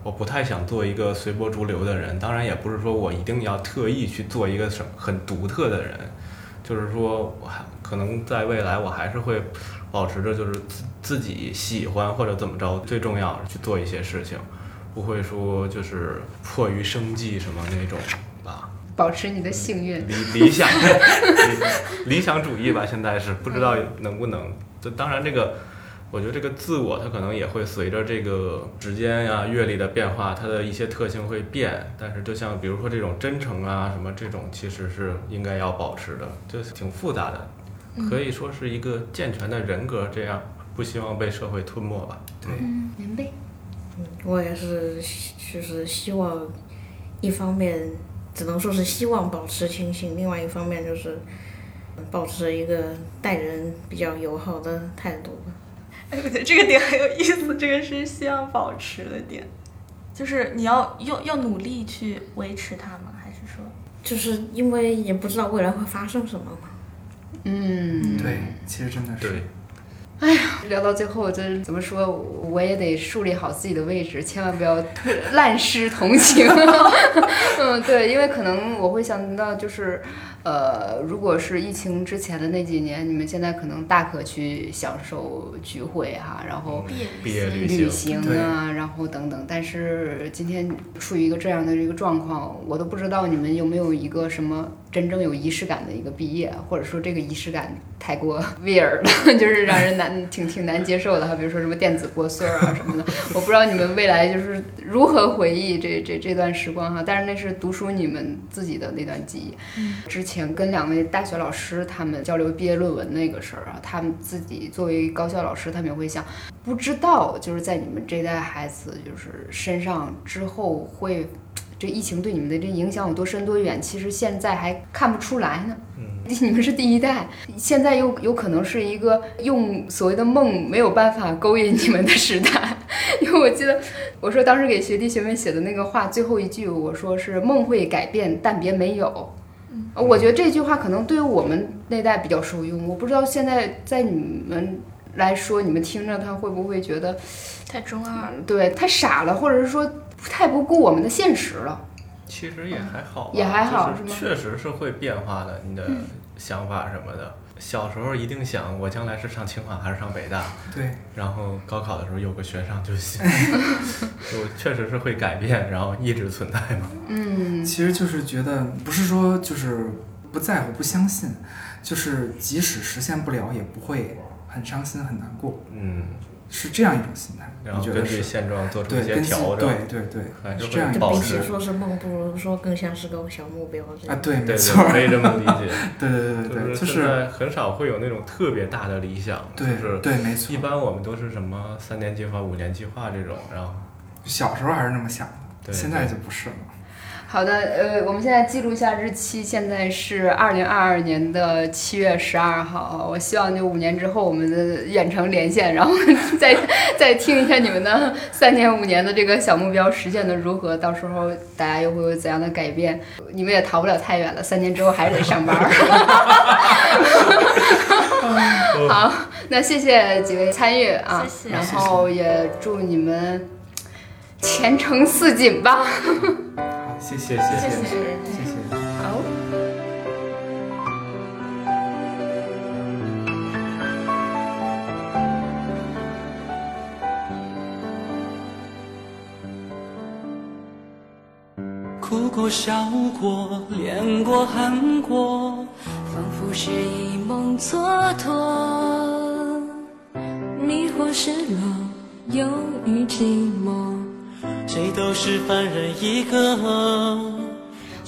[0.03, 5.97] 我不太想做一个随波逐流的人，当然也不是说我一定要特意去做一个什么很独特的人，
[6.61, 9.41] 就是说我还可能在未来我还是会
[9.91, 14.37] 保持着就是自自己喜欢或者怎么着，最重要去做一些事情，
[14.93, 17.99] 不会说就是迫于生计什么那种
[18.43, 18.69] 吧。
[18.95, 20.67] 保持你的幸运，理理想
[22.05, 24.51] 理理想主义吧，现在是不知道能不能。
[24.81, 25.55] 这当然，这个
[26.11, 31.93] 我觉得这个自我，它可能也会随着这个时间呀、阅历的变化，它的一些特性会变。
[31.97, 37.49] 但是，就像比如说这种真诚啊，什么这种，其实是应该要保持的，就是挺复杂的，
[38.09, 40.41] 可以说是一个健全的人格，这样
[40.75, 42.21] 不希望被社会吞没吧。
[42.39, 43.25] 对，嗯，明白。
[43.97, 44.95] 嗯，我也是，
[45.53, 46.47] 就是希望
[47.19, 47.89] 一方面
[48.33, 51.19] 只能说是希望保持清醒，另外一方面就是
[52.09, 52.81] 保持一个
[53.21, 55.51] 待人比较友好的态度吧。
[56.09, 59.45] 哎，我觉得这个点很有意思，这个是希望保持的点，
[60.13, 63.11] 就是你要要要努力去维持它吗？
[63.21, 63.63] 还是说，
[64.01, 66.69] 就是因为也不知道未来会发生什么嘛。
[67.43, 69.27] 嗯，对，其实真的是。
[69.27, 69.41] 对，
[70.69, 74.83] 聊到最后，真怎么说，我也得树立好自己的位置，千万不要
[75.33, 76.47] 滥施同情。
[77.57, 80.01] 嗯，对，因为可能我会想到，就是，
[80.43, 86.83] 呃，如果是疫情之前的那几年，你们现在可能大可去享受聚会哈、然后
[87.23, 87.31] 旅
[87.67, 89.45] 旅行行啊，然后等等。
[89.47, 90.69] 但是今天
[90.99, 101.35] 处于一个这样的一个状况，我都不知道你们有没有一个什么真正有仪式感的一个毕业，或者说这个仪式感太过 weird 了， 就是让人难挺挺难接受的哈。
[101.35, 103.05] 比如说什么电子过岁儿啊什么的，
[103.35, 107.03] 我不知道你们未来就是如何回忆这这这段时光哈。
[107.05, 109.53] 但是那是读书你们自己的那段记忆。
[110.07, 116.23] 之前跟两位大学老师他们交流毕业论文那个事儿啊，他们自己作为高校老师，他们也会想，
[116.63, 121.27] 不知道就是在你们这代孩子就是身上之后会。
[121.79, 123.81] 这疫情对你们的这影响有多深多远？
[123.81, 125.75] 其实现在还看不出来呢。
[125.97, 127.27] 嗯，你们是第一代，
[127.57, 132.77] 现在又有可能是一个用所谓的梦没有办法勾引你们的时代。
[133.19, 133.81] 因为我记得
[134.19, 139.33] 我说当时给学弟学妹写的那个话，最后一句我说是“梦会改变，但别没有”。
[139.95, 142.87] 嗯，我觉得这句话可能对于我们那代比较受用。
[142.87, 144.79] 我不知道现在在你们
[145.15, 147.17] 来说，你们听着他会不会觉得
[147.67, 148.33] 太中二了？
[148.45, 149.91] 对，太傻了，或者是说。
[150.29, 151.81] 太不顾我们的现实了，
[152.27, 155.83] 其实也还好，也还好，是确实是会变化的，你的
[156.37, 157.33] 想法什么的。
[157.61, 160.89] 小时候一定想我将来是上清华还是上北大，对。
[161.15, 163.23] 然后高考的时候有个学上就行，
[164.31, 166.89] 就确实是会改变，然后一直存在嘛。
[167.07, 169.91] 嗯，其实就是觉得不是说就是
[170.31, 171.29] 不在乎、不相信，
[171.83, 174.17] 就是即使实现不了，也不会
[174.47, 175.63] 很伤心、很难过。
[175.71, 176.03] 嗯。
[176.53, 180.91] 是这样一种心态，然后根据现状做出一些调整，对对对，是这样。
[180.91, 183.85] 比起说是梦，不如说更像是个小目标。
[184.07, 185.73] 啊，对，没错，可以这么理解。
[185.97, 190.53] 对对对对对，就是很少会有那种特别大的理想，就是对，没错。
[190.53, 193.73] 一般我们都是什么三年计划、五年计划这种，然后
[194.25, 195.25] 小时候还是那么想
[195.65, 196.55] 的，现在就不是了。
[197.31, 203.07] 好的，呃，我们现在记录一下日期，现在是二零二二年的七月十二号。
[203.09, 205.93] 我希望就五年之后我们的远程连线，然后
[206.37, 206.53] 再
[206.99, 212.99] 再听一下你们的 三年五年的这个小目标实现的如何，到时候大家又会有怎样的改变？
[213.31, 215.55] 你们也逃不了太远了，三年之后还是得上班。
[218.89, 219.13] 好，
[219.47, 223.47] 那谢谢几位参与啊，然后也祝你们
[224.41, 225.87] 前程似锦吧。
[227.01, 227.83] 谢谢谢谢谢
[228.45, 228.53] 谢
[229.01, 229.19] 好。
[241.99, 242.87] 哭过笑
[243.19, 245.65] 过恋过恨过，
[246.13, 249.61] 仿佛是一梦蹉跎，
[250.61, 251.59] 迷惑失落
[252.29, 252.47] 忧
[252.85, 254.10] 郁寂寞。
[254.67, 256.55] 谁都是凡人一个。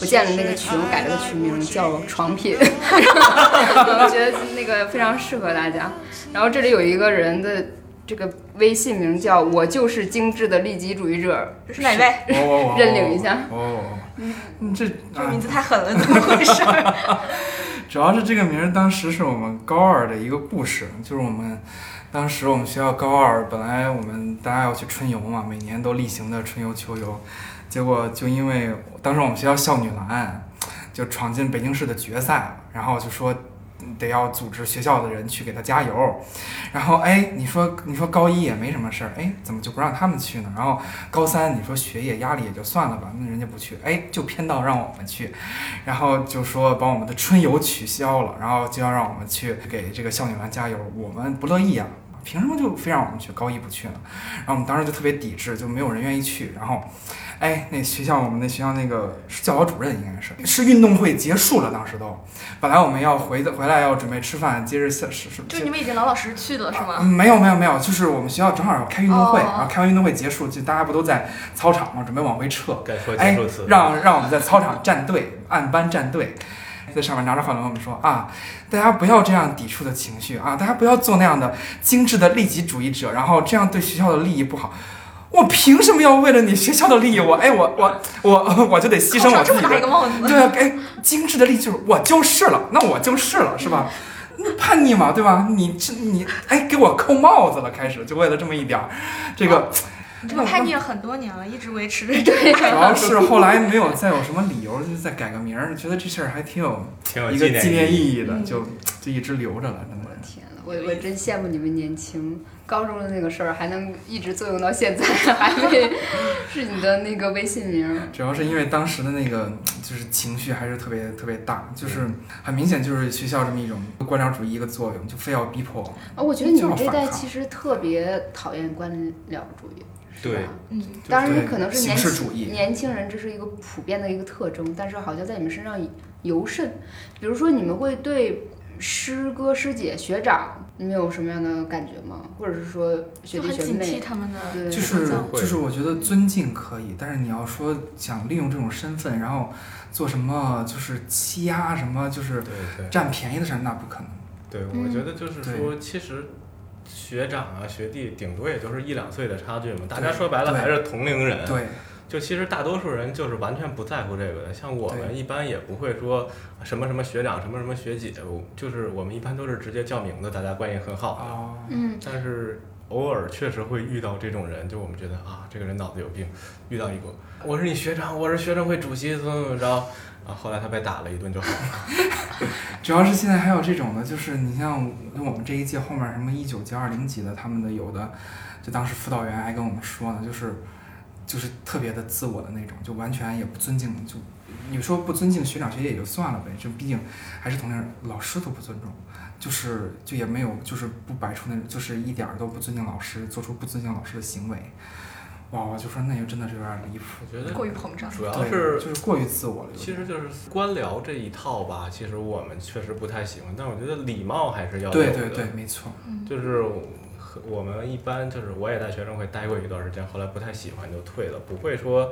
[0.01, 5.91] 我建了那个群，我改了个群名叫“床品”， 我觉得那个非常适合大家。
[6.33, 7.63] 然后这里有一个人的
[8.07, 12.15] 这个微信名叫“我就是精致的利己主义者”，这是哪位？
[12.77, 13.37] 认领一下。
[13.51, 13.83] 哦，
[14.75, 16.63] 这这名字太狠了，怎么回事？
[17.87, 21.61] 主要是这个名当时是我们高二的一个故事，就是我们。
[22.13, 27.19] 当时我们学校高二，本来我们大家要去春游嘛，每年都例行的春游秋游，
[27.67, 28.69] 结果就因为
[29.01, 30.47] 当时我们学校校女篮
[30.93, 33.33] 就闯进北京市的决赛，然后就说。
[33.99, 36.15] 得要组织学校的人去给他加油，
[36.71, 40.49] 然后哎，你说你说高一也没什么事儿，哎，怎么就不让他们去呢？
[40.55, 40.81] 然后
[41.11, 45.33] 高三你说学业压力也就算了吧，那人家不去，哎，就偏到让我们去，
[45.83, 51.85] 然后就说把我们的春游取消了，然后就要让我们去给这个校女篮加油，我们不乐意呀，
[52.23, 53.31] 凭什么就非让我们去？
[53.33, 53.93] 高一不去呢？
[54.37, 56.81] 然后我们当时就特别抵制，就没有人愿意去，然后。
[57.39, 62.23] 哎，那学校我们那学校那个是教导主任，应该是是运动会结束了，当时都，
[62.61, 65.41] 本来我们要回的回来要准备吃饭，接着下是是。
[65.49, 67.01] 就你们已经老老实实去了是吗？
[67.01, 72.81] 没有没有没有，就是我们学校正好要开运动会，然后开完运动会结束，就大家不都在操场嘛，准备往回撤。
[73.17, 73.37] 哎，
[73.67, 76.35] 让让我们在操场站队，按班站队，
[76.95, 78.27] 在上面拿着话筒跟我们说啊，
[78.69, 84.73] 大家不要这样抵触的情绪啊，大家不要做那样的精致的利己主义者，然后这样对学校的利益不好。
[85.29, 90.27] 我凭什么要为了你学校的利益，我哎我我我我就得牺牲我自己？
[90.27, 93.87] 对啊，哎，精致的利益就是我就是了，那我就是了，是吧？
[94.59, 95.47] 叛逆嘛，对吧？
[95.49, 98.89] 你这你哎给我扣帽子了，开始就为了这么一点儿，
[99.35, 99.69] 这个。
[100.23, 102.13] 你这个叛逆了很多年了，一直维持着。
[102.23, 106.85] 对，主要是后来没有再有什么理由，就再改个名儿，觉得这事儿还挺有
[107.31, 108.65] 一个纪念意义的，就
[109.01, 109.85] 就一直留着了。
[109.89, 112.43] 真的，天呐，我我真羡慕你们年轻。
[112.65, 115.05] 高中的那个事儿还能一直作用到现在，
[115.35, 115.91] 还会
[116.49, 118.01] 是你的那个微信名。
[118.13, 119.51] 主要是因为当时的那个
[119.83, 122.09] 就是情绪还是特别特别大，就是
[122.41, 125.83] 很明显就是学校这么一种官僚主义一个作用，就非要逼迫。
[126.15, 128.89] 啊，我觉得你们这代其实特别讨厌官
[129.29, 129.83] 僚主义，
[130.21, 135.79] 对，嗯，当然可能是年轻年轻人这是一个普遍的一个特征，但是好像在你们身上
[136.21, 136.73] 尤甚。
[137.19, 138.47] 比如说你们会对。
[138.79, 142.21] 师哥师姐学长，你们有什么样的感觉吗？
[142.37, 142.91] 或者是说
[143.23, 143.99] 学弟学就很警惕妹？
[143.99, 149.53] 他们的对就是就是我觉得尊敬可以，但是你要说想利用这种身份，然后
[149.91, 152.43] 做什么就是欺压什么就是
[152.89, 154.07] 占便宜的事儿，那不可能。
[154.49, 156.25] 对，我嗯觉得就是说，其实
[156.85, 161.45] 学长啊、学弟顶多也就是一两岁的差距嘛，大家说白了还是同龄人。
[161.45, 161.65] 对，
[162.07, 166.29] 就其实大多数人就是完全不在乎这个的，像我们一般也不会说
[166.63, 168.13] 什么什么学长、什么什么学姐，
[168.55, 171.21] 就是我们一般都是直接叫名字，大家关系很好的。
[171.23, 176.27] 哦，嗯，但是偶尔确实会遇到这种人，就我们觉得啊，这个人脑子有病。
[176.69, 177.13] 遇到一个，
[177.45, 179.85] 我是你学长，我是学生会主席，怎么怎么着，
[180.25, 182.47] 啊，后来他被打了一顿就好了。
[182.81, 188.11] 主要是现在还有这种的，就是你像我们这一届后面什么一九级、二零级的，他们的有的，
[188.61, 190.63] 就当时辅导员还跟我们说呢，就是
[191.25, 194.15] 就是特别的自我的那种，就完全也不尊敬，就
[194.69, 196.99] 你说不尊敬学长学姐也就算了呗，就毕竟
[197.41, 198.91] 还是同龄人，老师都不尊重，
[199.39, 204.57] 就是就也没有就是不摆出那种，就是一点儿都不尊敬老师，做出不尊敬老师的行为。
[205.53, 208.09] 哇，我就说那就真的是有点离谱，我觉得过于膨胀。
[208.09, 209.69] 主要对，是就是过于自我了。
[209.75, 215.11] 其实就是官僚这一套吧，其实我们确实不太喜欢，但我觉得礼貌还是要有的。
[215.11, 215.91] 对对对，没错。
[216.27, 216.65] 就是
[217.47, 222.11] 我们一般就是我也在学生会待过一段时间，后来不太喜欢就退了，不会说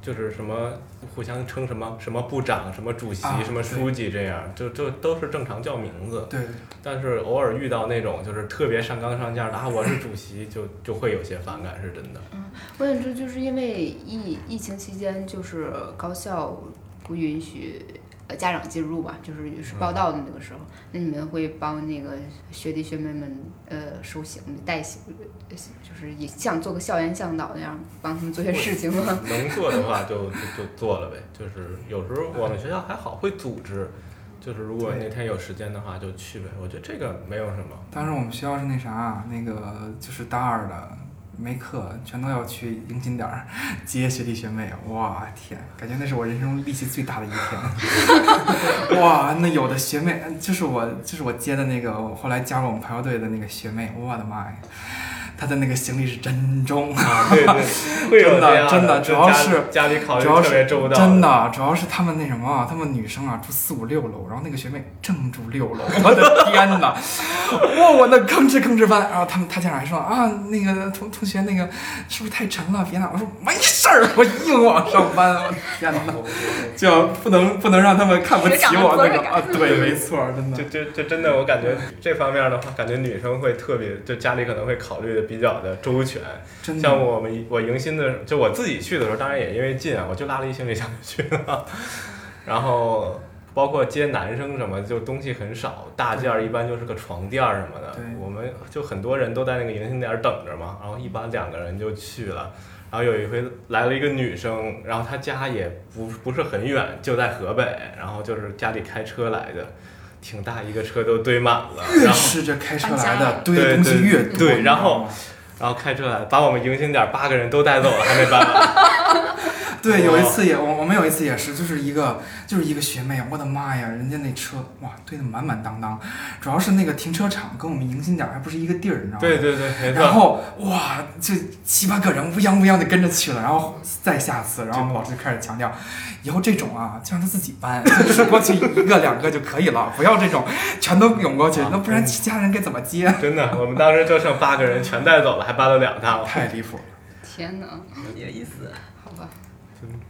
[0.00, 0.72] 就是什么
[1.14, 6.26] 互相称什么什么部长、什么主席、啊什么书记这样，就就都是正常叫名字。
[6.30, 6.40] 对，
[6.82, 12.20] 但是偶尔遇到那种就是特别上纲上线的啊，我是主席，就就会有些反感，是真的。
[12.32, 12.44] 嗯
[12.78, 16.60] 我想这就是因为疫疫情期间，就是高校
[17.04, 17.84] 不允许
[18.28, 20.60] 呃家长进入吧，就是是报道的那个时候，
[20.92, 22.10] 那你们会帮那个
[22.50, 23.38] 学弟学妹们
[23.68, 25.14] 呃收行李、带行李，
[25.50, 29.18] 呃就是也像做个校园向导那样帮他们做些事情吗？
[29.28, 31.16] 能做的话就就就做了呗。
[31.32, 33.88] 就是有时候我们学校还好会组织，
[34.40, 36.46] 就是如果那天有时间的话就去呗。
[36.60, 37.76] 我觉得这个没有什么。
[37.90, 40.98] 当时我们学校是那啥，那个就是大二的
[41.40, 43.46] 没课，全都要去迎新点儿
[43.86, 44.70] 接学弟学妹。
[44.88, 47.40] 哇天，感觉那是我人生中力气最大的一天。
[49.00, 54.52] 哇，那有的学妹就是我，就是我接的那个后来加入我们排球队的那个学妹，我的妈呀！
[55.38, 57.28] 她的那个行李是真重啊！
[57.30, 57.46] 对
[58.10, 66.96] 对， 真的真的主要是家里考虑主要特别是周到，真的，主要是他们那什么啊，他们女生啊住四五六楼，然后那个学妹正住六楼， 我的天哪！
[67.78, 71.68] 哇，我那吭哧吭哧翻，然后他们他家长还说啊，那个同同学那个
[72.08, 72.84] 是不是太沉了？
[72.90, 76.00] 别拿，我说没事儿，我硬往上搬，我天哪！
[76.76, 80.64] 就不能不能让他们看不起我那种啊，对，没错，真的就。
[80.68, 86.22] 就就真的，我感觉这方面的话，感觉女生会特别，就家里可能会考虑的比较的周全。
[86.80, 91.64] 像我们我迎新的，就我自己去的时候，当然也因为近啊，我就拉了一行李箱去了。
[92.46, 93.20] 然后
[93.52, 97.94] 包括接男生什么，就东西很少，大件儿一般就是个床垫儿什么的。
[98.18, 102.50] 我们就很多人都在那个迎新点儿等着嘛，然后一般两个人就去了。
[102.90, 107.62] 然后有一回来了一个女生，然后她家也不不是很远，就在河北，
[107.98, 109.66] 然后就是家里开车来的，
[110.20, 115.08] 挺大一个车都堆满了，越 然后是这开车来的堆对东西对越多，对然后
[115.60, 118.68] 然后开车来把我们迎新点八个人都带走了，还没搬完。
[119.82, 125.98] 对，有一次也我我们有一次也是，就是一个就是一个学妹，我的妈呀，人家那车哇堆得满满当当，
[126.40, 129.20] 主要是那个停车场跟我们迎新点儿还不是一个地儿，你知道吗？
[129.20, 131.34] 对对对，然后哇，就
[131.64, 135.72] 七八个人乌泱乌泱的跟着去了，然后再下次，然后我们老师就开始强调，
[136.22, 140.44] 以后这种啊，就让他自己搬，就是过去一个两个就可以了，不要这种
[140.80, 143.12] 全都涌过去，那不然其他人该怎么接？
[143.20, 146.24] 真的，我们当时就剩八个人，全带走了，还搬了两趟。
[146.24, 146.82] 太离谱了。
[147.22, 147.66] 天哪，
[148.16, 148.72] 有意思。
[149.04, 149.28] 好吧，
[149.80, 150.07] 嗯